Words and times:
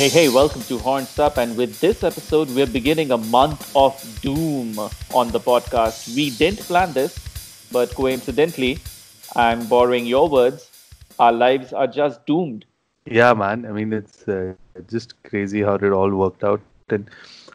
Hey, 0.00 0.08
hey, 0.08 0.28
welcome 0.30 0.62
to 0.62 0.78
Horns 0.78 1.18
Up. 1.18 1.36
And 1.36 1.58
with 1.58 1.78
this 1.78 2.02
episode, 2.02 2.48
we're 2.54 2.66
beginning 2.66 3.10
a 3.10 3.18
month 3.18 3.70
of 3.76 3.92
doom 4.22 4.78
on 5.12 5.28
the 5.30 5.38
podcast. 5.38 6.14
We 6.16 6.30
didn't 6.30 6.60
plan 6.60 6.94
this, 6.94 7.18
but 7.70 7.94
coincidentally, 7.94 8.78
I'm 9.36 9.66
borrowing 9.66 10.06
your 10.06 10.26
words, 10.26 10.70
our 11.18 11.32
lives 11.32 11.74
are 11.74 11.86
just 11.86 12.24
doomed. 12.24 12.64
Yeah, 13.04 13.34
man. 13.34 13.66
I 13.66 13.72
mean, 13.72 13.92
it's 13.92 14.26
uh, 14.26 14.54
just 14.88 15.22
crazy 15.24 15.60
how 15.60 15.74
it 15.74 15.92
all 15.92 16.08
worked 16.08 16.44
out. 16.44 16.62
And 16.88 17.10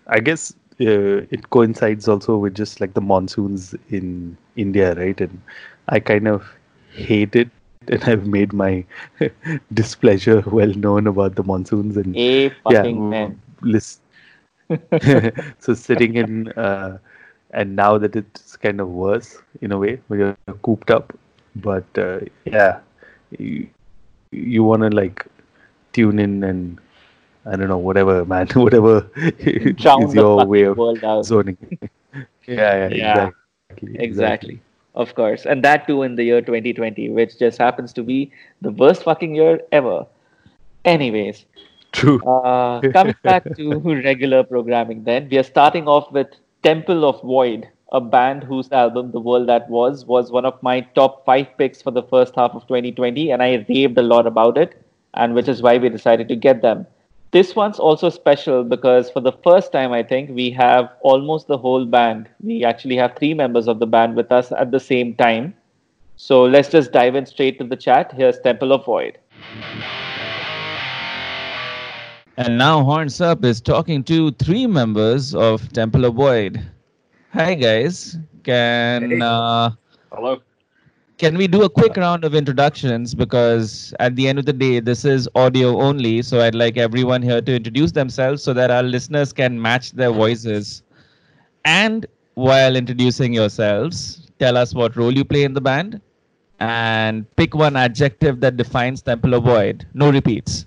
I 0.06 0.20
guess 0.20 0.54
uh, 0.80 1.26
it 1.32 1.50
coincides 1.50 2.08
also 2.08 2.38
with 2.38 2.54
just 2.54 2.80
like 2.80 2.94
the 2.94 3.02
monsoons 3.02 3.74
in 3.90 4.38
India, 4.56 4.94
right? 4.94 5.20
And 5.20 5.42
I 5.90 6.00
kind 6.00 6.28
of 6.28 6.46
hate 6.94 7.36
it 7.36 7.50
and 7.90 8.04
I've 8.04 8.28
made 8.28 8.54
my 8.54 8.84
displeasure 9.74 10.42
well 10.48 10.74
known 10.74 11.08
about 11.08 11.36
the 11.36 11.44
monsoons 11.44 11.98
and 11.98 12.16
A 12.16 12.50
fucking 12.50 13.10
man. 13.10 13.40
list. 13.62 14.02
so 15.60 15.74
sitting 15.74 16.16
in, 16.16 16.50
uh, 16.54 16.98
and 17.52 17.76
now 17.76 17.98
that 17.98 18.16
it's 18.16 18.56
kind 18.58 18.80
of 18.82 18.90
worse 18.90 19.42
in 19.62 19.72
a 19.72 19.78
way, 19.78 20.00
when 20.08 20.20
you're 20.20 20.38
cooped 20.64 20.90
up. 20.92 21.14
But 21.56 21.86
uh, 21.98 22.20
yeah, 22.46 22.80
you, 23.38 23.68
you 24.32 24.64
want 24.64 24.82
to 24.84 24.90
like 24.90 25.26
tune 25.94 26.20
in 26.20 26.44
and 26.44 26.78
I 27.46 27.56
don't 27.56 27.68
know 27.70 27.78
whatever 27.78 28.26
man, 28.26 28.48
whatever 28.56 29.02
Drown 29.76 30.02
is 30.02 30.14
your 30.14 30.46
way 30.46 30.64
of 30.64 30.80
zoning. 31.24 31.58
yeah, 32.48 32.88
yeah, 32.88 32.90
Yeah. 32.90 33.30
exactly, 33.70 34.00
Exactly. 34.00 34.60
Of 34.96 35.14
course. 35.14 35.46
And 35.46 35.64
that 35.64 35.88
too 35.88 36.04
in 36.04 36.16
the 36.16 36.24
year 36.24 36.42
2020, 36.42 37.10
which 37.10 37.38
just 37.38 37.58
happens 37.58 37.92
to 37.94 38.04
be 38.04 38.32
the 38.62 38.72
worst 38.72 39.04
fucking 39.04 39.36
year 39.36 39.60
ever. 39.72 40.06
Anyways, 40.86 41.46
True. 41.92 42.24
uh, 42.24 42.82
coming 42.94 43.16
back 43.24 43.44
to 43.58 43.80
regular 43.80 44.44
programming, 44.44 45.04
then 45.04 45.28
we 45.30 45.38
are 45.38 45.44
starting 45.44 45.88
off 45.88 46.12
with 46.12 46.28
Temple 46.64 47.04
of 47.04 47.22
Void, 47.22 47.68
a 47.92 48.00
band 48.00 48.44
whose 48.44 48.72
album 48.72 49.12
The 49.12 49.20
World 49.20 49.50
That 49.50 49.70
Was 49.70 50.06
was 50.06 50.32
one 50.32 50.46
of 50.46 50.62
my 50.64 50.82
top 50.96 51.26
five 51.26 51.48
picks 51.58 51.82
for 51.82 51.92
the 51.92 52.04
first 52.04 52.36
half 52.36 52.52
of 52.52 52.68
2020, 52.68 53.32
and 53.32 53.44
I 53.44 53.66
raved 53.68 53.98
a 53.98 54.02
lot 54.02 54.26
about 54.26 54.58
it, 54.58 54.82
and 55.14 55.34
which 55.34 55.50
is 55.50 55.62
why 55.62 55.78
we 55.78 55.90
decided 55.90 56.30
to 56.30 56.36
get 56.36 56.62
them. 56.62 56.88
This 57.36 57.54
one's 57.54 57.80
also 57.80 58.08
special 58.08 58.64
because 58.64 59.12
for 59.12 59.20
the 59.20 59.34
first 59.44 59.74
time, 59.74 59.92
I 59.92 60.04
think 60.04 60.30
we 60.30 60.52
have 60.52 60.92
almost 61.02 61.48
the 61.48 61.58
whole 61.58 61.84
band. 61.84 62.30
We 62.42 62.64
actually 62.64 62.96
have 62.96 63.18
three 63.18 63.34
members 63.34 63.68
of 63.68 63.80
the 63.80 63.86
band 63.86 64.16
with 64.16 64.32
us 64.32 64.54
at 64.54 64.72
the 64.72 64.80
same 64.80 65.16
time. 65.16 65.54
So 66.16 66.44
let's 66.46 66.70
just 66.70 66.94
dive 66.94 67.14
in 67.14 67.26
straight 67.26 67.60
to 67.60 67.66
the 67.66 67.76
chat. 67.76 68.14
Here's 68.14 68.40
Temple 68.40 68.72
of 68.72 68.86
Void. 68.86 69.18
And 72.38 72.58
now 72.58 72.82
Horns 72.86 73.20
Up 73.20 73.44
is 73.44 73.60
talking 73.60 74.02
to 74.06 74.32
three 74.32 74.66
members 74.66 75.36
of 75.36 75.68
Temple 75.74 76.06
of 76.06 76.14
Void. 76.14 76.66
Hi 77.34 77.54
guys. 77.56 78.18
Can 78.44 79.12
Hey. 79.12 79.20
uh, 79.22 79.72
Hello. 80.14 80.40
Can 81.18 81.38
we 81.38 81.48
do 81.48 81.64
a 81.64 81.70
quick 81.70 81.96
round 81.98 82.24
of 82.26 82.36
introductions 82.36 83.16
because 83.16 83.94
at 84.00 84.16
the 84.16 84.28
end 84.28 84.38
of 84.38 84.46
the 84.46 84.54
day 84.54 84.80
this 84.80 85.06
is 85.06 85.30
audio 85.36 85.80
only 85.82 86.22
so 86.22 86.42
I'd 86.42 86.56
like 86.56 86.78
everyone 86.78 87.22
here 87.22 87.42
to 87.42 87.56
introduce 87.56 87.92
themselves 87.94 88.44
so 88.44 88.54
that 88.54 88.70
our 88.72 88.84
listeners 88.84 89.32
can 89.32 89.62
match 89.62 89.92
their 89.94 90.12
voices. 90.12 90.84
And 91.64 92.06
while 92.36 92.76
introducing 92.76 93.34
yourselves, 93.34 94.30
tell 94.40 94.58
us 94.58 94.74
what 94.74 94.96
role 94.96 95.14
you 95.14 95.24
play 95.24 95.44
in 95.44 95.54
the 95.54 95.62
band 95.62 96.02
and 96.60 97.26
pick 97.36 97.56
one 97.56 97.76
adjective 97.76 98.40
that 98.42 98.58
defines 98.58 99.02
Temple 99.02 99.34
of 99.34 99.44
Void. 99.44 99.88
No 99.94 100.12
repeats. 100.12 100.66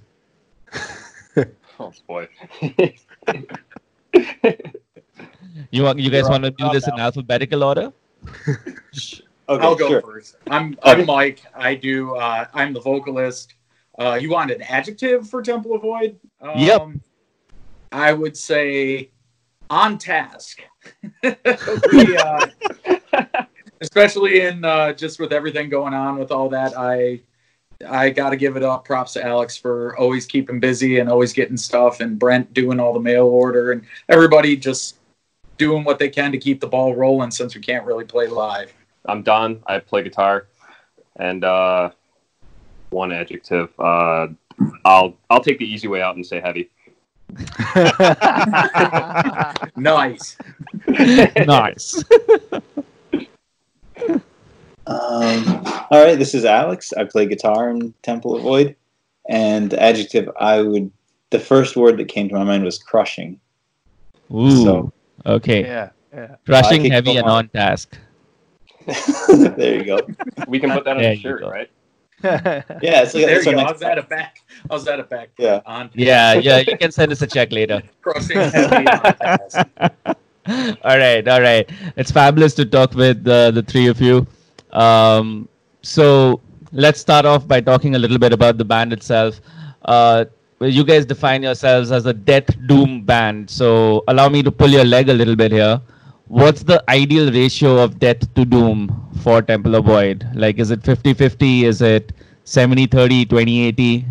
Oh 1.81 1.93
boy. 2.09 2.29
You 5.71 5.83
want 5.83 5.99
you 5.99 6.11
guys 6.11 6.29
want 6.29 6.45
to 6.45 6.51
do 6.51 6.69
this 6.71 6.89
in 6.89 6.99
alphabetical 6.99 7.63
order? 7.63 7.93
Okay, 9.49 9.65
I'll 9.65 9.75
go 9.75 9.89
sure. 9.89 10.03
first. 10.03 10.37
I'm 10.51 10.79
Okay. 10.85 11.01
I'm 11.01 11.07
Mike. 11.07 11.43
I 11.55 11.75
do. 11.75 12.15
Uh, 12.17 12.47
I'm 12.53 12.73
the 12.73 12.81
vocalist. 12.81 13.55
Uh, 13.99 14.19
you 14.21 14.31
want 14.31 14.51
an 14.51 14.63
adjective 14.63 15.29
for 15.29 15.43
Temple 15.43 15.75
of 15.75 15.83
Void? 15.83 16.19
Um, 16.41 16.59
Yep. 16.59 16.89
I 17.91 18.13
would 18.13 18.37
say 18.37 19.11
on 19.71 19.99
task. 19.99 20.61
we, 21.23 22.17
uh, 22.17 22.47
especially 23.81 24.43
in 24.43 24.65
uh, 24.65 24.93
just 24.93 25.19
with 25.19 25.33
everything 25.33 25.69
going 25.69 25.95
on 25.95 26.19
with 26.19 26.31
all 26.31 26.49
that, 26.51 26.77
I 26.77 27.21
I 27.89 28.11
got 28.11 28.31
to 28.31 28.37
give 28.37 28.57
it 28.57 28.63
up. 28.63 28.85
Props 28.85 29.15
to 29.15 29.25
Alex 29.25 29.57
for 29.57 29.97
always 29.97 30.27
keeping 30.27 30.61
busy 30.61 30.99
and 30.99 31.09
always 31.09 31.33
getting 31.33 31.57
stuff, 31.57 32.01
and 32.01 32.19
Brent 32.19 32.53
doing 32.53 32.79
all 32.79 32.93
the 32.93 33.01
mail 33.01 33.27
order, 33.27 33.73
and 33.73 33.83
everybody 34.09 34.57
just 34.57 34.99
doing 35.57 35.85
what 35.85 35.99
they 35.99 36.09
can 36.09 36.33
to 36.33 36.39
keep 36.39 36.61
the 36.61 36.67
ball 36.67 36.95
rolling 36.95 37.31
since 37.31 37.55
we 37.55 37.61
can't 37.61 37.85
really 37.87 38.05
play 38.05 38.27
live. 38.27 38.73
I'm 39.09 39.23
Don. 39.23 39.63
I 39.67 39.79
play 39.79 40.03
guitar, 40.03 40.47
and 41.17 41.43
uh, 41.43 41.91
one 42.91 43.11
adjective. 43.11 43.71
Uh, 43.81 44.29
I'll 44.85 45.17
I'll 45.31 45.43
take 45.43 45.59
the 45.59 45.65
easy 45.65 45.89
way 45.89 46.03
out 46.03 46.15
and 46.17 46.25
say 46.25 46.41
heavy. 46.41 46.71
Nice. 49.77 50.37
nice. 51.47 52.05
Um, 54.87 55.45
all 55.91 56.03
right, 56.05 56.19
this 56.19 56.35
is 56.35 56.45
Alex. 56.45 56.93
I 56.95 57.05
play 57.05 57.27
guitar 57.27 57.71
in 57.71 57.93
Temple 58.03 58.35
of 58.37 58.43
Void, 58.43 58.77
and 59.29 59.71
the 59.71 59.81
adjective 59.83 60.29
I 60.41 60.63
would, 60.63 60.91
the 61.31 61.39
first 61.39 61.77
word 61.77 61.99
that 61.99 62.09
came 62.09 62.29
to 62.31 62.35
my 62.35 62.45
mind 62.45 62.65
was 62.65 62.79
crushing. 62.79 63.39
Ooh. 64.35 64.65
So- 64.65 64.93
okay. 65.27 65.63
Yeah, 65.63 65.91
yeah. 66.13 66.37
Crushing 66.47 66.91
heavy 66.91 67.17
and 67.17 67.27
on. 67.27 67.31
on 67.31 67.49
task. 67.49 67.99
there 69.57 69.77
you 69.79 69.85
go. 69.85 69.99
We 70.47 70.59
can 70.59 70.71
put 70.71 70.85
that 70.85 70.97
on 70.97 71.03
There 71.03 71.15
the 71.15 71.21
shirt, 71.21 71.41
go. 71.41 71.51
right? 71.51 71.71
Yeah, 72.25 73.03
it's 73.03 73.15
like 73.15 73.27
there 73.27 73.39
you 73.39 73.45
go. 73.45 73.51
next- 73.53 73.71
How's 73.71 73.81
that 73.81 73.99
a 73.99 74.03
back? 74.03 74.39
How's 74.71 74.85
that 74.87 74.99
a 74.99 75.05
back? 75.05 75.31
Yeah. 75.39 75.61
On 75.67 75.91
Yeah, 75.95 76.35
yeah. 76.35 76.59
You 76.59 76.77
can 76.77 76.91
send 76.91 77.13
us 77.13 77.23
a 77.23 77.27
check 77.27 77.53
later. 77.53 77.83
crushing 78.03 78.39
heavy 78.39 78.87
on 78.89 79.15
task. 79.15 79.59
all 80.83 80.99
right, 80.99 81.27
all 81.29 81.41
right. 81.41 81.69
It's 81.97 82.11
fabulous 82.11 82.55
to 82.55 82.65
talk 82.65 82.95
with 82.95 83.27
uh, 83.29 83.51
the 83.53 83.63
three 83.63 83.87
of 83.87 84.01
you. 84.01 84.27
Um, 84.73 85.49
so 85.83 86.41
let's 86.73 87.01
start 87.01 87.25
off 87.25 87.47
by 87.47 87.61
talking 87.61 87.95
a 87.95 87.99
little 87.99 88.19
bit 88.19 88.33
about 88.33 88.59
the 88.59 88.65
band 88.65 88.93
itself. 88.93 89.41
Uh, 89.85 90.25
you 90.61 90.85
guys 90.85 91.07
define 91.07 91.43
yourselves 91.43 91.93
as 91.93 92.07
a 92.07 92.13
death 92.13 92.47
doom 92.67 93.05
band. 93.05 93.49
So 93.49 94.03
allow 94.09 94.29
me 94.29 94.43
to 94.43 94.51
pull 94.51 94.69
your 94.71 94.85
leg 94.85 95.09
a 95.09 95.15
little 95.15 95.37
bit 95.37 95.53
here. 95.53 95.81
What's 96.29 96.63
the 96.63 96.85
ideal 96.91 97.33
ratio 97.33 97.79
of 97.79 97.99
death 97.99 98.35
to 98.35 98.45
doom 98.45 99.11
for 99.23 99.41
Temple 99.41 99.77
of 99.77 99.87
Void? 99.87 100.29
Like, 100.35 100.59
is 100.59 100.71
it 100.71 100.85
50 100.85 101.15
50? 101.15 101.65
Is 101.65 101.81
it 101.81 102.13
70 102.45 102.87
30, 102.87 103.25
20 103.25 103.63
80? 103.69 104.05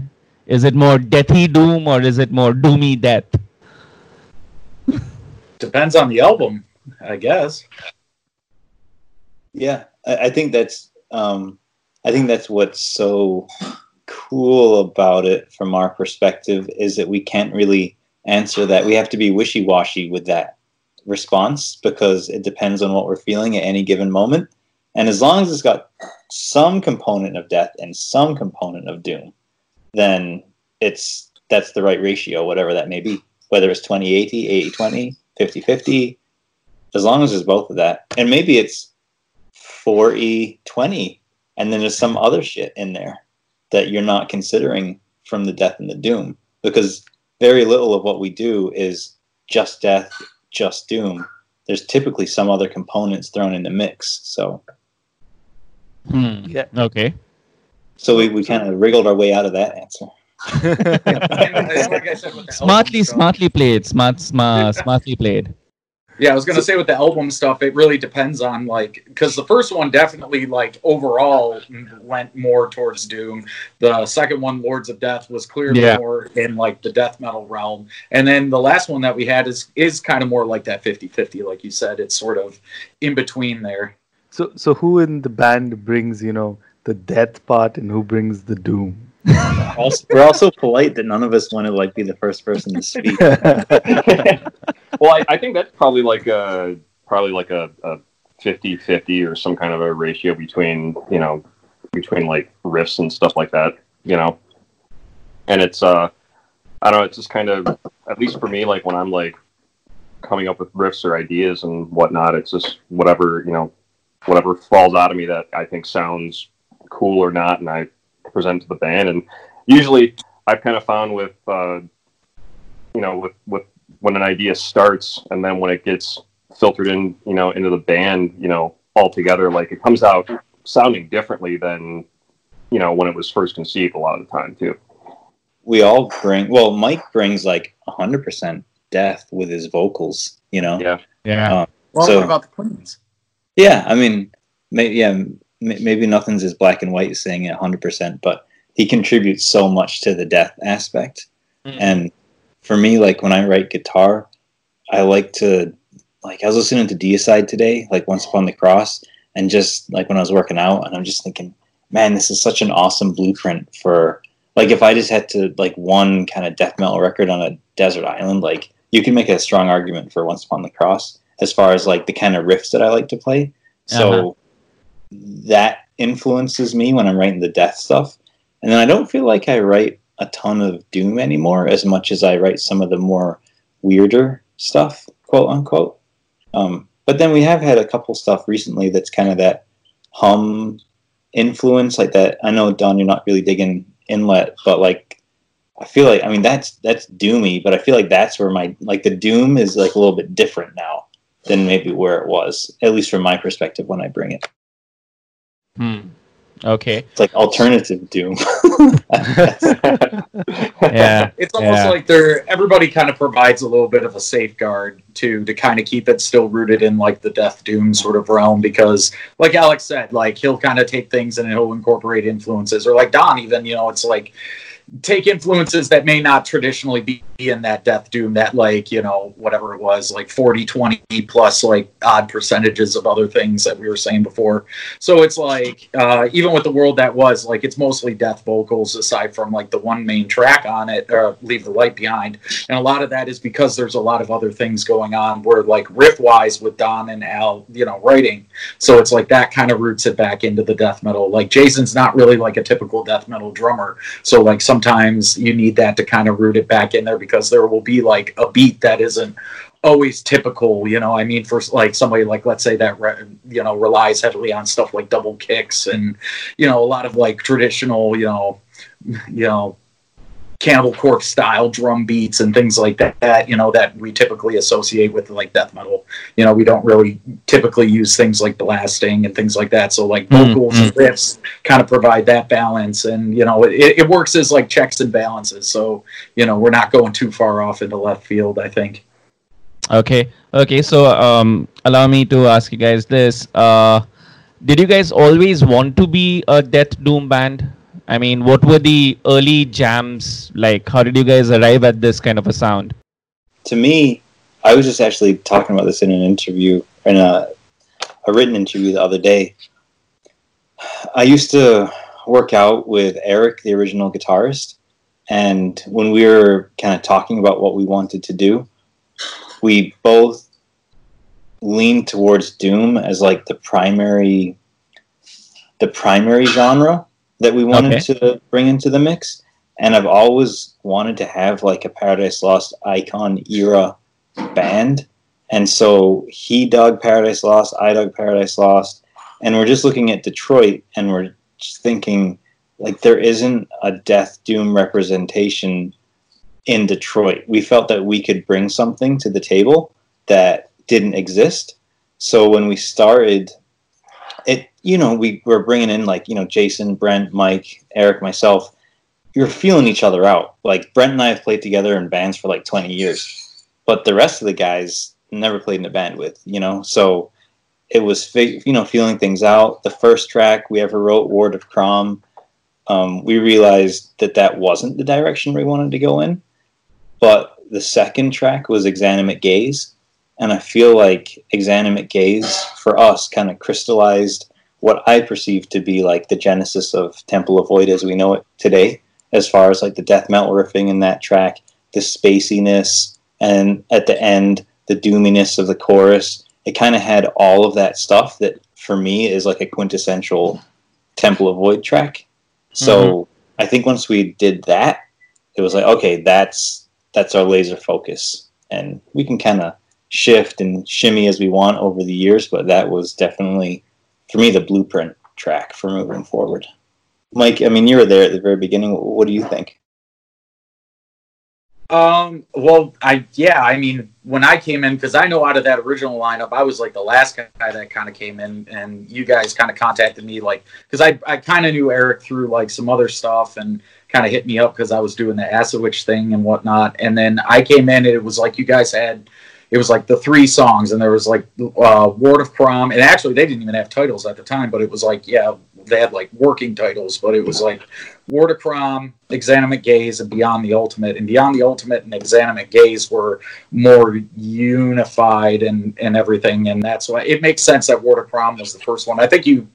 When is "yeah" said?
9.53-9.83, 56.47-56.65, 66.19-66.31, 75.81-75.97, 140.79-140.97, 141.23-141.61, 143.55-143.85, 144.91-145.09, 210.81-211.31, 211.83-211.89, 423.33-423.61, 445.27-445.55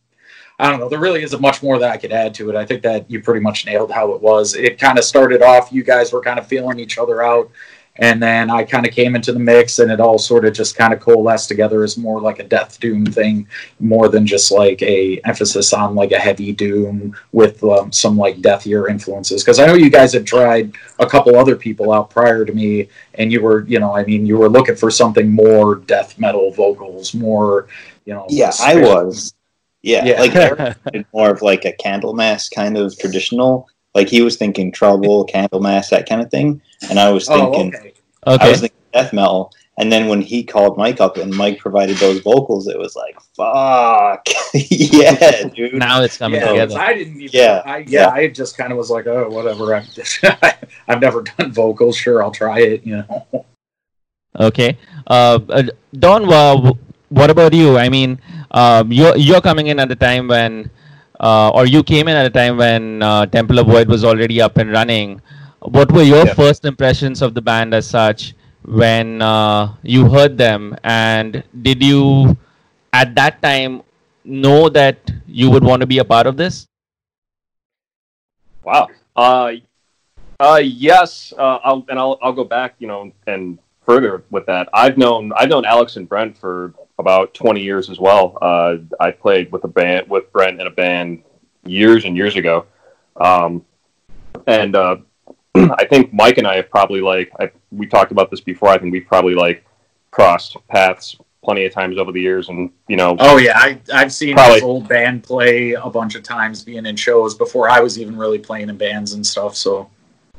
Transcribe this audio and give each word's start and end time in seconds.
I 0.58 0.70
don't 0.70 0.80
know, 0.80 0.88
there 0.88 1.00
really 1.00 1.22
isn't 1.22 1.40
much 1.40 1.62
more 1.62 1.78
that 1.78 1.90
I 1.90 1.96
could 1.96 2.12
add 2.12 2.34
to 2.34 2.50
it. 2.50 2.56
I 2.56 2.64
think 2.64 2.82
that 2.82 3.10
you 3.10 3.22
pretty 3.22 3.40
much 3.40 3.66
nailed 3.66 3.90
how 3.90 4.12
it 4.12 4.20
was. 4.20 4.54
It 4.54 4.78
kind 4.78 4.98
of 4.98 5.04
started 5.04 5.42
off, 5.42 5.72
you 5.72 5.82
guys 5.82 6.12
were 6.12 6.22
kind 6.22 6.38
of 6.38 6.46
feeling 6.46 6.78
each 6.78 6.98
other 6.98 7.22
out. 7.22 7.50
And 7.96 8.22
then 8.22 8.48
I 8.48 8.64
kind 8.64 8.86
of 8.86 8.92
came 8.94 9.14
into 9.14 9.32
the 9.32 9.38
mix, 9.38 9.78
and 9.78 9.92
it 9.92 10.00
all 10.00 10.18
sort 10.18 10.46
of 10.46 10.54
just 10.54 10.76
kind 10.76 10.94
of 10.94 11.00
coalesced 11.00 11.48
together 11.48 11.82
as 11.84 11.98
more 11.98 12.20
like 12.22 12.38
a 12.38 12.44
death 12.44 12.80
doom 12.80 13.04
thing, 13.04 13.46
more 13.80 14.08
than 14.08 14.26
just 14.26 14.50
like 14.50 14.80
a 14.82 15.20
emphasis 15.26 15.74
on 15.74 15.94
like 15.94 16.12
a 16.12 16.18
heavy 16.18 16.52
doom 16.52 17.14
with 17.32 17.62
um, 17.64 17.92
some 17.92 18.16
like 18.16 18.36
deathier 18.38 18.88
influences. 18.88 19.44
Because 19.44 19.58
I 19.58 19.66
know 19.66 19.74
you 19.74 19.90
guys 19.90 20.14
had 20.14 20.26
tried 20.26 20.72
a 21.00 21.06
couple 21.06 21.36
other 21.36 21.54
people 21.54 21.92
out 21.92 22.08
prior 22.08 22.46
to 22.46 22.52
me, 22.52 22.88
and 23.14 23.30
you 23.30 23.42
were, 23.42 23.66
you 23.66 23.78
know, 23.78 23.94
I 23.94 24.04
mean, 24.04 24.24
you 24.24 24.38
were 24.38 24.48
looking 24.48 24.76
for 24.76 24.90
something 24.90 25.30
more 25.30 25.74
death 25.76 26.18
metal 26.18 26.50
vocals, 26.52 27.12
more, 27.12 27.68
you 28.06 28.14
know. 28.14 28.24
Yeah, 28.30 28.52
I 28.60 28.76
was. 28.76 29.34
Yeah, 29.82 30.04
Yeah. 30.04 30.20
like 30.20 31.06
more 31.12 31.30
of 31.30 31.42
like 31.42 31.64
a 31.64 31.72
Candlemass 31.72 32.50
kind 32.54 32.78
of 32.78 32.96
traditional. 32.98 33.68
Like 33.94 34.08
he 34.08 34.22
was 34.22 34.36
thinking 34.36 34.72
Trouble, 34.72 35.26
Candlemass, 35.26 35.90
that 35.90 36.08
kind 36.08 36.20
of 36.22 36.30
thing, 36.30 36.60
and 36.88 36.98
I 36.98 37.10
was 37.10 37.28
Oh, 37.28 37.52
thinking 37.52 37.74
okay. 38.26 38.44
I 38.44 38.48
was 38.50 38.60
thinking 38.60 38.78
death 38.92 39.12
metal. 39.12 39.52
And 39.78 39.90
then 39.90 40.06
when 40.06 40.20
he 40.20 40.44
called 40.44 40.76
Mike 40.76 41.00
up 41.00 41.16
and 41.16 41.34
Mike 41.34 41.58
provided 41.58 41.96
those 41.96 42.20
vocals, 42.20 42.68
it 42.68 42.78
was 42.78 42.94
like, 42.94 43.18
fuck. 43.34 44.22
yeah, 44.54 45.48
dude. 45.48 45.72
Now 45.74 46.02
it's 46.02 46.18
coming 46.18 46.40
yeah, 46.40 46.46
'cause 46.48 46.70
together. 46.72 46.78
I 46.78 46.92
didn't 46.94 47.16
even. 47.22 47.30
Yeah, 47.32 47.62
I, 47.64 47.78
yeah, 47.78 47.84
yeah. 47.88 48.08
I 48.10 48.28
just 48.28 48.58
kind 48.58 48.70
of 48.70 48.76
was 48.76 48.90
like, 48.90 49.06
oh, 49.06 49.30
whatever. 49.30 49.74
I'm 49.74 49.84
just, 49.86 50.22
I've 50.88 51.00
never 51.00 51.22
done 51.22 51.52
vocals. 51.52 51.96
Sure, 51.96 52.22
I'll 52.22 52.30
try 52.30 52.60
it. 52.60 52.86
You 52.86 52.98
know. 53.08 53.46
Okay. 54.38 54.76
Uh, 55.06 55.40
uh, 55.48 55.62
Don, 55.98 56.30
uh, 56.30 56.72
what 57.08 57.30
about 57.30 57.54
you? 57.54 57.78
I 57.78 57.88
mean, 57.88 58.20
um, 58.50 58.92
you're 58.92 59.16
you're 59.16 59.40
coming 59.40 59.68
in 59.68 59.78
at 59.80 59.88
the 59.88 59.96
time 59.96 60.28
when, 60.28 60.64
uh, 60.64 60.68
or 61.22 61.66
you 61.66 61.82
came 61.82 62.08
in 62.08 62.16
at 62.16 62.26
a 62.26 62.30
time 62.30 62.56
when 62.56 63.02
uh, 63.02 63.26
Temple 63.26 63.58
of 63.60 63.66
Void 63.66 63.88
was 63.88 64.04
already 64.04 64.40
up 64.40 64.56
and 64.58 64.70
running. 64.72 65.20
What 65.60 65.92
were 65.92 66.02
your 66.02 66.26
Yeah. 66.26 66.34
first 66.34 66.64
impressions 66.64 67.22
of 67.22 67.34
the 67.34 67.42
band 67.42 67.74
as 67.74 67.86
such 67.88 68.34
when 68.64 69.22
uh, 69.22 69.74
you 69.82 70.08
heard 70.08 70.36
them, 70.38 70.76
and 70.82 71.42
did 71.62 71.82
you, 71.82 72.36
at 72.92 73.14
that 73.14 73.40
time, 73.42 73.82
know 74.24 74.68
that 74.68 74.98
you 75.26 75.50
would 75.50 75.64
want 75.64 75.80
to 75.80 75.86
be 75.86 75.98
a 75.98 76.04
part 76.04 76.26
of 76.26 76.36
this? 76.36 76.66
Wow. 78.64 78.88
Uh, 79.16 79.52
uh, 80.38 80.60
yes. 80.62 81.32
Uh, 81.36 81.58
I'll, 81.64 81.84
and 81.88 81.98
I'll, 81.98 82.18
I'll 82.22 82.32
go 82.32 82.44
back, 82.44 82.74
you 82.78 82.86
know, 82.86 83.12
and 83.26 83.58
further 83.84 84.22
with 84.30 84.46
that. 84.46 84.68
I've 84.72 84.96
known, 84.96 85.32
I've 85.36 85.48
known 85.48 85.64
Alex 85.64 85.96
and 85.96 86.08
Brent 86.08 86.36
for 86.38 86.72
about 86.98 87.34
20 87.34 87.60
years 87.60 87.90
as 87.90 87.98
well. 87.98 88.38
Uh, 88.40 88.76
I 89.00 89.10
played 89.10 89.50
with 89.52 89.64
a 89.64 89.68
band, 89.68 90.08
with 90.08 90.32
Brent 90.32 90.60
in 90.60 90.66
a 90.66 90.70
band 90.70 91.22
years 91.64 92.04
and 92.04 92.16
years 92.16 92.36
ago. 92.36 92.66
Um, 93.16 93.64
and, 94.46 94.76
uh, 94.76 94.96
I 95.54 95.84
think 95.84 96.12
Mike 96.12 96.38
and 96.38 96.46
I 96.46 96.56
have 96.56 96.70
probably 96.70 97.00
like, 97.00 97.30
I, 97.38 97.50
we 97.70 97.86
talked 97.86 98.12
about 98.12 98.30
this 98.30 98.40
before. 98.40 98.68
I 98.68 98.78
think 98.78 98.92
we've 98.92 99.06
probably 99.06 99.34
like 99.34 99.64
crossed 100.10 100.56
paths 100.68 101.16
plenty 101.44 101.64
of 101.64 101.72
times 101.72 101.98
over 101.98 102.12
the 102.12 102.20
years 102.20 102.48
and, 102.48 102.70
you 102.88 102.96
know, 102.96 103.16
Oh 103.18 103.36
yeah, 103.36 103.58
I, 103.58 103.80
I've 103.92 104.12
seen 104.12 104.34
Probably. 104.34 104.56
this 104.56 104.62
old 104.62 104.88
band 104.88 105.24
play 105.24 105.72
a 105.72 105.90
bunch 105.90 106.14
of 106.14 106.22
times, 106.22 106.62
being 106.62 106.86
in 106.86 106.96
shows 106.96 107.34
before 107.34 107.68
I 107.68 107.80
was 107.80 107.98
even 107.98 108.16
really 108.16 108.38
playing 108.38 108.68
in 108.68 108.76
bands 108.76 109.14
and 109.14 109.26
stuff. 109.26 109.56
So 109.56 109.90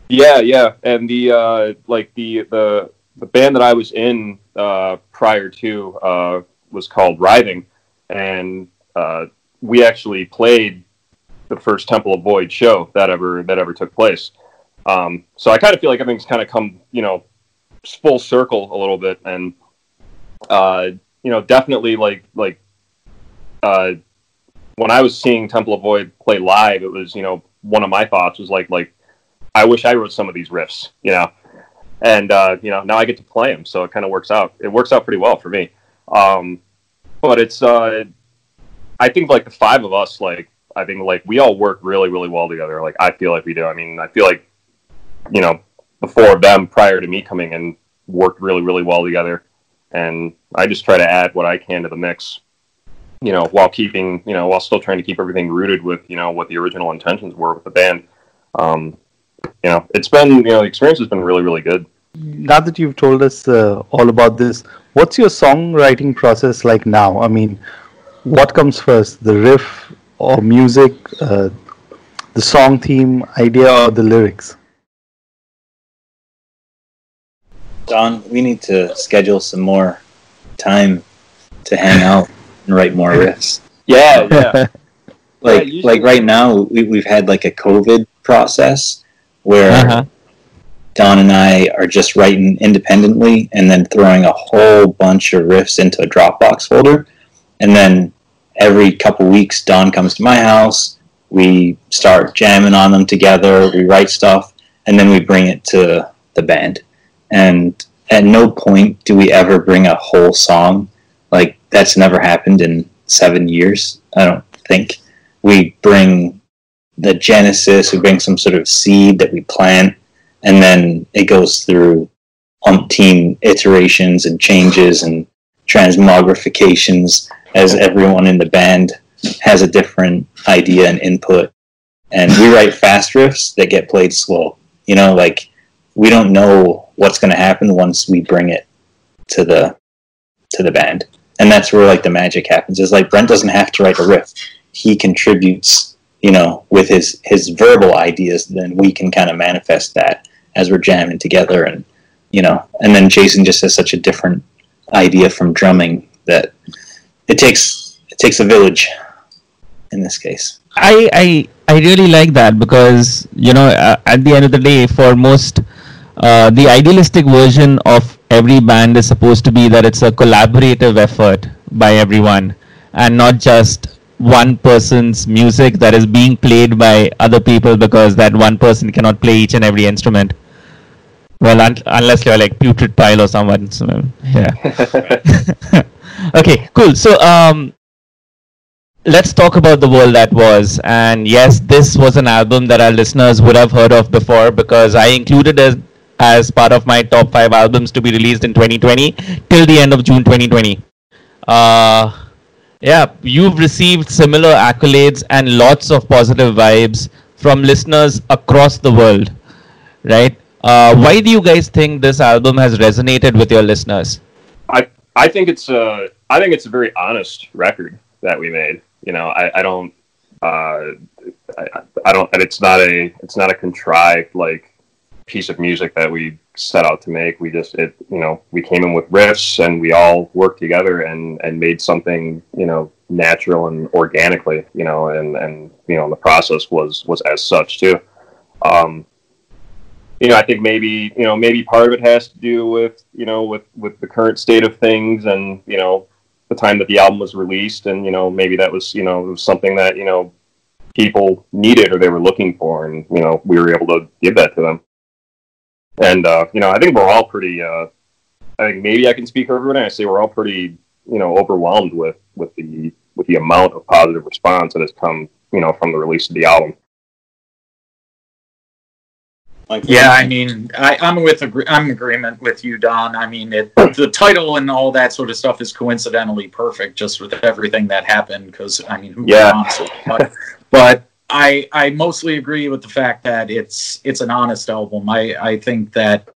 Yeah, 0.08 0.40
yeah, 0.40 0.74
and 0.84 1.10
the 1.10 1.32
uh, 1.32 1.74
like 1.88 2.14
the 2.16 2.44
the 2.44 2.92
the 3.18 3.26
band 3.26 3.56
that 3.56 3.62
I 3.62 3.74
was 3.74 3.92
in 3.92 4.40
uh, 4.56 4.98
prior 5.12 5.50
to 5.50 5.98
uh, 6.00 6.42
was 6.72 6.88
called 6.88 7.20
Writhing, 7.20 7.66
and 8.10 8.68
uh, 8.96 9.26
we 9.62 9.84
actually 9.84 10.26
played 10.26 10.84
the 11.50 11.60
first 11.60 11.88
Temple 11.88 12.14
of 12.14 12.24
Void 12.24 12.52
show 12.52 12.90
that 12.94 13.10
ever 13.10 13.44
that 13.44 13.58
ever 13.58 13.74
took 13.74 13.94
place. 13.94 14.32
Um, 14.86 15.24
so 15.38 15.52
I 15.52 15.58
kind 15.58 15.74
of 15.74 15.80
feel 15.80 15.90
like 15.90 16.00
everything's 16.00 16.26
kind 16.26 16.42
of 16.42 16.48
come 16.48 16.80
you 16.92 17.02
know 17.02 17.24
full 18.02 18.20
circle 18.20 18.76
a 18.76 18.78
little 18.78 18.98
bit, 18.98 19.20
and 19.26 19.54
uh, 20.50 20.90
you 21.24 21.32
know 21.32 21.42
definitely 21.42 21.96
like 21.96 22.24
like 22.36 22.60
uh, 23.62 23.94
when 24.76 24.92
I 24.92 25.02
was 25.02 25.20
seeing 25.20 25.48
Temple 25.48 25.74
of 25.74 25.82
Void 25.82 26.12
play 26.20 26.40
live, 26.40 26.84
it 26.84 26.92
was 26.92 27.16
you 27.16 27.22
know 27.22 27.44
one 27.62 27.84
of 27.84 27.90
my 27.90 28.06
thoughts 28.06 28.40
was 28.40 28.50
like 28.50 28.70
like 28.70 28.94
I 29.56 29.66
wish 29.66 29.86
I 29.86 29.94
wrote 29.94 30.12
some 30.12 30.28
of 30.28 30.36
these 30.36 30.50
riffs, 30.50 30.90
you 31.02 31.12
know. 31.12 31.32
And 32.04 32.32
uh, 32.32 32.58
you 32.62 32.70
know, 32.70 32.84
now 32.84 32.98
I 32.98 33.06
get 33.06 33.18
to 33.18 33.24
play 33.24 33.54
them, 33.54 33.66
so 33.66 33.84
it 33.84 33.92
kind 33.92 34.06
of 34.06 34.12
works 34.12 34.30
out. 34.30 34.54
It 34.60 34.68
works 34.68 34.92
out 34.92 35.06
pretty 35.06 35.18
well 35.18 35.38
for 35.38 35.50
me. 35.50 35.72
Um, 36.10 36.60
but 37.22 37.40
it's, 37.40 37.64
uh, 37.64 38.04
I 39.00 39.10
think 39.10 39.30
like 39.30 39.46
the 39.46 39.52
five 39.52 39.86
of 39.86 39.94
us, 39.94 40.20
like 40.20 40.50
I 40.76 40.84
think 40.84 41.02
like 41.02 41.24
we 41.26 41.40
all 41.40 41.58
work 41.58 41.80
really, 41.82 42.10
really 42.10 42.28
well 42.28 42.50
together. 42.50 42.82
Like 42.82 42.96
I 43.00 43.12
feel 43.14 43.32
like 43.32 43.46
we 43.46 43.54
do. 43.54 43.66
I 43.66 43.74
mean, 43.74 44.00
I 44.00 44.08
feel 44.08 44.26
like 44.26 44.48
you 45.32 45.42
know 45.42 45.62
the 46.02 46.08
four 46.08 46.36
of 46.36 46.42
them 46.42 46.68
prior 46.68 47.00
to 47.00 47.08
me 47.08 47.22
coming 47.22 47.54
in 47.54 47.78
worked 48.08 48.42
really, 48.42 48.62
really 48.62 48.84
well 48.84 49.04
together. 49.04 49.44
And 49.92 50.34
I 50.56 50.68
just 50.68 50.84
try 50.84 50.98
to 50.98 51.10
add 51.10 51.34
what 51.34 51.46
I 51.46 51.58
can 51.58 51.84
to 51.84 51.90
the 51.90 51.96
mix, 51.96 52.42
you 53.22 53.32
know, 53.32 53.46
while 53.52 53.70
keeping, 53.70 54.24
you 54.26 54.34
know, 54.34 54.48
while 54.48 54.60
still 54.60 54.80
trying 54.80 54.98
to 54.98 55.04
keep 55.04 55.20
everything 55.20 55.50
rooted 55.50 55.82
with, 55.82 56.02
you 56.10 56.16
know, 56.16 56.32
what 56.32 56.50
the 56.50 56.58
original 56.58 56.92
intentions 56.92 57.34
were 57.36 57.54
with 57.54 57.64
the 57.64 57.70
band. 57.70 58.08
Um, 58.56 58.98
you 59.64 59.70
know, 59.70 59.88
it's 59.94 60.10
been, 60.10 60.30
you 60.38 60.44
know, 60.44 60.60
the 60.60 60.66
experience 60.66 61.00
has 61.00 61.08
been 61.08 61.22
really, 61.22 61.44
really 61.44 61.62
good. 61.62 61.86
Now 62.16 62.60
that 62.60 62.78
you've 62.78 62.96
told 62.96 63.22
us 63.24 63.48
uh, 63.48 63.82
all 63.92 64.10
about 64.10 64.38
this, 64.38 64.64
what's 64.94 65.18
your 65.18 65.30
songwriting 65.30 66.16
process 66.16 66.64
like 66.64 66.86
now? 66.86 67.20
I 67.20 67.28
mean, 67.28 67.60
what 68.24 68.54
comes 68.54 68.80
first, 68.80 69.24
the 69.24 69.36
riff 69.36 69.92
or 70.20 70.42
music, 70.42 70.94
uh, 71.22 71.50
the 72.34 72.42
song 72.42 72.80
theme 72.80 73.24
idea, 73.38 73.72
or 73.72 73.92
the 73.92 74.04
lyrics? 74.04 74.58
Don, 77.86 78.28
we 78.30 78.42
need 78.42 78.62
to 78.64 78.96
schedule 78.96 79.40
some 79.40 79.60
more 79.60 80.00
time 80.58 81.04
to 81.66 81.76
hang 81.76 82.02
out 82.02 82.30
and 82.66 82.76
write 82.76 82.96
more 82.96 83.12
riffs. 83.12 83.60
Yeah, 83.86 84.28
yeah. 84.32 84.68
Like, 85.42 85.66
usually- 85.66 85.82
like 85.82 86.02
right 86.04 86.24
now, 86.24 86.62
we, 86.72 86.84
we've 86.84 87.06
had 87.06 87.28
like 87.28 87.44
a 87.44 87.52
COVID 87.52 88.08
process 88.24 89.04
where 89.42 89.86
Uh-huh. 89.86 90.06
Don 90.94 91.20
and 91.20 91.32
I 91.32 91.70
are 91.78 91.88
just 91.88 92.16
writing 92.16 92.58
independently 92.60 93.50
and 93.52 93.70
then 93.70 93.86
throwing 93.86 94.26
a 94.26 94.34
whole 94.34 94.88
bunch 94.88 95.34
of 95.34 95.44
riffs 95.44 95.80
into 95.80 96.02
a 96.02 96.08
Dropbox 96.08 96.68
folder. 96.68 97.08
And 97.60 97.76
then 97.76 98.14
every 98.58 98.92
couple 98.92 99.28
weeks, 99.28 99.64
Don 99.64 99.92
comes 99.92 100.14
to 100.16 100.24
my 100.24 100.36
house. 100.36 101.00
We 101.30 101.78
start 101.90 102.36
jamming 102.36 102.76
on 102.76 102.92
them 102.92 103.06
together. 103.06 103.72
We 103.74 103.86
write 103.86 104.10
stuff, 104.10 104.54
and 104.86 105.00
then 105.00 105.10
we 105.10 105.20
bring 105.20 105.48
it 105.48 105.64
to 105.66 106.12
the 106.36 106.44
band. 106.44 106.82
And 107.32 107.84
at 108.12 108.24
no 108.24 108.52
point 108.52 109.04
do 109.04 109.16
we 109.16 109.32
ever 109.32 109.60
bring 109.60 109.88
a 109.88 109.96
whole 109.96 110.34
song. 110.34 110.90
Like 111.32 111.58
that's 111.72 111.98
never 111.98 112.20
happened 112.20 112.62
in 112.62 112.88
seven 113.08 113.48
years. 113.48 114.02
I 114.16 114.26
don't 114.26 114.46
think 114.68 115.00
we 115.42 115.76
bring 115.82 116.40
the 116.98 117.16
genesis. 117.16 117.92
We 117.92 118.00
bring 118.00 118.20
some 118.20 118.38
sort 118.38 118.56
of 118.56 118.68
seed 118.68 119.18
that 119.20 119.34
we 119.34 119.42
plant, 119.42 119.96
and 120.44 120.62
then 120.62 121.06
it 121.14 121.26
goes 121.26 121.64
through 121.66 122.10
umpteen 122.66 123.38
iterations 123.42 124.26
and 124.26 124.40
changes 124.40 125.04
and 125.04 125.26
transmogrifications 125.68 127.30
as 127.56 127.76
everyone 127.76 128.28
in 128.28 128.38
the 128.38 128.46
band 128.46 128.94
has 129.42 129.62
a 129.62 129.68
different 129.68 130.28
idea 130.48 130.90
and 130.90 131.00
input. 131.00 131.52
And 132.12 132.32
we 132.34 132.54
write 132.54 132.74
fast 132.74 133.14
riffs 133.14 133.56
that 133.56 133.70
get 133.70 133.90
played 133.90 134.14
slow. 134.14 134.58
You 134.86 134.96
know, 134.96 135.16
like 135.16 135.50
we 135.96 136.10
don't 136.10 136.34
know 136.34 136.90
what's 136.96 137.20
going 137.20 137.32
to 137.32 137.38
happen 137.38 137.74
once 137.74 138.10
we 138.10 138.22
bring 138.22 138.50
it 138.50 138.68
to 139.30 139.46
the 139.46 139.76
to 140.52 140.64
the 140.64 140.72
band. 140.72 141.06
And 141.40 141.50
that's 141.50 141.74
where 141.74 141.88
like 141.88 142.04
the 142.04 142.10
magic 142.10 142.48
happens. 142.48 142.80
Is 142.80 142.92
like 142.92 143.10
Brent 143.10 143.30
doesn't 143.30 143.50
have 143.50 143.72
to 143.74 143.84
write 143.84 144.00
a 144.00 144.08
riff. 144.08 144.34
He 144.74 144.96
contributes, 144.96 145.98
you 146.22 146.32
know, 146.32 146.66
with 146.70 146.90
his 146.90 147.20
his 147.24 147.50
verbal 147.50 147.96
ideas, 147.96 148.46
then 148.46 148.76
we 148.76 148.92
can 148.92 149.10
kind 149.10 149.30
of 149.30 149.38
manifest 149.38 149.94
that 149.96 150.28
as 150.56 150.70
we're 150.70 150.78
jamming 150.78 151.20
together 151.20 151.64
and 151.66 151.84
you 152.32 152.42
know, 152.42 152.68
and 152.82 152.94
then 152.96 153.10
Jason 153.10 153.46
just 153.46 153.62
has 153.62 153.76
such 153.76 153.94
a 153.94 153.98
different 153.98 154.44
idea 154.94 155.30
from 155.30 155.54
drumming 155.54 156.10
that 156.26 156.54
it 157.28 157.38
takes 157.38 158.00
it 158.10 158.18
takes 158.18 158.40
a 158.40 158.46
village 158.46 158.90
in 159.92 160.02
this 160.02 160.18
case. 160.18 160.60
I 160.76 161.10
I 161.14 161.48
I 161.68 161.80
really 161.80 162.08
like 162.08 162.34
that 162.34 162.60
because 162.60 163.28
you 163.36 163.54
know 163.54 163.68
uh, 163.68 163.98
at 164.08 164.24
the 164.24 164.34
end 164.36 164.46
of 164.46 164.52
the 164.52 164.60
day, 164.60 164.88
for 164.88 165.16
most, 165.16 165.62
uh, 166.18 166.50
the 166.50 166.68
idealistic 166.68 167.26
version 167.26 167.80
of 167.86 168.18
every 168.32 168.60
band 168.60 168.98
is 168.98 169.08
supposed 169.08 169.46
to 169.46 169.52
be 169.52 169.68
that 169.70 169.86
it's 169.86 170.02
a 170.02 170.12
collaborative 170.12 170.98
effort 170.98 171.48
by 171.72 171.94
everyone 171.94 172.56
and 172.94 173.16
not 173.16 173.38
just 173.38 174.00
one 174.18 174.58
person's 174.58 175.28
music 175.28 175.76
that 175.76 175.94
is 175.94 176.06
being 176.06 176.36
played 176.38 176.78
by 176.78 177.12
other 177.20 177.40
people 177.40 177.76
because 177.78 178.16
that 178.16 178.34
one 178.34 178.58
person 178.58 178.92
cannot 178.92 179.20
play 179.22 179.36
each 179.36 179.54
and 179.54 179.64
every 179.64 179.86
instrument. 179.86 180.34
Well, 181.40 181.60
un- 181.62 181.78
unless 181.86 182.26
you're 182.26 182.38
like 182.38 182.58
Putrid 182.60 182.96
Pile 182.96 183.22
or 183.22 183.28
someone. 183.28 183.70
So, 183.72 183.86
yeah. 184.24 184.50
okay, 186.36 186.70
cool. 186.74 186.96
So, 186.96 187.20
um, 187.20 187.74
let's 189.06 189.34
talk 189.34 189.56
about 189.56 189.80
the 189.80 189.90
world 189.90 190.16
that 190.16 190.32
was. 190.32 190.80
And 190.84 191.28
yes, 191.28 191.60
this 191.60 191.98
was 191.98 192.18
an 192.18 192.28
album 192.28 192.68
that 192.68 192.82
our 192.82 192.92
listeners 192.92 193.42
would 193.42 193.56
have 193.56 193.72
heard 193.72 193.92
of 193.92 194.12
before 194.12 194.52
because 194.52 194.96
I 194.96 195.08
included 195.08 195.60
it 195.60 195.80
as 196.20 196.52
part 196.52 196.72
of 196.72 196.86
my 196.86 197.02
top 197.04 197.32
five 197.32 197.52
albums 197.54 197.92
to 197.92 198.02
be 198.02 198.12
released 198.12 198.44
in 198.44 198.54
2020 198.54 199.12
till 199.50 199.66
the 199.66 199.80
end 199.80 199.94
of 199.94 200.04
June 200.04 200.24
2020. 200.24 200.80
Uh, 201.48 202.12
yeah, 202.82 203.12
you've 203.22 203.58
received 203.60 204.10
similar 204.10 204.54
accolades 204.54 205.24
and 205.30 205.58
lots 205.58 205.92
of 205.92 206.08
positive 206.08 206.56
vibes 206.56 207.10
from 207.36 207.62
listeners 207.64 208.22
across 208.30 208.78
the 208.78 208.92
world, 208.92 209.32
right? 210.04 210.38
Uh, 210.64 210.96
why 210.96 211.20
do 211.20 211.30
you 211.30 211.42
guys 211.42 211.68
think 211.68 212.02
this 212.02 212.22
album 212.22 212.58
has 212.58 212.78
resonated 212.78 213.38
with 213.38 213.52
your 213.52 213.62
listeners? 213.62 214.22
I 214.70 214.88
I 215.16 215.28
think 215.28 215.50
it's 215.50 215.68
a 215.70 216.10
I 216.30 216.40
think 216.40 216.54
it's 216.54 216.66
a 216.66 216.70
very 216.70 216.96
honest 216.96 217.50
record 217.54 218.00
that 218.22 218.40
we 218.40 218.50
made. 218.50 218.82
You 219.06 219.12
know, 219.12 219.28
I, 219.28 219.60
I 219.60 219.62
don't 219.62 219.94
uh, 220.42 220.96
I, 221.58 221.82
I 222.06 222.14
don't 222.14 222.30
it's 222.34 222.62
not 222.62 222.80
a 222.80 223.14
it's 223.22 223.36
not 223.36 223.52
a 223.52 223.54
contrived 223.54 224.36
like 224.36 224.74
piece 225.26 225.50
of 225.50 225.60
music 225.60 225.94
that 225.96 226.10
we 226.10 226.40
set 226.56 226.86
out 226.86 227.02
to 227.02 227.10
make. 227.10 227.42
We 227.42 227.52
just 227.52 227.76
it 227.76 227.94
you 228.10 228.20
know 228.20 228.42
we 228.52 228.62
came 228.62 228.84
in 228.86 228.94
with 228.94 229.10
riffs 229.12 229.64
and 229.64 229.82
we 229.82 229.92
all 229.92 230.32
worked 230.34 230.60
together 230.60 231.02
and 231.02 231.42
and 231.44 231.60
made 231.60 231.82
something 231.82 232.42
you 232.56 232.66
know 232.66 232.90
natural 233.10 233.68
and 233.68 233.90
organically. 233.90 234.64
You 234.74 234.86
know, 234.86 235.10
and 235.10 235.36
and 235.36 235.72
you 235.88 235.98
know 235.98 236.10
the 236.10 236.16
process 236.16 236.72
was 236.72 237.06
was 237.06 237.20
as 237.22 237.44
such 237.44 237.80
too. 237.82 238.00
Um, 238.62 239.06
you 240.24 240.30
know, 240.30 240.38
I 240.38 240.46
think 240.46 240.62
maybe 240.62 241.14
you 241.18 241.24
know 241.24 241.36
maybe 241.36 241.64
part 241.64 241.88
of 241.88 241.94
it 241.94 242.00
has 242.00 242.30
to 242.30 242.40
do 242.40 242.66
with 242.66 243.04
you 243.14 243.26
know 243.26 243.44
with 243.44 243.64
with 243.76 244.00
the 244.00 244.08
current 244.08 244.40
state 244.40 244.66
of 244.66 244.78
things 244.78 245.26
and 245.26 245.62
you 245.66 245.76
know 245.76 246.08
the 246.48 246.56
time 246.56 246.80
that 246.80 246.88
the 246.88 246.98
album 246.98 247.20
was 247.20 247.36
released 247.36 247.88
and 247.88 248.06
you 248.06 248.12
know 248.12 248.30
maybe 248.30 248.56
that 248.56 248.72
was 248.72 248.96
you 248.96 249.04
know 249.04 249.22
was 249.22 249.44
something 249.44 249.76
that 249.76 249.98
you 249.98 250.06
know 250.06 250.32
people 250.96 251.46
needed 251.52 251.94
or 251.94 252.00
they 252.00 252.08
were 252.08 252.22
looking 252.22 252.58
for 252.58 252.86
and 252.86 253.06
you 253.12 253.22
know 253.22 253.42
we 253.44 253.60
were 253.60 253.76
able 253.76 253.86
to 253.86 254.08
give 254.22 254.34
that 254.34 254.56
to 254.56 254.62
them 254.62 254.80
and 255.98 256.26
uh, 256.26 256.46
you 256.54 256.62
know 256.62 256.70
I 256.70 256.80
think 256.80 256.96
we're 256.96 257.04
all 257.04 257.26
pretty 257.26 257.62
uh, 257.62 257.88
I 258.60 258.72
think 258.72 258.82
maybe 258.82 259.10
I 259.10 259.14
can 259.14 259.28
speak 259.28 259.48
for 259.48 259.58
everyone 259.58 259.76
I 259.76 259.90
say 259.90 260.06
we're 260.06 260.22
all 260.22 260.30
pretty 260.30 260.78
you 261.06 261.20
know 261.20 261.38
overwhelmed 261.38 261.94
with 261.94 262.16
with 262.36 262.56
the 262.56 262.94
with 263.18 263.28
the 263.28 263.36
amount 263.36 263.74
of 263.74 263.86
positive 263.88 264.26
response 264.26 264.74
that 264.74 264.80
has 264.80 264.94
come 264.94 265.28
you 265.52 265.60
know 265.60 265.74
from 265.74 265.92
the 265.92 265.98
release 265.98 266.30
of 266.30 266.36
the 266.36 266.46
album 266.46 266.76
like, 269.70 269.84
yeah, 269.88 270.10
um, 270.10 270.12
I 270.12 270.28
mean, 270.28 270.70
I, 270.78 270.98
am 271.02 271.24
with 271.24 271.42
agree- 271.42 271.66
I'm 271.68 271.86
in 271.86 271.92
agreement 271.92 272.42
with 272.42 272.64
you, 272.64 272.78
Don. 272.78 273.16
I 273.16 273.28
mean, 273.28 273.54
it, 273.54 273.74
the 273.76 274.10
title 274.14 274.58
and 274.58 274.70
all 274.70 274.92
that 274.92 275.14
sort 275.14 275.30
of 275.30 275.36
stuff 275.36 275.62
is 275.62 275.72
coincidentally 275.72 276.48
perfect, 276.48 276.98
just 276.98 277.22
with 277.22 277.34
everything 277.44 277.88
that 277.88 278.06
happened. 278.06 278.48
Because 278.48 278.82
I 278.90 278.98
mean, 278.98 279.14
who 279.14 279.26
yeah. 279.28 279.64
But, 280.06 280.32
but 280.70 281.04
I 281.30 281.68
I 281.72 281.90
mostly 281.92 282.38
agree 282.38 282.68
with 282.70 282.82
the 282.82 282.90
fact 282.90 283.24
that 283.24 283.50
it's 283.50 284.02
it's 284.04 284.22
an 284.22 284.30
honest 284.30 284.70
album. 284.70 285.10
I 285.10 285.36
I 285.42 285.60
think 285.60 285.94
that 285.94 286.33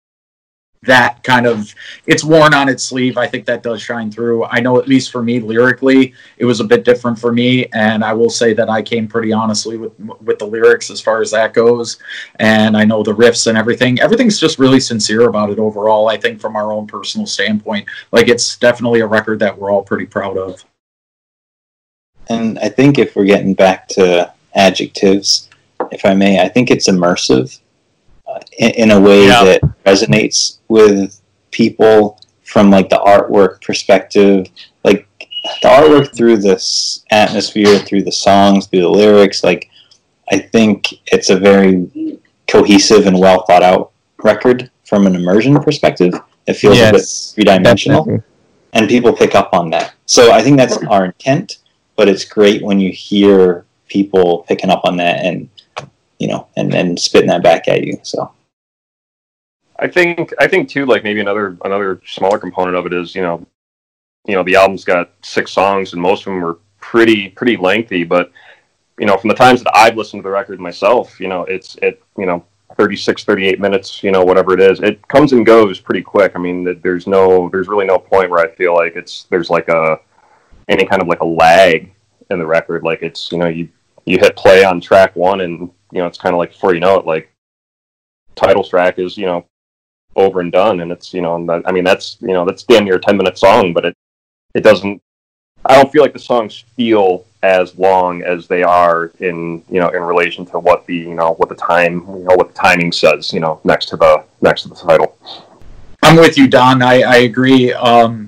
that 0.83 1.23
kind 1.23 1.47
of 1.47 1.75
it's 2.07 2.25
worn 2.25 2.55
on 2.55 2.69
its 2.69 2.85
sleeve. 2.85 3.19
I 3.19 3.27
think 3.27 3.45
that 3.47 3.63
does 3.63 3.83
shine 3.83 4.11
through. 4.11 4.45
I 4.47 4.61
know 4.61 4.79
at 4.79 4.89
least 4.89 5.11
for 5.11 5.23
me 5.23 5.41
lyrically, 5.41 6.15
it 6.39 6.45
was 6.45 6.61
a 6.61 6.65
bit 6.65 6.85
different 6.85 7.19
for 7.19 7.33
me, 7.33 7.67
and 7.67 8.05
I 8.05 8.13
will 8.13 8.31
say 8.31 8.55
that 8.55 8.69
I 8.69 8.83
came 8.83 9.09
pretty 9.09 9.33
honestly 9.33 9.77
with 9.77 9.99
with 9.99 10.39
the 10.39 10.47
lyrics 10.47 10.91
as 10.91 11.01
far 11.01 11.21
as 11.21 11.31
that 11.33 11.55
goes. 11.55 11.99
And 12.37 12.77
I 12.77 12.85
know 12.85 13.03
the 13.03 13.15
riffs 13.15 13.47
and 13.47 13.59
everything. 13.59 14.01
Everything's 14.01 14.39
just 14.39 14.59
really 14.59 14.81
sincere 14.81 15.29
about 15.29 15.51
it 15.51 15.59
overall. 15.59 16.09
I 16.09 16.17
think 16.17 16.41
from 16.41 16.57
our 16.57 16.73
own 16.73 16.87
personal 16.87 17.27
standpoint, 17.27 17.89
like 18.13 18.29
it's 18.29 18.57
definitely 18.57 19.01
a 19.01 19.07
record 19.07 19.39
that 19.41 19.57
we're 19.57 19.71
all 19.71 19.83
pretty 19.83 20.07
proud 20.07 20.39
of. 20.39 20.65
And 22.29 22.59
I 22.59 22.69
think 22.69 22.99
if 22.99 23.15
we're 23.15 23.25
getting 23.25 23.55
back 23.55 23.87
to 23.89 24.33
adjectives, 24.55 25.49
if 25.93 26.05
I 26.05 26.15
may, 26.15 26.41
I 26.41 26.49
think 26.49 26.71
it's 26.71 26.89
immersive 26.89 27.61
in, 28.59 28.71
in 28.71 28.91
a 28.91 29.01
way 29.01 29.27
yeah. 29.27 29.45
that 29.45 29.63
resonates 29.85 30.59
with 30.69 31.21
people 31.51 32.21
from 32.45 32.71
like 32.71 32.89
the 32.89 32.99
artwork 32.99 33.63
perspective. 33.63 34.47
Like 34.85 35.09
the 35.63 35.69
artwork 35.69 36.17
through 36.17 36.39
this 36.39 37.05
atmosphere 37.11 37.79
through 37.79 38.03
the 38.03 38.13
songs 38.13 38.67
through 38.67 38.81
the 38.81 38.89
lyrics 38.89 39.45
like 39.45 39.71
i 40.33 40.39
think 40.39 40.93
it's 41.13 41.31
a 41.31 41.39
very 41.39 42.19
cohesive 42.49 43.07
and 43.07 43.19
well 43.19 43.45
thought 43.47 43.63
out 43.63 43.93
record 44.23 44.71
from 44.85 45.07
an 45.07 45.15
immersion 45.17 45.59
perspective. 45.61 46.15
It 46.47 46.55
feels 46.55 46.77
yes, 46.77 46.91
a 46.91 46.93
bit 46.93 47.35
three-dimensional. 47.47 48.05
Definitely. 48.05 48.25
and 48.73 48.89
people 48.89 49.13
pick 49.13 49.35
up 49.35 49.51
on 49.53 49.71
that. 49.71 49.95
So 50.07 50.33
i 50.33 50.43
think 50.43 50.57
that's 50.57 50.79
our 50.85 51.07
intent 51.07 51.59
but 51.97 52.09
it's 52.09 52.25
great 52.25 52.63
when 52.63 52.79
you 52.79 52.93
hear 52.93 53.65
people 53.89 54.45
picking 54.49 54.71
up 54.71 54.83
on 54.85 54.97
that 54.99 55.25
and 55.25 55.49
you 56.19 56.29
know, 56.29 56.49
and 56.57 56.73
then 56.73 56.97
spitting 56.97 57.29
that 57.29 57.43
back 57.43 57.69
at 57.69 57.85
you. 57.85 57.99
So 58.03 58.33
I 59.79 59.89
think 59.89 60.33
I 60.39 60.49
think 60.49 60.69
too, 60.69 60.87
like 60.87 61.05
maybe 61.05 61.21
another 61.21 61.57
another 61.65 62.01
smaller 62.07 62.39
component 62.39 62.77
of 62.77 62.87
it 62.87 62.93
is, 62.93 63.15
you 63.15 63.23
know, 63.23 63.47
you 64.27 64.35
know, 64.35 64.43
the 64.43 64.57
album's 64.57 64.85
got 64.85 65.13
six 65.23 65.53
songs 65.53 65.93
and 65.93 66.01
most 66.01 66.21
of 66.21 66.33
them 66.33 66.45
are 66.45 66.59
pretty 66.81 67.29
pretty 67.31 67.57
lengthy, 67.57 68.05
but 68.05 68.33
you 68.99 69.07
know, 69.07 69.19
from 69.19 69.29
the 69.29 69.35
times 69.35 69.63
that 69.63 69.77
I've 69.77 69.97
listened 69.97 70.23
to 70.23 70.27
the 70.27 70.33
record 70.33 70.61
myself, 70.61 71.21
you 71.21 71.29
know, 71.29 71.45
it's 71.45 71.77
it 71.83 72.03
you 72.17 72.27
know, 72.27 72.45
36 72.77 73.25
38 73.25 73.61
minutes, 73.61 74.03
you 74.03 74.11
know, 74.11 74.25
whatever 74.25 74.55
it 74.55 74.61
is. 74.61 74.81
It 74.81 75.07
comes 75.09 75.33
and 75.33 75.45
goes 75.45 75.79
pretty 75.79 76.03
quick. 76.03 76.33
I 76.35 76.39
mean, 76.39 76.81
there's 76.83 77.07
no 77.07 77.49
there's 77.51 77.69
really 77.69 77.87
no 77.87 77.99
point 77.99 78.31
where 78.31 78.41
I 78.41 78.55
feel 78.55 78.75
like 78.75 78.97
it's 78.97 79.25
there's 79.25 79.51
like 79.51 79.69
a 79.69 79.99
any 80.69 80.87
kind 80.87 81.03
of 81.03 81.09
like 81.09 81.21
a 81.21 81.27
lag 81.27 81.93
in 82.31 82.39
the 82.39 82.47
record 82.47 82.83
like 82.83 83.03
it's, 83.03 83.31
you 83.31 83.39
know, 83.39 83.47
you 83.47 83.69
you 84.07 84.19
hit 84.19 84.37
play 84.37 84.65
on 84.65 84.81
track 84.81 85.15
1 85.15 85.41
and 85.43 85.71
you 85.93 85.99
know, 86.01 86.07
it's 86.07 86.19
kind 86.19 86.35
of 86.35 86.39
like 86.39 86.53
before 86.53 86.75
you 86.75 86.81
know 86.81 86.99
it, 86.99 87.07
like 87.07 87.31
title 88.35 88.65
track 88.65 88.99
is, 88.99 89.17
you 89.17 89.27
know, 89.27 89.47
over 90.15 90.41
and 90.41 90.51
done. 90.51 90.81
And 90.81 90.91
it's, 90.91 91.13
you 91.13 91.21
know, 91.21 91.37
and 91.37 91.51
I 91.67 91.73
mean, 91.73 91.85
that's, 91.85 92.17
you 92.21 92.33
know, 92.33 92.45
that's 92.45 92.63
damn 92.63 92.85
near 92.85 92.97
a 92.97 93.01
10 93.01 93.17
minute 93.17 93.39
song, 93.39 93.73
but 93.73 93.85
it, 93.85 93.97
it 94.55 94.63
doesn't, 94.63 95.03
I 95.65 95.75
don't 95.75 95.93
feel 95.93 96.03
like 96.03 96.13
the 96.13 96.19
songs 96.19 96.65
feel 96.77 97.27
as 97.47 97.79
long 97.79 98.23
as 98.23 98.49
they 98.49 98.63
are 98.63 99.13
in 99.21 99.63
you 99.71 99.79
know 99.81 99.89
in 99.91 100.03
relation 100.03 100.45
to 100.45 100.59
what 100.59 100.85
the 100.87 100.97
you 100.97 101.15
know 101.15 101.35
what 101.35 101.49
the 101.49 101.55
time 101.55 102.01
you 102.09 102.25
know 102.25 102.35
what 102.35 102.49
the 102.49 102.55
timing 102.55 102.91
says 102.91 103.33
you 103.33 103.39
know 103.39 103.61
next 103.63 103.87
to 103.87 103.97
the 103.97 104.25
next 104.41 104.63
to 104.63 104.69
the 104.69 104.75
title. 104.75 105.17
I'm 106.03 106.17
with 106.17 106.39
you, 106.39 106.47
Don. 106.47 106.83
I, 106.83 107.03
I 107.03 107.17
agree. 107.19 107.73
Um, 107.73 108.26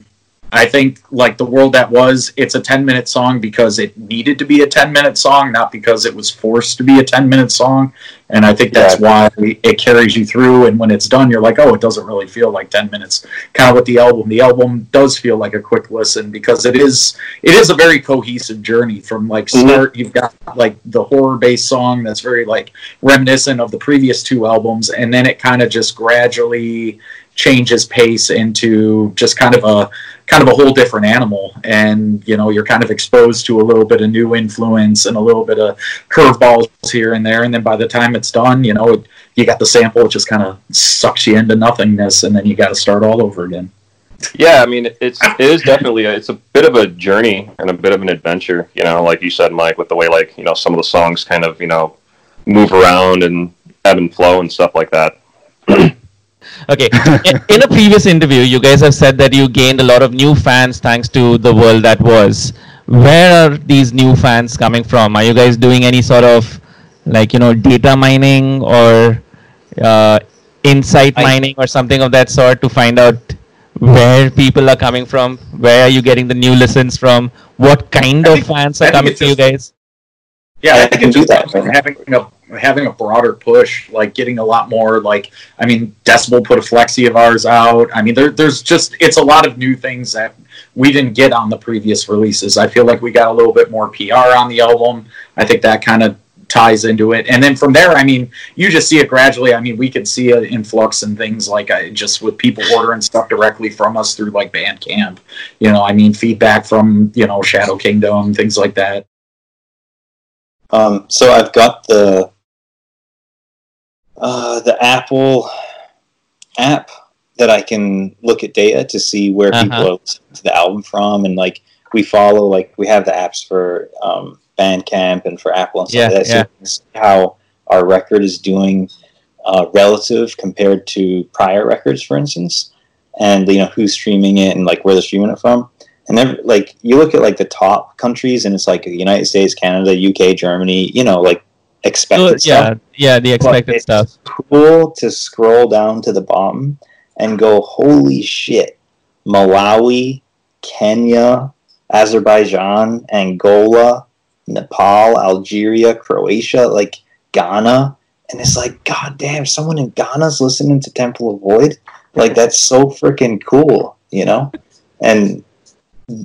I 0.50 0.64
think 0.64 1.00
like 1.10 1.36
the 1.36 1.44
world 1.44 1.74
that 1.74 1.90
was, 1.90 2.32
it's 2.36 2.54
a 2.54 2.60
10 2.60 2.84
minute 2.84 3.06
song 3.06 3.38
because 3.38 3.78
it 3.78 3.96
needed 3.98 4.38
to 4.38 4.46
be 4.46 4.62
a 4.62 4.66
10 4.66 4.92
minute 4.92 5.18
song, 5.18 5.52
not 5.52 5.70
because 5.70 6.06
it 6.06 6.14
was 6.14 6.30
forced 6.30 6.78
to 6.78 6.84
be 6.84 6.98
a 7.00 7.04
10 7.04 7.28
minute 7.28 7.52
song. 7.52 7.92
And 8.30 8.46
I 8.46 8.54
think 8.54 8.72
that's 8.72 8.98
Yeah. 8.98 9.28
why 9.36 9.56
it 9.62 9.78
carries 9.78 10.16
you 10.16 10.24
through. 10.24 10.66
And 10.66 10.78
when 10.78 10.90
it's 10.90 11.06
done, 11.06 11.30
you're 11.30 11.40
like, 11.42 11.58
oh, 11.58 11.74
it 11.74 11.80
doesn't 11.82 12.06
really 12.06 12.26
feel 12.26 12.50
like 12.50 12.70
10 12.70 12.88
minutes. 12.90 13.26
Kind 13.52 13.70
of 13.70 13.76
with 13.76 13.84
the 13.84 13.98
album. 13.98 14.28
The 14.28 14.40
album 14.40 14.86
does 14.90 15.18
feel 15.18 15.36
like 15.36 15.52
a 15.54 15.60
quick 15.60 15.90
listen 15.90 16.30
because 16.30 16.64
it 16.64 16.76
is 16.76 17.14
it 17.42 17.54
is 17.54 17.68
a 17.68 17.74
very 17.74 18.00
cohesive 18.00 18.62
journey 18.62 19.00
from 19.00 19.28
like 19.28 19.46
Mhm. 19.46 19.60
start. 19.68 19.96
You've 19.96 20.12
got 20.14 20.34
like 20.56 20.76
the 20.86 21.04
horror 21.04 21.36
based 21.36 21.66
song 21.68 22.02
that's 22.02 22.20
very 22.20 22.46
like 22.46 22.72
reminiscent 23.02 23.60
of 23.60 23.70
the 23.70 23.78
previous 23.78 24.22
two 24.22 24.46
albums, 24.46 24.88
and 24.88 25.12
then 25.12 25.26
it 25.26 25.38
kind 25.38 25.60
of 25.62 25.68
just 25.68 25.94
gradually 25.94 26.98
changes 27.34 27.84
pace 27.86 28.30
into 28.30 29.12
just 29.14 29.38
kind 29.38 29.54
of 29.54 29.62
a 29.62 29.88
kind 30.28 30.42
of 30.42 30.48
a 30.48 30.54
whole 30.54 30.72
different 30.72 31.06
animal 31.06 31.54
and 31.64 32.26
you 32.28 32.36
know 32.36 32.50
you're 32.50 32.64
kind 32.64 32.84
of 32.84 32.90
exposed 32.90 33.46
to 33.46 33.60
a 33.60 33.64
little 33.64 33.84
bit 33.84 34.02
of 34.02 34.10
new 34.10 34.36
influence 34.36 35.06
and 35.06 35.16
a 35.16 35.20
little 35.20 35.44
bit 35.44 35.58
of 35.58 35.78
curveballs 36.10 36.68
here 36.92 37.14
and 37.14 37.24
there 37.24 37.44
and 37.44 37.52
then 37.52 37.62
by 37.62 37.76
the 37.76 37.88
time 37.88 38.14
it's 38.14 38.30
done 38.30 38.62
you 38.62 38.74
know 38.74 39.02
you 39.34 39.46
got 39.46 39.58
the 39.58 39.66
sample 39.66 40.04
it 40.04 40.10
just 40.10 40.28
kind 40.28 40.42
of 40.42 40.58
sucks 40.70 41.26
you 41.26 41.36
into 41.36 41.56
nothingness 41.56 42.24
and 42.24 42.36
then 42.36 42.44
you 42.44 42.54
got 42.54 42.68
to 42.68 42.74
start 42.74 43.02
all 43.02 43.22
over 43.22 43.44
again 43.44 43.70
Yeah, 44.34 44.64
I 44.64 44.66
mean, 44.66 44.88
it's 45.00 45.20
it 45.22 45.40
is 45.54 45.62
definitely 45.62 46.04
a, 46.04 46.12
it's 46.12 46.28
a 46.28 46.34
bit 46.34 46.64
of 46.64 46.74
a 46.74 46.88
journey 46.88 47.50
and 47.60 47.70
a 47.70 47.72
bit 47.72 47.92
of 47.92 48.02
an 48.02 48.08
adventure. 48.08 48.68
You 48.74 48.82
know, 48.82 49.00
like 49.00 49.22
you 49.22 49.30
said, 49.30 49.52
Mike, 49.52 49.78
with 49.78 49.88
the 49.88 49.94
way 49.94 50.08
like 50.08 50.36
you 50.36 50.42
know 50.42 50.54
some 50.54 50.72
of 50.72 50.76
the 50.76 50.82
songs 50.82 51.24
kind 51.24 51.44
of 51.44 51.60
you 51.60 51.68
know 51.68 51.96
move 52.44 52.72
around 52.72 53.22
and 53.22 53.54
ebb 53.84 53.98
and 53.98 54.12
flow 54.12 54.40
and 54.40 54.52
stuff 54.52 54.74
like 54.74 54.90
that. 54.90 55.20
Okay. 56.68 56.88
In- 57.24 57.40
In 57.48 57.62
a 57.62 57.68
previous 57.68 58.06
interview, 58.06 58.40
you 58.42 58.60
guys 58.60 58.80
have 58.80 58.94
said 58.94 59.16
that 59.18 59.32
you 59.32 59.48
gained 59.48 59.80
a 59.80 59.84
lot 59.84 60.02
of 60.02 60.12
new 60.12 60.34
fans 60.34 60.78
thanks 60.80 61.08
to 61.10 61.38
the 61.38 61.54
world 61.54 61.82
that 61.84 62.00
was. 62.00 62.52
Where 62.86 63.32
are 63.52 63.56
these 63.56 63.92
new 63.92 64.14
fans 64.16 64.56
coming 64.56 64.84
from? 64.84 65.16
Are 65.16 65.24
you 65.24 65.34
guys 65.34 65.56
doing 65.56 65.84
any 65.84 66.02
sort 66.02 66.24
of 66.24 66.60
like 67.06 67.32
you 67.32 67.38
know 67.38 67.54
data 67.54 67.96
mining 67.96 68.62
or 68.62 69.20
uh, 69.82 70.18
insight 70.62 71.18
mining 71.20 71.54
or 71.58 71.66
something 71.66 72.02
of 72.02 72.12
that 72.12 72.28
sort 72.30 72.60
to 72.62 72.68
find 72.68 72.98
out 72.98 73.16
where 73.78 74.30
people 74.30 74.68
are 74.70 74.76
coming 74.76 75.06
from? 75.06 75.38
Where 75.56 75.84
are 75.84 75.88
you 75.88 76.02
getting 76.02 76.28
the 76.28 76.34
new 76.34 76.54
listens 76.54 76.96
from? 76.96 77.30
What 77.56 77.90
kind 77.90 78.26
I 78.26 78.32
of 78.34 78.42
fans 78.42 78.80
are 78.80 78.88
coming 78.88 79.14
to 79.14 79.24
you 79.26 79.36
guys? 79.36 79.72
Yeah, 80.62 80.88
I 80.90 80.96
can 80.96 81.10
do 81.10 81.24
that 81.26 81.42
comes 81.42 81.52
from 81.52 81.66
right 81.66 81.74
having 81.74 82.14
a 82.14 82.30
having 82.58 82.86
a 82.86 82.92
broader 82.92 83.32
push, 83.34 83.88
like 83.90 84.14
getting 84.14 84.38
a 84.38 84.44
lot 84.44 84.68
more. 84.68 85.00
Like, 85.00 85.30
I 85.58 85.66
mean, 85.66 85.94
Decibel 86.04 86.44
put 86.44 86.58
a 86.58 86.62
flexi 86.62 87.08
of 87.08 87.16
ours 87.16 87.46
out. 87.46 87.88
I 87.94 88.02
mean, 88.02 88.14
there, 88.14 88.30
there's 88.30 88.62
just 88.62 88.96
it's 89.00 89.18
a 89.18 89.22
lot 89.22 89.46
of 89.46 89.58
new 89.58 89.76
things 89.76 90.12
that 90.12 90.34
we 90.74 90.92
didn't 90.92 91.14
get 91.14 91.32
on 91.32 91.50
the 91.50 91.56
previous 91.56 92.08
releases. 92.08 92.56
I 92.56 92.66
feel 92.66 92.84
like 92.84 93.02
we 93.02 93.12
got 93.12 93.28
a 93.28 93.32
little 93.32 93.52
bit 93.52 93.70
more 93.70 93.88
PR 93.88 94.34
on 94.36 94.48
the 94.48 94.60
album. 94.60 95.06
I 95.36 95.44
think 95.44 95.62
that 95.62 95.84
kind 95.84 96.02
of 96.02 96.16
ties 96.48 96.86
into 96.86 97.12
it, 97.12 97.26
and 97.28 97.42
then 97.42 97.54
from 97.54 97.72
there, 97.74 97.90
I 97.90 98.02
mean, 98.02 98.30
you 98.56 98.70
just 98.70 98.88
see 98.88 98.98
it 98.98 99.08
gradually. 99.08 99.52
I 99.54 99.60
mean, 99.60 99.76
we 99.76 99.90
could 99.90 100.08
see 100.08 100.32
an 100.32 100.44
influx 100.44 101.02
and 101.02 101.16
things 101.16 101.46
like 101.46 101.70
I, 101.70 101.90
just 101.90 102.22
with 102.22 102.38
people 102.38 102.64
ordering 102.74 103.02
stuff 103.02 103.28
directly 103.28 103.68
from 103.68 103.96
us 103.96 104.14
through 104.14 104.30
like 104.30 104.52
Bandcamp. 104.52 105.18
You 105.60 105.70
know, 105.70 105.84
I 105.84 105.92
mean, 105.92 106.14
feedback 106.14 106.64
from 106.64 107.12
you 107.14 107.26
know 107.28 107.42
Shadow 107.42 107.76
Kingdom, 107.76 108.34
things 108.34 108.56
like 108.56 108.74
that. 108.74 109.06
Um, 110.70 111.06
so 111.08 111.32
I've 111.32 111.52
got 111.52 111.86
the 111.86 112.30
uh, 114.16 114.60
the 114.60 114.82
Apple 114.84 115.48
app 116.58 116.90
that 117.36 117.50
I 117.50 117.62
can 117.62 118.16
look 118.22 118.42
at 118.42 118.52
data 118.52 118.84
to 118.84 118.98
see 118.98 119.32
where 119.32 119.52
people 119.52 119.72
Uh-huh. 119.72 119.86
are 119.86 119.98
listening 120.00 120.34
to 120.34 120.42
the 120.42 120.56
album 120.56 120.82
from, 120.82 121.24
and 121.24 121.36
like 121.36 121.62
we 121.92 122.02
follow 122.02 122.46
like 122.46 122.74
we 122.76 122.86
have 122.86 123.04
the 123.04 123.12
apps 123.12 123.46
for 123.46 123.88
um, 124.02 124.38
Bandcamp 124.58 125.24
and 125.24 125.40
for 125.40 125.54
Apple 125.54 125.82
and 125.82 125.88
stuff 125.88 125.98
Yeah, 126.00 126.06
like 126.08 126.14
that. 126.18 126.26
So 126.26 126.34
yeah. 126.34 126.42
we 126.42 126.56
can 126.58 126.66
see 126.66 126.82
how 126.96 127.36
our 127.68 127.86
record 127.86 128.24
is 128.24 128.38
doing 128.38 128.90
uh, 129.44 129.66
relative 129.72 130.36
compared 130.36 130.86
to 130.88 131.24
prior 131.32 131.66
records, 131.66 132.02
for 132.02 132.16
instance, 132.18 132.72
and 133.20 133.46
you 133.48 133.58
know 133.58 133.66
who's 133.66 133.92
streaming 133.94 134.38
it 134.38 134.56
and 134.56 134.66
like 134.66 134.84
where 134.84 134.94
they're 134.94 135.02
streaming 135.02 135.30
it 135.30 135.38
from. 135.38 135.70
And 136.08 136.16
then, 136.16 136.38
like, 136.42 136.76
you 136.82 136.96
look 136.96 137.14
at 137.14 137.20
like 137.20 137.36
the 137.36 137.44
top 137.44 137.96
countries, 137.98 138.44
and 138.44 138.54
it's 138.54 138.66
like 138.66 138.84
the 138.84 138.96
United 138.96 139.26
States, 139.26 139.54
Canada, 139.54 139.92
UK, 139.92 140.36
Germany. 140.36 140.90
You 140.92 141.04
know, 141.04 141.20
like 141.20 141.44
expected 141.84 142.44
yeah, 142.44 142.64
stuff. 142.64 142.78
yeah, 142.94 143.20
the 143.20 143.32
expected 143.32 143.74
it's 143.74 143.82
stuff. 143.82 144.18
Cool 144.24 144.90
to 144.92 145.10
scroll 145.10 145.68
down 145.68 146.02
to 146.02 146.12
the 146.12 146.20
bottom 146.20 146.78
and 147.18 147.38
go, 147.38 147.60
holy 147.60 148.22
shit! 148.22 148.78
Malawi, 149.26 150.22
Kenya, 150.62 151.52
Azerbaijan, 151.92 153.04
Angola, 153.12 154.06
Nepal, 154.46 155.20
Algeria, 155.20 155.94
Croatia, 155.94 156.66
like 156.66 156.96
Ghana, 157.32 157.96
and 158.30 158.40
it's 158.40 158.56
like, 158.56 158.84
god 158.84 159.16
damn, 159.18 159.46
someone 159.46 159.78
in 159.78 159.90
Ghana's 159.90 160.40
listening 160.40 160.80
to 160.80 160.90
Temple 160.90 161.34
of 161.34 161.40
Void. 161.40 161.78
Like 162.14 162.34
that's 162.34 162.58
so 162.58 162.86
freaking 162.86 163.42
cool, 163.44 163.96
you 164.10 164.24
know. 164.24 164.52
And 165.00 165.44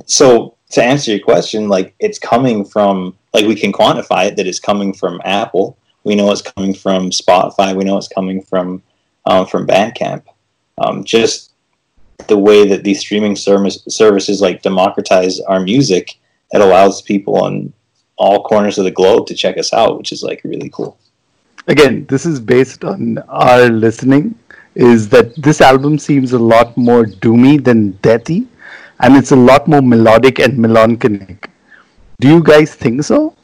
so 0.05 0.57
to 0.71 0.83
answer 0.83 1.11
your 1.11 1.19
question, 1.19 1.67
like 1.67 1.95
it's 1.99 2.19
coming 2.19 2.65
from 2.65 3.17
like 3.33 3.45
we 3.45 3.55
can 3.55 3.71
quantify 3.71 4.27
it 4.27 4.35
that 4.37 4.47
it's 4.47 4.59
coming 4.59 4.93
from 4.93 5.21
Apple. 5.23 5.77
We 6.03 6.15
know 6.15 6.31
it's 6.31 6.41
coming 6.41 6.73
from 6.73 7.09
Spotify. 7.09 7.75
We 7.75 7.83
know 7.83 7.97
it's 7.97 8.07
coming 8.07 8.41
from 8.41 8.81
um, 9.25 9.45
from 9.45 9.67
Bandcamp. 9.67 10.23
Um, 10.77 11.03
just 11.03 11.53
the 12.27 12.37
way 12.37 12.67
that 12.67 12.83
these 12.83 12.99
streaming 12.99 13.35
service, 13.35 13.83
services 13.87 14.41
like 14.41 14.61
democratize 14.61 15.39
our 15.41 15.59
music, 15.59 16.19
it 16.51 16.61
allows 16.61 17.01
people 17.01 17.37
on 17.37 17.73
all 18.15 18.43
corners 18.43 18.77
of 18.77 18.85
the 18.85 18.91
globe 18.91 19.27
to 19.27 19.35
check 19.35 19.57
us 19.57 19.73
out, 19.73 19.97
which 19.97 20.11
is 20.11 20.23
like 20.23 20.41
really 20.43 20.69
cool. 20.69 20.97
again 21.67 22.05
this 22.11 22.25
is 22.25 22.39
based 22.39 22.83
on 22.83 23.17
our 23.29 23.69
listening 23.69 24.35
is 24.75 25.07
that 25.09 25.35
this 25.35 25.61
album 25.61 25.97
seems 25.97 26.33
a 26.33 26.39
lot 26.39 26.75
more 26.75 27.05
doomy 27.05 27.63
than 27.63 27.93
deathy 28.07 28.45
and 29.03 29.17
it's 29.17 29.31
a 29.31 29.35
lot 29.35 29.67
more 29.67 29.81
melodic 29.81 30.39
and 30.39 30.57
melancholic 30.57 31.49
do 32.21 32.27
you 32.27 32.41
guys 32.51 32.73
think 32.73 33.03
so 33.03 33.35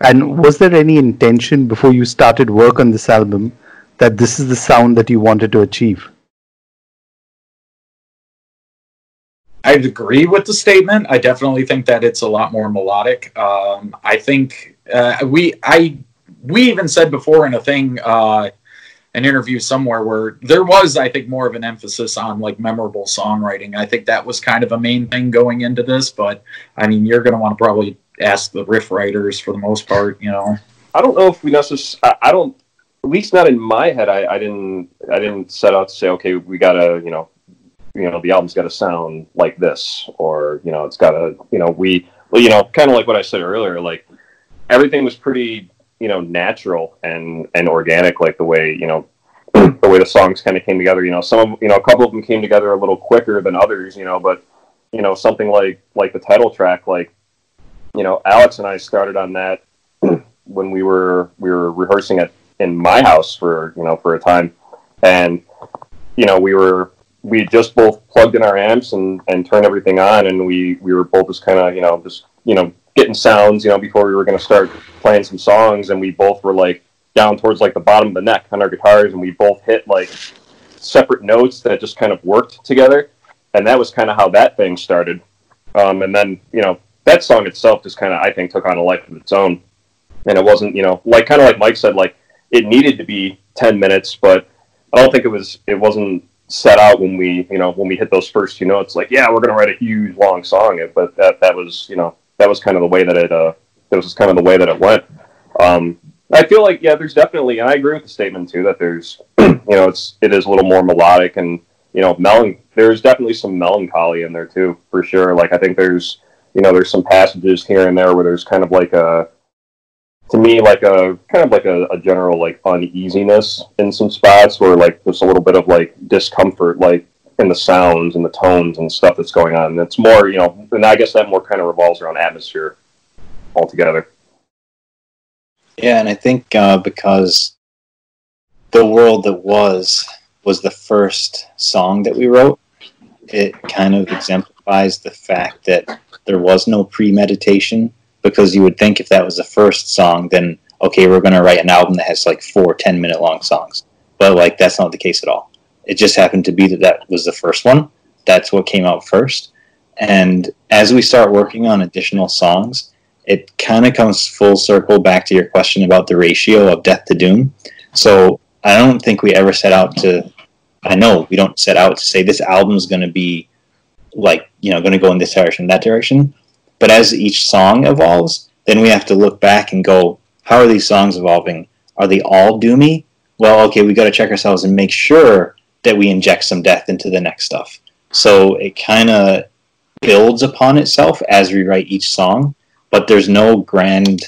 and 0.00 0.38
was 0.38 0.58
there 0.58 0.74
any 0.74 0.96
intention 0.96 1.66
before 1.66 1.92
you 1.92 2.04
started 2.04 2.50
work 2.50 2.80
on 2.80 2.90
this 2.90 3.08
album 3.08 3.52
that 3.98 4.16
this 4.16 4.40
is 4.40 4.48
the 4.48 4.56
sound 4.56 4.98
that 4.98 5.08
you 5.08 5.20
wanted 5.20 5.52
to 5.52 5.60
achieve 5.60 6.10
I'd 9.66 9.86
agree 9.86 10.26
with 10.26 10.44
the 10.44 10.52
statement. 10.52 11.06
I 11.08 11.16
definitely 11.16 11.64
think 11.64 11.86
that 11.86 12.04
it's 12.04 12.20
a 12.20 12.28
lot 12.28 12.52
more 12.52 12.68
melodic. 12.68 13.36
Um, 13.36 13.96
I 14.04 14.18
think 14.18 14.76
uh, 14.92 15.16
we 15.24 15.54
I 15.62 15.96
we 16.42 16.70
even 16.70 16.86
said 16.86 17.10
before 17.10 17.46
in 17.46 17.54
a 17.54 17.60
thing 17.60 17.98
uh, 18.04 18.50
an 19.14 19.24
interview 19.24 19.58
somewhere 19.60 20.02
where 20.02 20.38
there 20.42 20.64
was 20.64 20.96
I 20.96 21.08
think 21.08 21.28
more 21.28 21.46
of 21.46 21.54
an 21.54 21.64
emphasis 21.64 22.16
on 22.16 22.40
like 22.40 22.58
memorable 22.58 23.04
songwriting. 23.04 23.76
I 23.76 23.86
think 23.86 24.06
that 24.06 24.24
was 24.24 24.40
kind 24.40 24.64
of 24.64 24.72
a 24.72 24.78
main 24.78 25.06
thing 25.06 25.30
going 25.30 25.62
into 25.62 25.82
this. 25.82 26.10
But 26.10 26.42
I 26.76 26.86
mean, 26.86 27.06
you're 27.06 27.22
going 27.22 27.32
to 27.32 27.38
want 27.38 27.56
to 27.56 27.64
probably 27.64 27.96
ask 28.20 28.52
the 28.52 28.64
riff 28.64 28.90
writers 28.90 29.38
for 29.38 29.52
the 29.52 29.58
most 29.58 29.86
part. 29.86 30.20
You 30.20 30.32
know, 30.32 30.56
I 30.94 31.00
don't 31.00 31.16
know 31.16 31.28
if 31.28 31.42
we 31.42 31.50
necessarily. 31.50 32.18
I, 32.22 32.32
don't. 32.32 32.56
At 33.04 33.10
least 33.10 33.32
not 33.32 33.46
in 33.46 33.58
my 33.58 33.92
head. 33.92 34.08
I, 34.08 34.26
I 34.26 34.38
didn't. 34.38 34.88
I 35.12 35.18
didn't 35.18 35.52
set 35.52 35.74
out 35.74 35.88
to 35.88 35.94
say, 35.94 36.08
okay, 36.10 36.34
we 36.34 36.58
gotta, 36.58 37.00
you 37.04 37.10
know, 37.10 37.28
you 37.94 38.10
know, 38.10 38.20
the 38.20 38.32
album's 38.32 38.54
got 38.54 38.62
to 38.62 38.70
sound 38.70 39.26
like 39.34 39.58
this, 39.58 40.08
or 40.18 40.60
you 40.64 40.72
know, 40.72 40.84
it's 40.84 40.96
got 40.96 41.12
to, 41.12 41.36
you 41.52 41.58
know, 41.58 41.68
we, 41.68 42.08
well, 42.30 42.42
you 42.42 42.48
know, 42.48 42.64
kind 42.64 42.90
of 42.90 42.96
like 42.96 43.06
what 43.06 43.16
I 43.16 43.22
said 43.22 43.42
earlier. 43.42 43.80
Like 43.80 44.08
everything 44.70 45.04
was 45.04 45.14
pretty, 45.14 45.70
you 46.00 46.08
know, 46.08 46.20
natural 46.20 46.98
and 47.02 47.48
and 47.54 47.68
organic, 47.68 48.20
like 48.20 48.36
the 48.38 48.44
way, 48.44 48.76
you 48.78 48.86
know, 48.86 49.06
the 49.52 49.88
way 49.88 49.98
the 49.98 50.06
songs 50.06 50.40
kind 50.40 50.56
of 50.56 50.64
came 50.64 50.78
together. 50.78 51.04
You 51.04 51.10
know, 51.10 51.20
some 51.20 51.52
of, 51.52 51.62
you 51.62 51.68
know, 51.68 51.76
a 51.76 51.82
couple 51.82 52.04
of 52.04 52.12
them 52.12 52.22
came 52.22 52.42
together 52.42 52.72
a 52.72 52.78
little 52.78 52.96
quicker 52.96 53.40
than 53.40 53.54
others. 53.56 53.96
You 53.96 54.04
know, 54.04 54.18
but 54.18 54.44
you 54.92 55.02
know, 55.02 55.14
something 55.14 55.48
like 55.50 55.82
like 55.94 56.12
the 56.12 56.18
title 56.18 56.50
track, 56.50 56.86
like 56.86 57.14
you 57.96 58.02
know, 58.02 58.20
Alex 58.24 58.58
and 58.58 58.66
I 58.66 58.76
started 58.76 59.16
on 59.16 59.32
that 59.34 59.62
when 60.44 60.70
we 60.70 60.82
were 60.82 61.30
we 61.38 61.50
were 61.50 61.72
rehearsing 61.72 62.18
it 62.18 62.32
in 62.60 62.76
my 62.76 63.02
house 63.02 63.34
for 63.34 63.74
you 63.76 63.84
know 63.84 63.96
for 63.96 64.14
a 64.14 64.20
time, 64.20 64.54
and 65.02 65.42
you 66.16 66.26
know 66.26 66.38
we 66.38 66.54
were 66.54 66.92
we 67.22 67.44
just 67.46 67.74
both 67.74 68.06
plugged 68.08 68.36
in 68.36 68.42
our 68.42 68.56
amps 68.56 68.92
and 68.92 69.20
and 69.28 69.46
turned 69.46 69.64
everything 69.64 69.98
on, 69.98 70.26
and 70.26 70.46
we 70.46 70.74
we 70.76 70.92
were 70.92 71.04
both 71.04 71.26
just 71.26 71.44
kind 71.44 71.58
of 71.58 71.74
you 71.74 71.80
know 71.80 72.00
just 72.02 72.26
you 72.44 72.54
know 72.54 72.72
getting 72.94 73.14
sounds 73.14 73.64
you 73.64 73.70
know 73.70 73.78
before 73.78 74.06
we 74.06 74.14
were 74.14 74.24
going 74.24 74.38
to 74.38 74.44
start 74.44 74.70
playing 75.00 75.24
some 75.24 75.38
songs, 75.38 75.90
and 75.90 76.00
we 76.00 76.10
both 76.10 76.42
were 76.44 76.54
like 76.54 76.82
down 77.14 77.36
towards 77.36 77.60
like 77.60 77.74
the 77.74 77.80
bottom 77.80 78.08
of 78.08 78.14
the 78.14 78.22
neck 78.22 78.46
on 78.52 78.62
our 78.62 78.68
guitars, 78.68 79.12
and 79.12 79.20
we 79.20 79.30
both 79.32 79.62
hit 79.62 79.86
like 79.88 80.10
separate 80.76 81.22
notes 81.22 81.60
that 81.60 81.80
just 81.80 81.96
kind 81.96 82.12
of 82.12 82.22
worked 82.24 82.64
together, 82.64 83.10
and 83.54 83.66
that 83.66 83.78
was 83.78 83.90
kind 83.90 84.10
of 84.10 84.16
how 84.16 84.28
that 84.28 84.56
thing 84.56 84.76
started. 84.76 85.20
Um, 85.74 86.02
and 86.02 86.14
then 86.14 86.40
you 86.52 86.62
know 86.62 86.78
that 87.04 87.22
song 87.24 87.46
itself 87.46 87.82
just 87.82 87.96
kind 87.96 88.12
of 88.12 88.20
I 88.20 88.32
think 88.32 88.50
took 88.50 88.66
on 88.66 88.78
a 88.78 88.82
life 88.82 89.08
of 89.08 89.16
its 89.16 89.32
own, 89.32 89.62
and 90.26 90.38
it 90.38 90.44
wasn't 90.44 90.74
you 90.74 90.82
know 90.82 91.00
like 91.04 91.26
kind 91.26 91.40
of 91.40 91.46
like 91.46 91.58
Mike 91.58 91.76
said 91.76 91.94
like 91.94 92.16
it 92.50 92.66
needed 92.66 92.98
to 92.98 93.04
be 93.04 93.40
ten 93.54 93.78
minutes, 93.78 94.16
but 94.16 94.48
I 94.92 95.00
don't 95.00 95.10
think 95.10 95.24
it 95.24 95.28
was 95.28 95.58
it 95.66 95.74
wasn't 95.74 96.24
set 96.48 96.78
out 96.78 97.00
when 97.00 97.16
we 97.16 97.46
you 97.50 97.58
know 97.58 97.72
when 97.72 97.88
we 97.88 97.96
hit 97.96 98.10
those 98.10 98.28
first 98.28 98.58
two 98.58 98.66
notes 98.66 98.94
like 98.94 99.10
yeah 99.10 99.30
we're 99.30 99.40
gonna 99.40 99.54
write 99.54 99.70
a 99.70 99.78
huge 99.78 100.14
long 100.18 100.44
song 100.44 100.78
but 100.94 101.16
that 101.16 101.40
that 101.40 101.56
was 101.56 101.86
you 101.88 101.96
know 101.96 102.14
that 102.44 102.50
was 102.50 102.60
kind 102.60 102.76
of 102.76 102.82
the 102.82 102.86
way 102.86 103.04
that 103.04 103.16
it 103.16 103.32
uh 103.32 103.54
that 103.88 103.96
was 103.96 104.12
kind 104.12 104.30
of 104.30 104.36
the 104.36 104.42
way 104.42 104.58
that 104.58 104.68
it 104.68 104.78
went. 104.78 105.02
Um 105.60 105.98
I 106.30 106.46
feel 106.46 106.62
like 106.62 106.82
yeah 106.82 106.94
there's 106.94 107.14
definitely 107.14 107.60
and 107.60 107.70
I 107.70 107.74
agree 107.74 107.94
with 107.94 108.02
the 108.02 108.08
statement 108.10 108.50
too 108.50 108.62
that 108.64 108.78
there's 108.78 109.22
you 109.38 109.62
know 109.66 109.88
it's 109.88 110.18
it 110.20 110.34
is 110.34 110.44
a 110.44 110.50
little 110.50 110.68
more 110.68 110.82
melodic 110.82 111.38
and 111.38 111.58
you 111.94 112.02
know 112.02 112.14
melon 112.18 112.58
there's 112.74 113.00
definitely 113.00 113.32
some 113.32 113.58
melancholy 113.58 114.24
in 114.24 114.32
there 114.34 114.44
too 114.46 114.76
for 114.90 115.02
sure. 115.02 115.34
Like 115.34 115.54
I 115.54 115.56
think 115.56 115.78
there's 115.78 116.20
you 116.52 116.60
know 116.60 116.70
there's 116.70 116.90
some 116.90 117.02
passages 117.02 117.64
here 117.64 117.88
and 117.88 117.96
there 117.96 118.14
where 118.14 118.24
there's 118.24 118.44
kind 118.44 118.62
of 118.62 118.70
like 118.70 118.92
a 118.92 119.28
to 120.32 120.36
me 120.36 120.60
like 120.60 120.82
a 120.82 121.18
kind 121.32 121.46
of 121.46 121.50
like 121.50 121.64
a, 121.64 121.84
a, 121.86 121.98
general 121.98 122.38
like 122.38 122.60
uneasiness 122.66 123.62
in 123.78 123.90
some 123.90 124.10
spots 124.10 124.60
where 124.60 124.76
like 124.76 125.02
there's 125.04 125.22
a 125.22 125.24
little 125.24 125.42
bit 125.42 125.56
of 125.56 125.66
like 125.66 125.96
discomfort 126.08 126.78
like 126.78 127.06
in 127.38 127.48
the 127.48 127.54
sounds 127.54 128.16
and 128.16 128.24
the 128.24 128.30
tones 128.30 128.78
and 128.78 128.90
stuff 128.90 129.16
that's 129.16 129.32
going 129.32 129.54
on. 129.56 129.72
And 129.72 129.80
it's 129.80 129.98
more, 129.98 130.28
you 130.28 130.38
know, 130.38 130.68
and 130.72 130.84
I 130.84 130.96
guess 130.96 131.12
that 131.12 131.28
more 131.28 131.40
kind 131.40 131.60
of 131.60 131.66
revolves 131.66 132.00
around 132.00 132.16
atmosphere 132.16 132.76
altogether. 133.54 134.08
Yeah, 135.76 135.98
and 135.98 136.08
I 136.08 136.14
think 136.14 136.54
uh, 136.54 136.78
because 136.78 137.56
the 138.70 138.86
world 138.86 139.24
that 139.24 139.44
was 139.44 140.06
was 140.44 140.60
the 140.60 140.70
first 140.70 141.48
song 141.56 142.02
that 142.02 142.14
we 142.14 142.26
wrote, 142.26 142.60
it 143.28 143.60
kind 143.62 143.94
of 143.94 144.08
exemplifies 144.08 144.98
the 144.98 145.10
fact 145.10 145.64
that 145.64 146.00
there 146.26 146.38
was 146.38 146.68
no 146.68 146.84
premeditation 146.84 147.92
because 148.22 148.54
you 148.54 148.62
would 148.62 148.78
think 148.78 149.00
if 149.00 149.08
that 149.08 149.24
was 149.24 149.36
the 149.36 149.44
first 149.44 149.94
song, 149.94 150.28
then 150.28 150.58
okay, 150.82 151.06
we're 151.06 151.20
going 151.20 151.34
to 151.34 151.42
write 151.42 151.60
an 151.60 151.70
album 151.70 151.94
that 151.94 152.06
has 152.06 152.26
like 152.26 152.42
four 152.42 152.74
10 152.74 153.00
minute 153.00 153.20
long 153.20 153.40
songs. 153.42 153.84
But 154.18 154.34
like 154.34 154.58
that's 154.58 154.78
not 154.78 154.92
the 154.92 154.98
case 154.98 155.22
at 155.22 155.28
all. 155.28 155.50
It 155.86 155.94
just 155.94 156.16
happened 156.16 156.44
to 156.46 156.52
be 156.52 156.66
that 156.68 156.80
that 156.80 157.08
was 157.08 157.24
the 157.24 157.32
first 157.32 157.64
one. 157.64 157.90
That's 158.26 158.52
what 158.52 158.66
came 158.66 158.84
out 158.84 159.06
first. 159.06 159.52
And 159.98 160.50
as 160.70 160.92
we 160.92 161.02
start 161.02 161.32
working 161.32 161.66
on 161.66 161.82
additional 161.82 162.28
songs, 162.28 162.92
it 163.26 163.56
kind 163.58 163.86
of 163.86 163.94
comes 163.94 164.26
full 164.26 164.56
circle 164.56 164.98
back 164.98 165.24
to 165.26 165.34
your 165.34 165.46
question 165.46 165.84
about 165.84 166.06
the 166.06 166.16
ratio 166.16 166.72
of 166.72 166.82
death 166.82 167.04
to 167.06 167.14
doom. 167.14 167.54
So 167.92 168.40
I 168.62 168.76
don't 168.76 169.00
think 169.00 169.22
we 169.22 169.34
ever 169.34 169.52
set 169.52 169.72
out 169.72 169.96
to. 169.98 170.30
I 170.82 170.94
know 170.94 171.26
we 171.30 171.36
don't 171.36 171.58
set 171.58 171.76
out 171.76 171.96
to 171.96 172.04
say 172.04 172.22
this 172.22 172.40
album 172.40 172.76
is 172.76 172.86
going 172.86 173.00
to 173.00 173.08
be 173.08 173.48
like 174.14 174.50
you 174.60 174.70
know 174.70 174.80
going 174.80 174.92
to 174.92 174.98
go 174.98 175.12
in 175.12 175.18
this 175.18 175.34
direction, 175.34 175.66
that 175.68 175.82
direction. 175.82 176.34
But 176.78 176.90
as 176.90 177.14
each 177.14 177.48
song 177.48 177.86
evolves, 177.86 178.50
then 178.66 178.80
we 178.80 178.88
have 178.88 179.06
to 179.06 179.14
look 179.14 179.40
back 179.40 179.72
and 179.72 179.84
go, 179.84 180.18
how 180.42 180.58
are 180.58 180.66
these 180.66 180.86
songs 180.86 181.16
evolving? 181.16 181.68
Are 181.96 182.06
they 182.06 182.20
all 182.22 182.60
doomy? 182.60 183.04
Well, 183.38 183.66
okay, 183.68 183.82
we 183.82 183.94
got 183.94 184.04
to 184.04 184.10
check 184.10 184.30
ourselves 184.30 184.64
and 184.64 184.74
make 184.74 184.90
sure 184.90 185.56
that 185.84 185.96
we 185.96 186.08
inject 186.08 186.44
some 186.44 186.62
death 186.62 186.88
into 186.88 187.10
the 187.10 187.20
next 187.20 187.44
stuff. 187.44 187.78
So 188.10 188.56
it 188.56 188.76
kind 188.76 189.10
of 189.10 189.44
builds 190.00 190.42
upon 190.42 190.78
itself 190.78 191.22
as 191.28 191.52
we 191.52 191.62
write 191.62 191.88
each 191.88 192.10
song, 192.10 192.54
but 192.90 193.06
there's 193.06 193.28
no 193.28 193.58
grand 193.58 194.20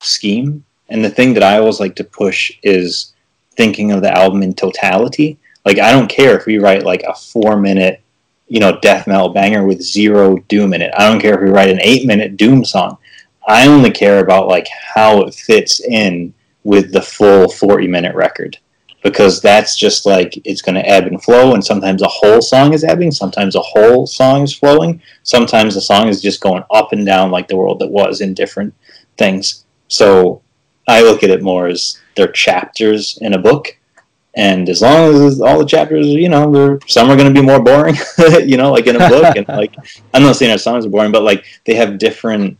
scheme. 0.00 0.64
And 0.88 1.04
the 1.04 1.10
thing 1.10 1.34
that 1.34 1.42
I 1.42 1.58
always 1.58 1.80
like 1.80 1.96
to 1.96 2.04
push 2.04 2.52
is 2.62 3.14
thinking 3.56 3.92
of 3.92 4.02
the 4.02 4.12
album 4.12 4.42
in 4.42 4.54
totality. 4.54 5.38
Like 5.64 5.78
I 5.78 5.92
don't 5.92 6.08
care 6.08 6.36
if 6.38 6.46
we 6.46 6.58
write 6.58 6.82
like 6.84 7.02
a 7.02 7.14
four 7.14 7.56
minute 7.56 8.00
you 8.48 8.60
know, 8.60 8.78
death 8.80 9.06
metal 9.06 9.30
banger 9.30 9.66
with 9.66 9.82
zero 9.82 10.36
doom 10.48 10.74
in 10.74 10.82
it. 10.82 10.92
I 10.96 11.08
don't 11.08 11.20
care 11.20 11.34
if 11.34 11.40
we 11.40 11.50
write 11.50 11.70
an 11.70 11.80
eight 11.80 12.06
minute 12.06 12.36
doom 12.36 12.64
song. 12.64 12.98
I 13.46 13.66
only 13.66 13.90
care 13.90 14.20
about 14.20 14.48
like 14.48 14.68
how 14.94 15.22
it 15.22 15.34
fits 15.34 15.80
in 15.80 16.32
with 16.62 16.92
the 16.92 17.02
full 17.02 17.48
40 17.48 17.88
minute 17.88 18.14
record 18.14 18.58
because 19.04 19.40
that's 19.40 19.76
just 19.76 20.06
like 20.06 20.40
it's 20.44 20.62
going 20.62 20.74
to 20.74 20.88
ebb 20.88 21.06
and 21.06 21.22
flow 21.22 21.54
and 21.54 21.64
sometimes 21.64 22.02
a 22.02 22.08
whole 22.08 22.40
song 22.40 22.72
is 22.72 22.82
ebbing 22.82 23.12
sometimes 23.12 23.54
a 23.54 23.60
whole 23.60 24.06
song 24.06 24.42
is 24.42 24.52
flowing 24.52 25.00
sometimes 25.22 25.74
the 25.74 25.80
song 25.80 26.08
is 26.08 26.20
just 26.20 26.40
going 26.40 26.64
up 26.70 26.92
and 26.92 27.06
down 27.06 27.30
like 27.30 27.46
the 27.46 27.56
world 27.56 27.78
that 27.78 27.90
was 27.90 28.20
in 28.20 28.34
different 28.34 28.74
things. 29.16 29.64
So 29.86 30.42
i 30.88 31.02
look 31.02 31.22
at 31.22 31.30
it 31.30 31.42
more 31.42 31.68
as 31.68 32.00
they're 32.16 32.32
chapters 32.32 33.18
in 33.20 33.34
a 33.34 33.38
book 33.38 33.76
and 34.36 34.68
as 34.68 34.82
long 34.82 35.26
as 35.26 35.40
all 35.40 35.58
the 35.58 35.64
chapters, 35.64 36.08
you 36.08 36.28
know, 36.28 36.78
some 36.88 37.08
are 37.08 37.16
going 37.16 37.32
to 37.32 37.40
be 37.40 37.46
more 37.46 37.62
boring, 37.62 37.94
you 38.44 38.56
know, 38.56 38.72
like 38.72 38.86
in 38.86 38.96
a 38.96 39.08
book, 39.08 39.36
and 39.36 39.46
like 39.46 39.74
I'm 40.12 40.22
not 40.22 40.36
saying 40.36 40.50
our 40.50 40.58
songs 40.58 40.84
are 40.84 40.90
boring, 40.90 41.12
but 41.12 41.22
like 41.22 41.44
they 41.64 41.74
have 41.74 41.98
different, 41.98 42.58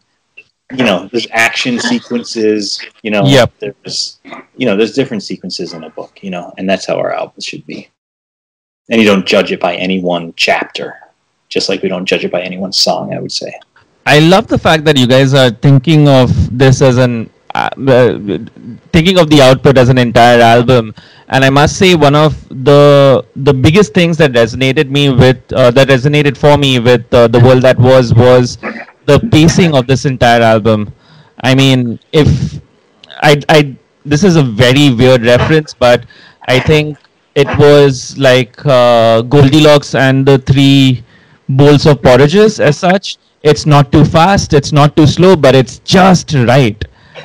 you 0.72 0.84
know, 0.84 1.08
there's 1.12 1.26
action 1.30 1.78
sequences, 1.78 2.80
you 3.02 3.10
know, 3.10 3.24
yep. 3.26 3.52
there's, 3.58 4.20
you 4.56 4.66
know, 4.66 4.76
there's 4.76 4.94
different 4.94 5.22
sequences 5.22 5.74
in 5.74 5.84
a 5.84 5.90
book, 5.90 6.18
you 6.22 6.30
know, 6.30 6.52
and 6.56 6.68
that's 6.68 6.86
how 6.86 6.96
our 6.96 7.12
albums 7.12 7.44
should 7.44 7.66
be. 7.66 7.88
And 8.90 9.00
you 9.00 9.06
don't 9.06 9.26
judge 9.26 9.52
it 9.52 9.60
by 9.60 9.76
any 9.76 10.00
one 10.00 10.32
chapter, 10.36 10.98
just 11.48 11.68
like 11.68 11.82
we 11.82 11.88
don't 11.88 12.06
judge 12.06 12.24
it 12.24 12.32
by 12.32 12.42
any 12.42 12.58
one 12.58 12.72
song. 12.72 13.14
I 13.14 13.20
would 13.20 13.32
say. 13.32 13.52
I 14.06 14.18
love 14.18 14.46
the 14.46 14.58
fact 14.58 14.84
that 14.84 14.98
you 14.98 15.06
guys 15.06 15.32
are 15.32 15.50
thinking 15.50 16.08
of 16.08 16.30
this 16.56 16.82
as 16.82 16.98
an 16.98 17.30
uh, 17.54 17.70
thinking 18.92 19.18
of 19.18 19.30
the 19.30 19.40
output 19.40 19.78
as 19.78 19.88
an 19.88 19.96
entire 19.96 20.40
album 20.40 20.92
and 21.28 21.44
i 21.44 21.50
must 21.50 21.76
say 21.78 21.94
one 21.94 22.16
of 22.16 22.48
the 22.48 23.24
the 23.36 23.54
biggest 23.54 23.94
things 23.94 24.16
that 24.16 24.32
resonated 24.32 24.90
me 24.90 25.08
with 25.08 25.40
uh, 25.52 25.70
that 25.70 25.86
resonated 25.86 26.36
for 26.36 26.58
me 26.58 26.80
with 26.80 27.06
uh, 27.14 27.28
the 27.28 27.38
world 27.38 27.62
that 27.62 27.78
was 27.78 28.12
was 28.12 28.58
the 29.06 29.18
pacing 29.32 29.74
of 29.74 29.86
this 29.86 30.04
entire 30.04 30.42
album. 30.42 30.92
I 31.42 31.54
mean 31.54 31.98
if 32.12 32.60
i 33.22 33.40
i 33.48 33.76
this 34.04 34.24
is 34.24 34.36
a 34.36 34.42
very 34.42 34.92
weird 34.92 35.22
reference 35.22 35.74
but 35.74 36.04
i 36.48 36.58
think 36.58 36.98
it 37.34 37.48
was 37.58 38.16
like 38.18 38.54
uh, 38.66 39.22
goldilocks 39.22 39.94
and 39.94 40.24
the 40.26 40.38
three 40.38 41.02
bowls 41.48 41.84
of 41.86 42.00
porridges 42.02 42.60
as 42.60 42.78
such. 42.78 43.16
It's 43.42 43.66
not 43.66 43.92
too 43.92 44.04
fast 44.04 44.52
it's 44.54 44.72
not 44.72 44.96
too 44.96 45.06
slow 45.06 45.36
but 45.36 45.54
it's 45.54 45.78
just 45.80 46.32
right. 46.34 46.82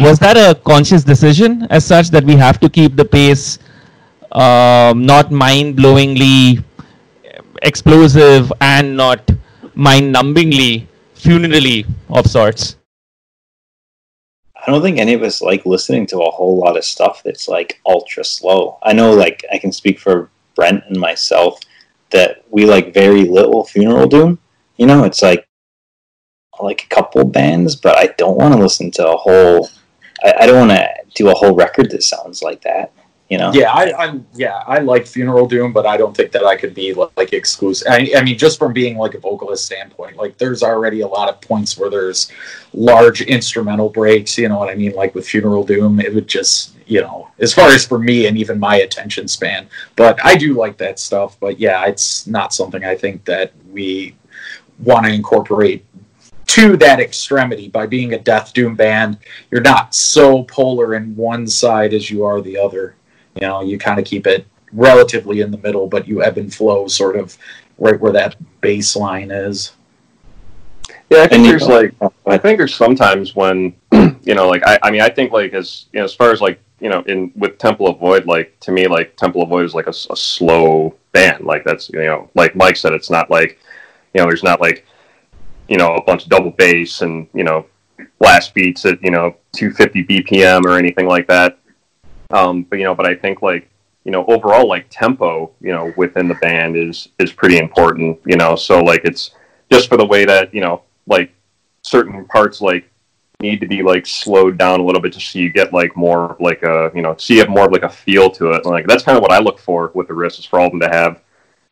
Was 0.00 0.18
that 0.20 0.36
a 0.36 0.54
conscious 0.54 1.04
decision 1.04 1.66
as 1.70 1.84
such 1.84 2.10
that 2.10 2.24
we 2.24 2.34
have 2.36 2.58
to 2.60 2.68
keep 2.68 2.96
the 2.96 3.04
pace 3.04 3.58
um, 4.32 5.04
not 5.04 5.30
mind-blowingly 5.30 6.62
explosive 7.62 8.52
and 8.60 8.96
not 8.96 9.30
mind-numbingly 9.76 10.86
funerally 11.14 11.86
of 12.10 12.26
sorts 12.26 12.76
i 14.66 14.70
don't 14.70 14.82
think 14.82 14.98
any 14.98 15.14
of 15.14 15.22
us 15.22 15.40
like 15.40 15.64
listening 15.64 16.06
to 16.06 16.20
a 16.20 16.30
whole 16.30 16.58
lot 16.58 16.76
of 16.76 16.84
stuff 16.84 17.22
that's 17.22 17.46
like 17.46 17.80
ultra 17.86 18.24
slow 18.24 18.78
i 18.82 18.92
know 18.92 19.12
like 19.12 19.44
i 19.52 19.58
can 19.58 19.70
speak 19.70 20.00
for 20.00 20.28
brent 20.56 20.82
and 20.88 20.98
myself 20.98 21.60
that 22.10 22.44
we 22.50 22.66
like 22.66 22.92
very 22.92 23.24
little 23.24 23.64
funeral 23.64 24.08
doom 24.08 24.38
you 24.76 24.86
know 24.86 25.04
it's 25.04 25.22
like 25.22 25.46
like 26.62 26.84
a 26.84 26.94
couple 26.94 27.24
bands, 27.24 27.76
but 27.76 27.96
I 27.96 28.06
don't 28.18 28.36
want 28.36 28.54
to 28.54 28.60
listen 28.60 28.90
to 28.92 29.08
a 29.08 29.16
whole. 29.16 29.68
I, 30.24 30.34
I 30.40 30.46
don't 30.46 30.68
want 30.68 30.78
to 30.78 30.88
do 31.14 31.28
a 31.30 31.34
whole 31.34 31.54
record 31.54 31.90
that 31.90 32.02
sounds 32.02 32.42
like 32.42 32.62
that. 32.62 32.92
You 33.28 33.38
know? 33.38 33.52
Yeah, 33.52 33.72
I, 33.72 34.04
am 34.06 34.24
Yeah, 34.34 34.62
I 34.68 34.78
like 34.78 35.04
Funeral 35.04 35.48
Doom, 35.48 35.72
but 35.72 35.84
I 35.84 35.96
don't 35.96 36.16
think 36.16 36.30
that 36.30 36.44
I 36.44 36.56
could 36.56 36.74
be 36.74 36.94
like 36.94 37.32
exclusive. 37.32 37.88
I, 37.90 38.12
I 38.16 38.22
mean, 38.22 38.38
just 38.38 38.56
from 38.56 38.72
being 38.72 38.96
like 38.96 39.14
a 39.14 39.18
vocalist 39.18 39.66
standpoint, 39.66 40.16
like 40.16 40.38
there's 40.38 40.62
already 40.62 41.00
a 41.00 41.08
lot 41.08 41.28
of 41.28 41.40
points 41.40 41.76
where 41.76 41.90
there's 41.90 42.30
large 42.72 43.22
instrumental 43.22 43.88
breaks. 43.88 44.38
You 44.38 44.48
know 44.48 44.58
what 44.58 44.68
I 44.68 44.76
mean? 44.76 44.92
Like 44.92 45.14
with 45.16 45.26
Funeral 45.26 45.64
Doom, 45.64 45.98
it 45.98 46.14
would 46.14 46.28
just 46.28 46.76
you 46.86 47.00
know, 47.00 47.28
as 47.40 47.52
far 47.52 47.68
as 47.70 47.84
for 47.84 47.98
me 47.98 48.26
and 48.26 48.38
even 48.38 48.60
my 48.60 48.76
attention 48.76 49.26
span. 49.26 49.68
But 49.96 50.24
I 50.24 50.36
do 50.36 50.54
like 50.54 50.76
that 50.78 51.00
stuff. 51.00 51.36
But 51.40 51.58
yeah, 51.58 51.84
it's 51.86 52.28
not 52.28 52.54
something 52.54 52.84
I 52.84 52.94
think 52.94 53.24
that 53.24 53.52
we 53.70 54.14
want 54.78 55.04
to 55.06 55.12
incorporate 55.12 55.84
to 56.46 56.76
that 56.76 57.00
extremity 57.00 57.68
by 57.68 57.86
being 57.86 58.14
a 58.14 58.18
death 58.18 58.52
doom 58.52 58.74
band 58.76 59.18
you're 59.50 59.60
not 59.60 59.94
so 59.94 60.44
polar 60.44 60.94
in 60.94 61.16
one 61.16 61.46
side 61.46 61.92
as 61.92 62.10
you 62.10 62.24
are 62.24 62.40
the 62.40 62.56
other 62.56 62.94
you 63.36 63.42
know 63.42 63.62
you 63.62 63.78
kind 63.78 63.98
of 63.98 64.04
keep 64.04 64.26
it 64.26 64.46
relatively 64.72 65.40
in 65.40 65.50
the 65.50 65.58
middle 65.58 65.86
but 65.86 66.08
you 66.08 66.22
ebb 66.22 66.38
and 66.38 66.52
flow 66.52 66.88
sort 66.88 67.16
of 67.16 67.36
right 67.78 68.00
where 68.00 68.12
that 68.12 68.36
baseline 68.60 69.30
is. 69.30 69.72
Yeah 71.08 71.22
i 71.22 71.28
think 71.28 71.44
there's 71.44 71.68
like 71.68 71.94
oh, 72.00 72.12
i 72.26 72.36
think 72.36 72.58
there's 72.58 72.74
sometimes 72.74 73.36
when 73.36 73.74
you 73.92 74.34
know 74.34 74.48
like 74.48 74.62
i, 74.66 74.78
I 74.82 74.90
mean 74.90 75.02
i 75.02 75.08
think 75.08 75.32
like 75.32 75.52
as 75.52 75.86
you 75.92 76.00
know 76.00 76.04
as 76.04 76.14
far 76.14 76.32
as 76.32 76.40
like 76.40 76.60
you 76.80 76.88
know 76.88 77.02
in 77.02 77.32
with 77.36 77.58
temple 77.58 77.86
of 77.86 78.00
void 78.00 78.26
like 78.26 78.58
to 78.60 78.72
me 78.72 78.88
like 78.88 79.16
temple 79.16 79.42
of 79.42 79.48
void 79.48 79.64
is 79.64 79.74
like 79.74 79.86
a, 79.86 79.94
a 80.10 80.16
slow 80.16 80.94
band. 81.12 81.44
Like 81.44 81.64
that's 81.64 81.88
you 81.90 82.00
know 82.00 82.28
like 82.34 82.56
mike 82.56 82.76
said 82.76 82.92
it's 82.92 83.10
not 83.10 83.30
like 83.30 83.58
you 84.12 84.20
know 84.20 84.26
there's 84.26 84.42
not 84.42 84.60
like 84.60 84.84
you 85.68 85.76
know, 85.76 85.94
a 85.94 86.02
bunch 86.02 86.24
of 86.24 86.28
double 86.28 86.50
bass 86.50 87.02
and, 87.02 87.26
you 87.34 87.44
know, 87.44 87.66
blast 88.18 88.54
beats 88.54 88.84
at, 88.84 89.02
you 89.02 89.10
know, 89.10 89.36
250 89.52 90.04
BPM 90.04 90.64
or 90.64 90.78
anything 90.78 91.06
like 91.06 91.26
that. 91.26 91.58
Um, 92.30 92.64
but, 92.64 92.78
you 92.78 92.84
know, 92.84 92.94
but 92.94 93.06
I 93.06 93.14
think 93.14 93.42
like, 93.42 93.68
you 94.04 94.12
know, 94.12 94.24
overall, 94.26 94.68
like 94.68 94.86
tempo, 94.90 95.52
you 95.60 95.72
know, 95.72 95.92
within 95.96 96.28
the 96.28 96.34
band 96.36 96.76
is, 96.76 97.08
is 97.18 97.32
pretty 97.32 97.58
important, 97.58 98.18
you 98.24 98.36
know, 98.36 98.54
so 98.56 98.80
like 98.80 99.02
it's 99.04 99.32
just 99.70 99.88
for 99.88 99.96
the 99.96 100.06
way 100.06 100.24
that, 100.24 100.54
you 100.54 100.60
know, 100.60 100.82
like 101.06 101.32
certain 101.82 102.24
parts 102.26 102.60
like 102.60 102.88
need 103.40 103.60
to 103.60 103.66
be 103.66 103.82
like 103.82 104.06
slowed 104.06 104.58
down 104.58 104.80
a 104.80 104.82
little 104.82 105.00
bit 105.00 105.12
just 105.12 105.30
so 105.30 105.38
you 105.38 105.50
get 105.50 105.72
like 105.72 105.94
more 105.96 106.36
like 106.40 106.62
a 106.62 106.90
you 106.94 107.02
know 107.02 107.14
so 107.18 107.34
you 107.34 107.40
have 107.40 107.48
more 107.48 107.66
of 107.66 107.72
like 107.72 107.82
a 107.82 107.88
feel 107.88 108.30
to 108.30 108.52
it. 108.52 108.64
Like 108.64 108.86
that's 108.86 109.02
kind 109.02 109.16
of 109.16 109.22
what 109.22 109.32
I 109.32 109.38
look 109.38 109.58
for 109.58 109.90
with 109.94 110.08
the 110.08 110.14
riffs 110.14 110.38
is 110.38 110.44
for 110.44 110.58
all 110.58 110.66
of 110.66 110.72
them 110.72 110.80
to 110.80 110.88
have 110.88 111.22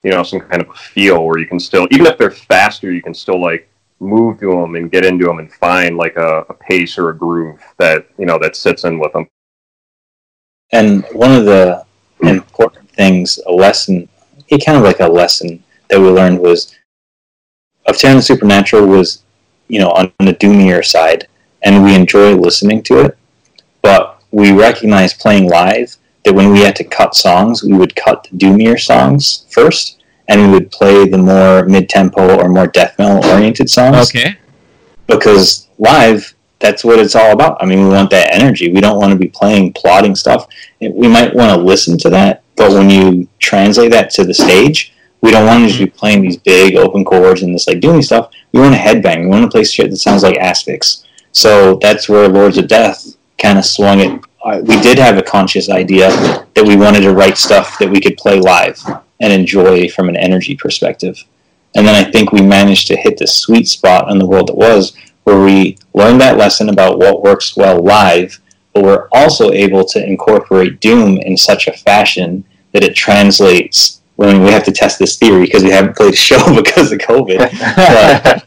you 0.03 0.11
know 0.11 0.23
some 0.23 0.41
kind 0.41 0.61
of 0.61 0.69
a 0.69 0.75
feel 0.75 1.25
where 1.25 1.39
you 1.39 1.47
can 1.47 1.59
still 1.59 1.89
even 1.91 2.07
if 2.07 2.19
they're 2.19 2.31
faster 2.31 2.93
you 2.93 3.03
can 3.03 3.15
still 3.15 3.41
like 3.41 3.69
move 4.01 4.39
to 4.41 4.51
them 4.51 4.75
and 4.75 4.93
get 4.93 5.07
into 5.07 5.25
them 5.25 5.39
and 5.39 5.51
find 5.53 5.97
like 5.97 6.17
a, 6.17 6.45
a 6.51 6.55
pace 6.55 6.99
or 6.99 7.11
a 7.11 7.17
groove 7.17 7.61
that 7.79 8.07
you 8.19 8.27
know 8.27 8.39
that 8.39 8.57
sits 8.57 8.85
in 8.85 8.99
with 8.99 9.13
them. 9.13 9.27
And 10.73 11.05
one 11.13 11.33
of 11.33 11.45
the 11.45 11.85
important 12.23 12.91
things, 12.91 13.39
a 13.47 13.53
lesson, 13.53 14.09
kind 14.65 14.79
of 14.79 14.85
like 14.85 15.01
a 15.01 15.07
lesson 15.07 15.63
that 15.89 16.01
we 16.01 16.09
learned 16.09 16.41
was 16.41 16.75
of 17.87 17.97
of 17.99 18.17
the 18.17 18.23
Supernatural 18.23 18.87
was, 18.87 19.23
you 19.69 19.79
know, 19.79 19.91
on 19.91 20.13
the 20.19 20.35
doomier 20.35 20.85
side, 20.85 21.29
and 21.63 21.85
we 21.85 21.95
enjoy 21.95 22.35
listening 22.35 22.83
to 22.85 23.01
it. 23.01 23.19
But 23.83 24.23
we 24.31 24.53
recognize 24.53 25.13
playing 25.15 25.49
live 25.49 25.97
that 26.25 26.35
when 26.35 26.51
we 26.51 26.61
had 26.61 26.75
to 26.77 26.85
cut 26.85 27.15
songs, 27.15 27.63
we 27.63 27.75
would 27.75 27.95
cut 27.95 28.25
the 28.25 28.37
doomier 28.37 28.81
songs 28.81 29.47
first, 29.51 30.03
and 30.29 30.41
we 30.41 30.49
would 30.49 30.71
play 30.71 31.07
the 31.07 31.19
more 31.19 31.67
mid-tempo 31.67 32.41
or 32.41 32.49
more 32.49 32.67
death 32.67 32.99
metal 32.99 33.25
oriented 33.31 33.69
songs. 33.71 34.09
Okay. 34.09 34.39
Because 35.07 35.69
live, 35.79 36.34
that's 36.65 36.83
what 36.83 36.99
it's 36.99 37.15
all 37.15 37.33
about. 37.33 37.63
I 37.63 37.67
mean, 37.67 37.83
we 37.83 37.91
want 37.91 38.09
that 38.11 38.33
energy. 38.33 38.73
We 38.73 38.81
don't 38.81 38.99
want 38.99 39.13
to 39.13 39.19
be 39.19 39.29
playing 39.29 39.75
plotting 39.75 40.15
stuff. 40.17 40.49
We 40.81 41.09
might 41.09 41.35
want 41.35 41.55
to 41.55 41.63
listen 41.63 41.99
to 41.99 42.11
that, 42.11 42.43
but 42.57 42.73
when 42.73 42.89
you 42.89 43.29
translate 43.39 43.91
that 43.91 44.09
to 44.11 44.25
the 44.25 44.33
stage, 44.33 44.95
we 45.21 45.31
don't 45.31 45.47
want 45.47 45.63
to 45.63 45.69
just 45.69 45.79
be 45.79 45.87
playing 45.87 46.23
these 46.23 46.39
big 46.39 46.77
open 46.77 47.05
chords 47.05 47.43
and 47.43 47.55
this 47.55 47.67
like 47.67 47.81
doing 47.81 48.03
stuff. 48.03 48.31
We 48.53 48.61
want 48.61 48.75
to 48.75 48.81
headbang. 48.81 49.23
We 49.23 49.27
want 49.27 49.45
to 49.45 49.51
play 49.51 49.65
shit 49.65 49.91
that 49.91 49.97
sounds 49.99 50.23
like 50.23 50.37
asphyx. 50.37 51.05
So 51.33 51.79
that's 51.83 52.09
where 52.09 52.29
Lords 52.29 52.57
of 52.57 52.69
Death 52.69 53.17
kind 53.37 53.59
of 53.59 53.65
swung 53.65 54.01
it. 54.01 54.25
We 54.67 54.81
did 54.81 54.99
have 54.99 55.19
a 55.19 55.23
conscious 55.23 55.69
idea 55.69 56.09
that 56.55 56.65
we 56.67 56.77
wanted 56.77 57.01
to 57.01 57.13
write 57.13 57.37
stuff 57.37 57.79
that 57.79 57.91
we 57.91 58.01
could 58.01 58.17
play 58.17 58.39
live 58.41 58.83
and 59.21 59.33
enjoy 59.33 59.89
from 59.89 60.09
an 60.09 60.17
energy 60.17 60.55
perspective. 60.55 61.23
And 61.75 61.87
then 61.87 61.95
I 61.95 62.11
think 62.11 62.31
we 62.31 62.41
managed 62.41 62.87
to 62.89 62.97
hit 62.97 63.19
the 63.19 63.27
sweet 63.27 63.67
spot 63.69 64.11
in 64.11 64.19
the 64.19 64.27
world 64.27 64.49
that 64.49 64.57
was 64.57 64.95
where 65.25 65.43
we 65.43 65.79
learned 65.95 66.21
that 66.21 66.37
lesson 66.37 66.69
about 66.69 66.99
what 66.99 67.23
works 67.23 67.57
well 67.57 67.83
live, 67.83 68.41
but 68.73 68.85
we're 68.85 69.09
also 69.13 69.51
able 69.51 69.85
to 69.85 70.05
incorporate 70.05 70.81
Doom 70.81 71.19
in 71.19 71.37
such 71.37 71.67
a 71.67 71.73
fashion 71.73 72.45
that 72.73 72.85
it 72.85 72.95
translates 72.95 74.01
when 74.17 74.43
we 74.43 74.51
have 74.51 74.65
to 74.65 74.73
test 74.73 74.99
this 74.99 75.17
theory 75.17 75.47
because 75.47 75.65
we 75.65 75.71
haven't 75.71 75.97
played 75.97 76.15
a 76.15 76.17
show 76.29 76.55
because 76.55 76.93
of 76.93 76.99
COVID. 76.99 77.51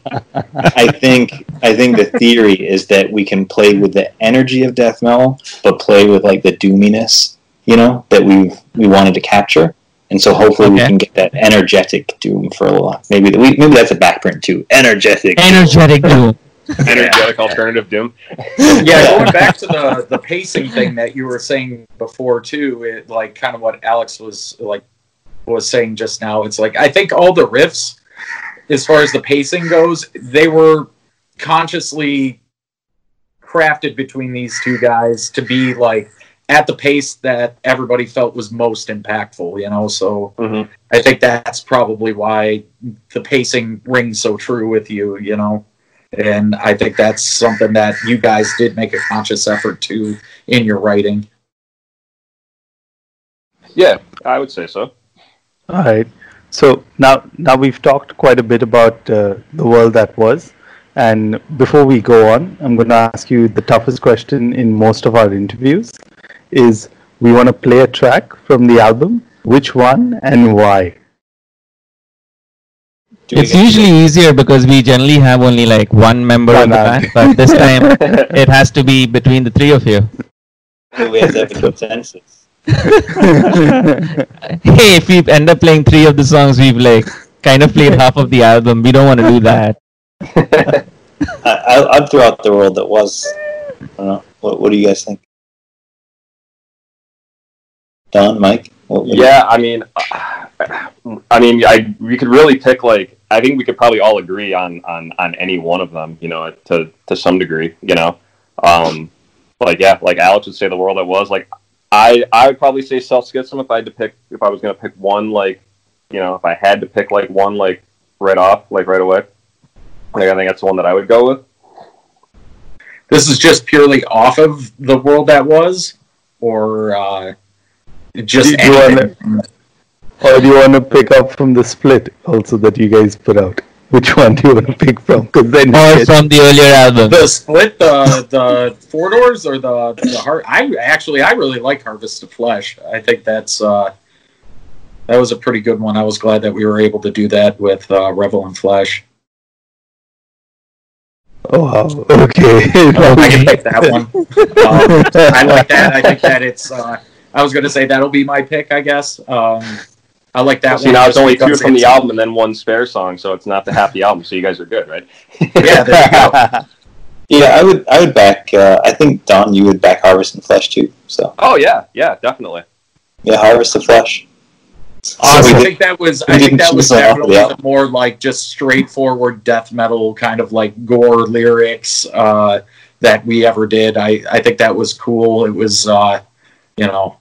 But 0.52 0.74
I 0.76 0.88
think 0.88 1.32
I 1.62 1.74
think 1.74 1.96
the 1.96 2.06
theory 2.18 2.54
is 2.54 2.86
that 2.86 3.10
we 3.10 3.24
can 3.24 3.46
play 3.46 3.74
with 3.74 3.92
the 3.92 4.10
energy 4.22 4.64
of 4.64 4.74
death 4.74 5.02
metal, 5.02 5.38
but 5.62 5.78
play 5.78 6.06
with 6.06 6.24
like 6.24 6.42
the 6.42 6.56
doominess, 6.56 7.36
you 7.64 7.76
know, 7.76 8.04
that 8.08 8.22
we 8.22 8.52
we 8.74 8.86
wanted 8.86 9.14
to 9.14 9.20
capture. 9.20 9.74
And 10.10 10.20
so 10.20 10.32
hopefully 10.32 10.70
we 10.70 10.78
can 10.78 10.96
get 10.96 11.14
that 11.14 11.34
energetic 11.34 12.18
doom 12.20 12.50
for 12.56 12.66
a 12.66 12.70
little 12.70 12.86
while. 12.86 13.02
Maybe 13.10 13.36
we, 13.36 13.56
maybe 13.56 13.74
that's 13.74 13.90
a 13.90 13.96
backprint 13.96 14.42
too. 14.42 14.66
Energetic. 14.70 15.38
Energetic 15.38 16.02
doom. 16.02 16.38
Energetic 16.86 17.38
alternative 17.38 17.88
doom. 17.88 18.12
yeah, 18.58 19.06
going 19.18 19.32
back 19.32 19.56
to 19.58 19.66
the 19.66 20.06
the 20.08 20.18
pacing 20.18 20.68
thing 20.70 20.94
that 20.96 21.16
you 21.16 21.24
were 21.26 21.38
saying 21.38 21.86
before 21.98 22.40
too, 22.40 22.84
it 22.84 23.08
like 23.08 23.34
kind 23.34 23.54
of 23.54 23.60
what 23.60 23.82
Alex 23.84 24.20
was 24.20 24.56
like 24.60 24.84
was 25.46 25.68
saying 25.68 25.96
just 25.96 26.20
now. 26.20 26.42
It's 26.42 26.58
like 26.58 26.76
I 26.76 26.88
think 26.88 27.12
all 27.12 27.32
the 27.32 27.48
riffs, 27.48 28.00
as 28.68 28.84
far 28.84 29.00
as 29.00 29.12
the 29.12 29.20
pacing 29.20 29.68
goes, 29.68 30.08
they 30.14 30.48
were 30.48 30.90
consciously 31.38 32.40
crafted 33.42 33.96
between 33.96 34.32
these 34.32 34.60
two 34.62 34.78
guys 34.78 35.30
to 35.30 35.40
be 35.42 35.72
like 35.74 36.10
at 36.50 36.66
the 36.66 36.74
pace 36.74 37.14
that 37.16 37.58
everybody 37.64 38.04
felt 38.06 38.34
was 38.34 38.50
most 38.50 38.88
impactful. 38.88 39.60
You 39.60 39.70
know, 39.70 39.88
so 39.88 40.34
Mhm. 40.38 40.68
I 40.92 41.00
think 41.00 41.20
that's 41.20 41.60
probably 41.60 42.12
why 42.12 42.64
the 43.14 43.20
pacing 43.22 43.80
rings 43.86 44.20
so 44.20 44.36
true 44.36 44.68
with 44.68 44.90
you. 44.90 45.18
You 45.18 45.36
know. 45.36 45.64
And 46.12 46.54
I 46.56 46.74
think 46.74 46.96
that's 46.96 47.22
something 47.22 47.72
that 47.74 47.94
you 48.06 48.16
guys 48.16 48.50
did 48.56 48.76
make 48.76 48.94
a 48.94 48.98
conscious 49.08 49.46
effort 49.46 49.80
to 49.82 50.16
in 50.46 50.64
your 50.64 50.78
writing. 50.78 51.28
Yeah, 53.74 53.98
I 54.24 54.38
would 54.38 54.50
say 54.50 54.66
so. 54.66 54.92
All 55.68 55.84
right. 55.84 56.06
So 56.50 56.82
now, 56.96 57.28
now 57.36 57.56
we've 57.56 57.80
talked 57.82 58.16
quite 58.16 58.40
a 58.40 58.42
bit 58.42 58.62
about 58.62 59.08
uh, 59.10 59.34
the 59.52 59.66
world 59.66 59.92
that 59.92 60.16
was, 60.16 60.54
and 60.96 61.40
before 61.58 61.84
we 61.84 62.00
go 62.00 62.32
on, 62.32 62.56
I'm 62.60 62.74
going 62.74 62.88
to 62.88 63.10
ask 63.14 63.30
you 63.30 63.48
the 63.48 63.60
toughest 63.60 64.00
question 64.00 64.54
in 64.54 64.72
most 64.72 65.04
of 65.04 65.14
our 65.14 65.32
interviews: 65.32 65.92
is 66.50 66.88
we 67.20 67.32
want 67.32 67.48
to 67.48 67.52
play 67.52 67.80
a 67.80 67.86
track 67.86 68.34
from 68.34 68.66
the 68.66 68.80
album. 68.80 69.22
Which 69.44 69.74
one 69.74 70.18
and 70.22 70.54
why? 70.54 70.96
Do 73.28 73.36
It's 73.36 73.52
get- 73.52 73.64
usually 73.64 73.90
easier 74.04 74.32
because 74.32 74.66
we 74.66 74.82
generally 74.82 75.18
have 75.18 75.42
only 75.42 75.66
like 75.66 75.92
one 75.92 76.26
member 76.26 76.54
of 76.54 76.68
the 76.70 76.76
band, 76.76 77.06
but 77.14 77.36
this 77.36 77.52
time 77.64 77.96
it 78.42 78.48
has 78.48 78.70
to 78.72 78.82
be 78.82 79.06
between 79.06 79.44
the 79.44 79.50
three 79.50 79.70
of 79.70 79.86
you. 79.86 80.00
do 80.96 81.10
we 81.10 81.20
have 81.20 81.34
to 81.34 81.46
consensus? 81.46 82.46
Hey, 84.64 84.96
if 84.96 85.08
we 85.08 85.18
end 85.30 85.48
up 85.50 85.60
playing 85.60 85.84
three 85.84 86.06
of 86.06 86.16
the 86.16 86.24
songs, 86.24 86.58
we've 86.58 86.76
like 86.76 87.06
kind 87.42 87.62
of 87.62 87.72
played 87.72 87.94
half 87.94 88.16
of 88.16 88.30
the 88.30 88.42
album. 88.42 88.82
We 88.82 88.92
don't 88.92 89.06
want 89.06 89.20
to 89.20 89.28
do 89.28 89.40
that. 89.40 89.78
I, 91.44 91.52
I, 91.72 91.88
I'd 91.96 92.10
throw 92.10 92.22
out 92.22 92.42
the 92.42 92.52
world 92.52 92.74
that 92.76 92.86
was. 92.86 93.26
I 93.80 93.86
don't 93.96 94.06
know. 94.06 94.24
What, 94.40 94.60
what 94.60 94.70
do 94.72 94.76
you 94.78 94.86
guys 94.86 95.04
think? 95.04 95.20
Don, 98.10 98.40
Mike? 98.40 98.72
What, 98.86 99.04
what 99.06 99.16
Yeah, 99.18 99.44
I 99.48 99.58
mean, 99.58 99.84
I 101.30 101.40
mean, 101.40 101.64
I 101.64 101.94
we 102.00 102.16
could 102.16 102.28
really 102.28 102.56
pick 102.56 102.82
like 102.82 103.17
I 103.30 103.40
think 103.40 103.58
we 103.58 103.64
could 103.64 103.76
probably 103.76 104.00
all 104.00 104.18
agree 104.18 104.54
on 104.54 104.82
on 104.84 105.12
on 105.18 105.34
any 105.36 105.58
one 105.58 105.80
of 105.80 105.90
them, 105.90 106.16
you 106.20 106.28
know, 106.28 106.50
to 106.66 106.90
to 107.06 107.16
some 107.16 107.38
degree, 107.38 107.74
you 107.82 107.94
know. 107.94 108.18
Um, 108.62 109.10
like 109.60 109.78
yeah, 109.80 109.98
like 110.00 110.18
Alex 110.18 110.46
would 110.46 110.54
say 110.56 110.68
the 110.68 110.76
world 110.76 110.98
that 110.98 111.04
was. 111.04 111.30
Like 111.30 111.48
I 111.92 112.24
I 112.32 112.46
would 112.46 112.58
probably 112.58 112.82
say 112.82 113.00
self 113.00 113.26
schism 113.26 113.60
if 113.60 113.70
I 113.70 113.76
had 113.76 113.84
to 113.86 113.90
pick 113.92 114.14
if 114.30 114.42
I 114.42 114.48
was 114.48 114.60
gonna 114.60 114.74
pick 114.74 114.92
one 114.96 115.30
like 115.30 115.60
you 116.10 116.20
know 116.20 116.34
if 116.34 116.44
I 116.44 116.54
had 116.54 116.80
to 116.80 116.86
pick 116.86 117.10
like 117.10 117.28
one 117.30 117.56
like 117.56 117.82
right 118.20 118.38
off 118.38 118.64
like 118.70 118.86
right 118.86 119.00
away. 119.00 119.22
Like 120.14 120.28
I 120.28 120.34
think 120.34 120.48
that's 120.48 120.60
the 120.60 120.66
one 120.66 120.76
that 120.76 120.86
I 120.86 120.94
would 120.94 121.06
go 121.08 121.28
with. 121.28 121.44
This 123.10 123.28
is 123.28 123.38
just 123.38 123.64
purely 123.66 124.04
off 124.04 124.38
of 124.38 124.70
the 124.78 124.98
world 124.98 125.28
that 125.28 125.44
was, 125.46 125.94
or 126.40 126.94
uh, 126.94 127.34
just 128.24 128.56
Do 128.56 128.64
you 128.64 128.70
wanna- 128.72 129.00
anything. 129.02 129.40
Or 130.22 130.40
do 130.40 130.46
you 130.48 130.54
want 130.54 130.72
to 130.74 130.80
pick 130.80 131.10
up 131.12 131.32
from 131.32 131.54
the 131.54 131.62
split 131.64 132.12
also 132.26 132.56
that 132.58 132.76
you 132.78 132.88
guys 132.88 133.16
put 133.16 133.36
out? 133.36 133.60
Which 133.90 134.16
one 134.16 134.34
do 134.34 134.48
you 134.48 134.54
want 134.54 134.66
to 134.66 134.74
pick 134.74 135.00
from? 135.00 135.26
Because 135.26 135.50
then 135.50 135.74
Or 135.74 135.78
it's- 136.00 136.06
from 136.06 136.28
the 136.28 136.40
earlier 136.40 136.74
album. 136.74 137.10
the 137.10 137.26
split, 137.26 137.78
the 137.78 138.26
the 138.28 138.76
four 138.90 139.08
doors, 139.10 139.46
or 139.46 139.58
the 139.58 139.94
the 139.94 140.18
heart. 140.18 140.44
I 140.46 140.70
actually 140.80 141.22
I 141.22 141.30
really 141.32 141.58
like 141.60 141.82
Harvest 141.82 142.22
of 142.22 142.30
Flesh. 142.32 142.78
I 142.92 143.00
think 143.00 143.24
that's 143.24 143.62
uh, 143.62 143.94
that 145.06 145.16
was 145.16 145.32
a 145.32 145.36
pretty 145.36 145.60
good 145.60 145.80
one. 145.80 145.96
I 145.96 146.02
was 146.04 146.18
glad 146.18 146.42
that 146.42 146.52
we 146.52 146.66
were 146.66 146.80
able 146.80 147.00
to 147.00 147.10
do 147.10 147.28
that 147.28 147.58
with 147.58 147.90
uh, 147.90 148.12
Revel 148.12 148.46
in 148.46 148.52
Flesh. 148.54 149.04
oh 151.50 151.64
wow, 151.64 151.86
okay. 152.10 152.64
I 152.74 153.28
can 153.30 153.46
pick 153.46 153.62
that 153.62 153.90
one. 153.90 154.02
Um, 154.68 155.34
I 155.34 155.44
like 155.44 155.68
that. 155.68 155.94
I 155.94 156.02
think 156.02 156.20
that 156.20 156.42
it's. 156.42 156.70
Uh, 156.70 157.00
I 157.32 157.42
was 157.42 157.54
going 157.54 157.62
to 157.64 157.70
say 157.70 157.86
that'll 157.86 158.10
be 158.10 158.22
my 158.24 158.42
pick. 158.42 158.70
I 158.70 158.82
guess. 158.82 159.18
Um, 159.28 159.62
I 160.34 160.42
like 160.42 160.60
that 160.62 160.80
See 160.80 160.86
one. 160.86 160.94
now 160.94 161.06
it's 161.08 161.16
only 161.16 161.36
two 161.36 161.56
from 161.56 161.72
the 161.72 161.78
it's- 161.80 161.92
album 161.92 162.10
and 162.10 162.18
then 162.18 162.34
one 162.34 162.54
spare 162.54 162.86
song, 162.86 163.16
so 163.18 163.32
it's 163.32 163.46
not 163.46 163.64
the 163.64 163.72
half 163.72 163.92
the 163.92 164.02
album. 164.02 164.22
So 164.24 164.36
you 164.36 164.42
guys 164.42 164.60
are 164.60 164.66
good, 164.66 164.88
right? 164.88 165.06
Yeah, 165.40 165.82
there 165.84 166.04
you 166.04 166.30
go. 166.30 166.58
Yeah, 167.30 167.58
I 167.60 167.62
would. 167.62 167.86
I 167.88 168.00
would 168.00 168.14
back. 168.14 168.48
Uh, 168.54 168.80
I 168.86 168.92
think 168.94 169.26
Don, 169.26 169.52
you 169.52 169.64
would 169.66 169.82
back 169.82 170.00
Harvest 170.00 170.34
of 170.38 170.44
Flesh 170.46 170.70
too. 170.70 170.90
So 171.08 171.34
Oh 171.38 171.56
yeah, 171.56 171.84
yeah, 171.92 172.16
definitely. 172.22 172.62
yeah, 173.22 173.36
Harvest 173.36 173.76
of 173.76 173.84
Flesh. 173.84 174.26
So 175.02 175.18
I 175.22 175.42
think 175.42 175.78
that 175.80 176.00
was. 176.00 176.22
I 176.22 176.38
think 176.38 176.58
that 176.58 176.72
was 176.74 176.86
choose 176.88 176.92
one 176.92 177.00
definitely 177.00 177.36
album. 177.36 177.56
the 177.58 177.62
more 177.62 177.86
like 177.86 178.18
just 178.18 178.48
straightforward 178.48 179.44
death 179.44 179.72
metal 179.72 180.14
kind 180.14 180.40
of 180.40 180.52
like 180.52 180.86
gore 180.86 181.26
lyrics 181.26 182.06
uh, 182.14 182.62
that 183.00 183.26
we 183.26 183.44
ever 183.44 183.66
did. 183.66 183.98
I 183.98 184.22
I 184.32 184.40
think 184.40 184.56
that 184.58 184.74
was 184.74 184.94
cool. 184.94 185.44
It 185.44 185.50
was, 185.54 185.86
uh, 185.86 186.22
you 186.78 186.86
know. 186.86 187.18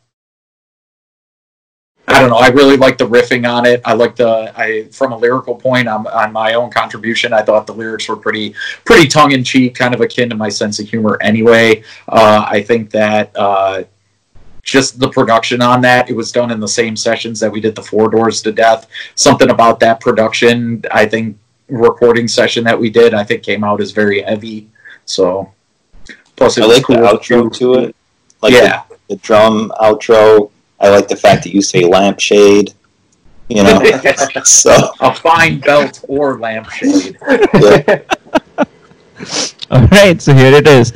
I 2.10 2.22
don't 2.22 2.30
know. 2.30 2.38
I 2.38 2.47
really 2.47 2.78
like 2.78 2.97
the 2.97 3.08
riffing 3.08 3.49
on 3.49 3.66
it. 3.66 3.82
I 3.84 3.93
like 3.93 4.16
the 4.16 4.53
I 4.55 4.88
from 4.91 5.12
a 5.12 5.18
lyrical 5.18 5.55
point 5.55 5.89
on, 5.89 6.08
on 6.08 6.32
my 6.32 6.53
own 6.53 6.70
contribution. 6.70 7.34
I 7.34 7.41
thought 7.41 7.68
the 7.68 7.74
lyrics 7.74 8.08
were 8.08 8.16
pretty 8.16 8.55
pretty 8.86 9.08
tongue 9.08 9.34
in 9.34 9.43
cheek, 9.43 9.76
kind 9.76 9.93
of 9.93 9.99
akin 9.99 10.30
to 10.30 10.36
my 10.36 10.47
sense 10.47 10.80
of 10.80 10.88
humor. 10.88 11.18
Anyway, 11.22 11.84
uh, 12.08 12.45
I 12.49 12.62
think 12.64 12.91
that 12.91 13.36
uh, 13.36 13.84
just 14.64 14.99
the 14.99 15.10
production 15.10 15.62
on 15.62 15.82
that 15.82 16.10
it 16.10 16.16
was 16.16 16.32
done 16.32 16.49
in 16.51 16.60
the 16.60 16.68
same 16.68 16.95
sessions 16.95 17.39
that 17.41 17.51
we 17.51 17.60
did 17.60 17.76
the 17.76 17.84
Four 17.84 18.10
Doors 18.10 18.41
to 18.43 18.51
Death. 18.51 18.88
Something 19.16 19.49
about 19.49 19.80
that 19.82 19.99
production, 19.99 20.84
I 20.91 21.05
think, 21.05 21.38
recording 21.68 22.28
session 22.28 22.64
that 22.64 22.80
we 22.80 22.89
did, 22.89 23.14
I 23.14 23.24
think 23.24 23.43
came 23.43 23.64
out 23.64 23.82
as 23.82 23.91
very 23.91 24.22
heavy. 24.22 24.70
So 25.05 25.51
plus 26.38 26.58
it 26.58 26.64
I 26.64 26.68
was 26.68 26.78
like 26.78 26.86
cool 26.86 26.97
the 26.97 27.01
outro 27.01 27.53
to 27.58 27.74
it. 27.76 27.95
Like 28.41 28.53
yeah. 28.53 28.84
the, 28.89 28.97
the 29.10 29.16
drum 29.18 29.74
outro. 29.82 30.51
I 30.80 30.89
like 30.89 31.07
the 31.07 31.15
fact 31.15 31.43
that 31.43 31.53
you 31.53 31.61
say 31.61 31.86
lampshade. 31.86 32.73
You 33.49 33.63
know, 33.63 33.82
so 34.43 34.91
a 34.99 35.13
fine 35.13 35.59
belt 35.59 36.03
or 36.07 36.38
lampshade. 36.38 37.17
yeah. 37.53 38.01
All 39.71 39.86
right, 39.88 40.21
so 40.21 40.34
here 40.34 40.53
it 40.53 40.67
is. 40.67 40.93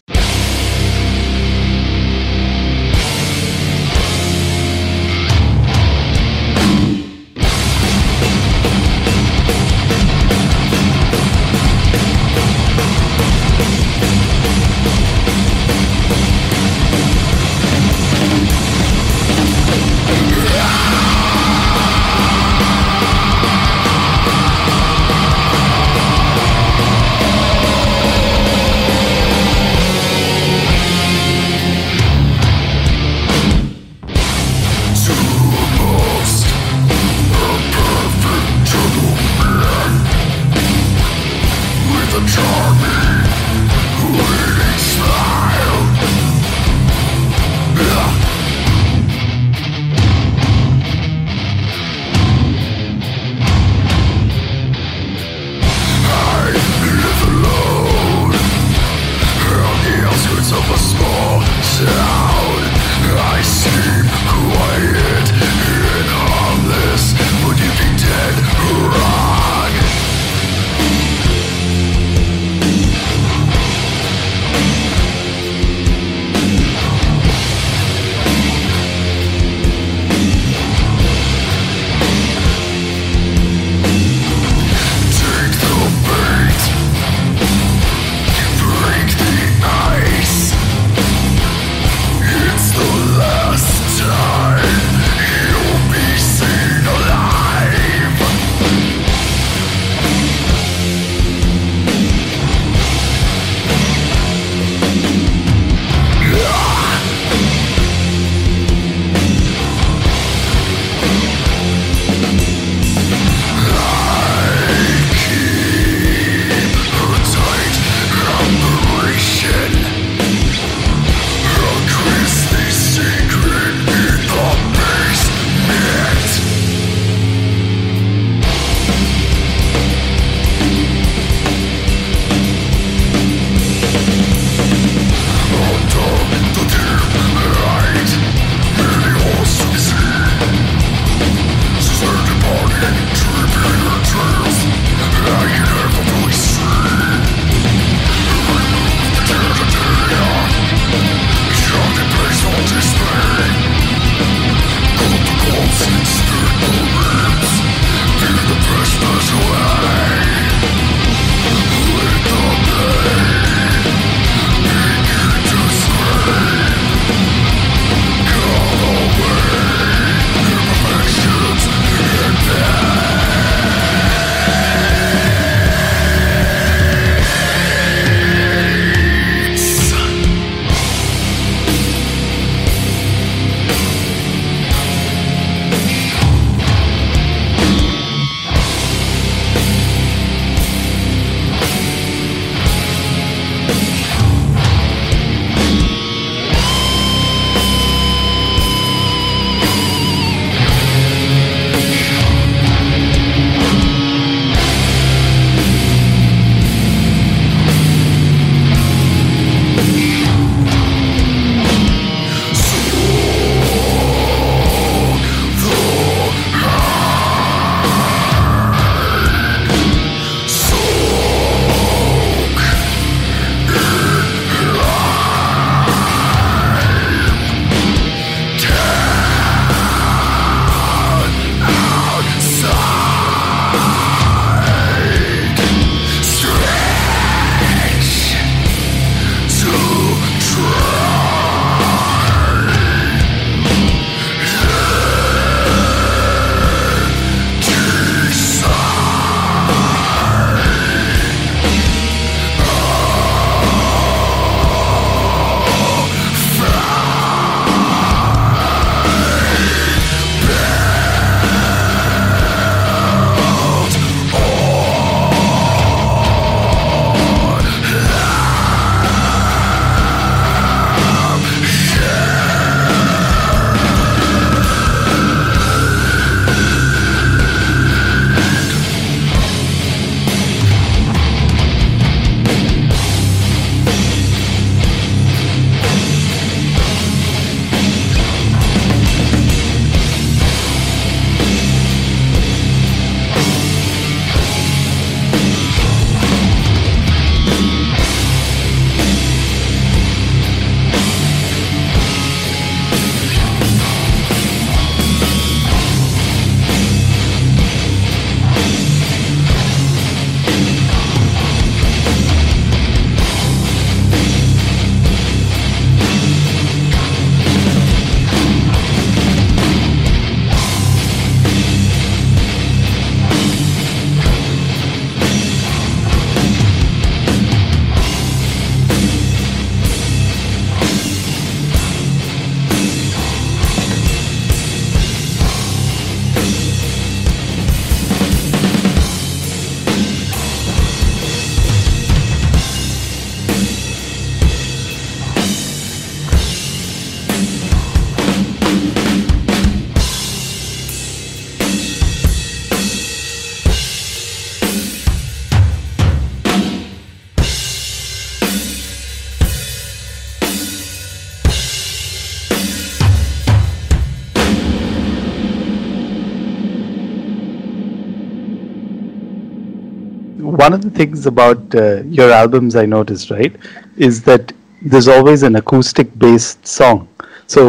Things 371.02 371.26
about 371.26 371.62
uh, 371.76 372.02
your 372.18 372.30
albums 372.32 372.76
I 372.76 372.86
noticed, 372.86 373.28
right, 373.38 373.54
is 373.98 374.16
that 374.30 374.54
there's 374.82 375.08
always 375.08 375.44
an 375.44 375.56
acoustic 375.62 376.08
based 376.26 376.60
song. 376.80 377.08
So 377.48 377.62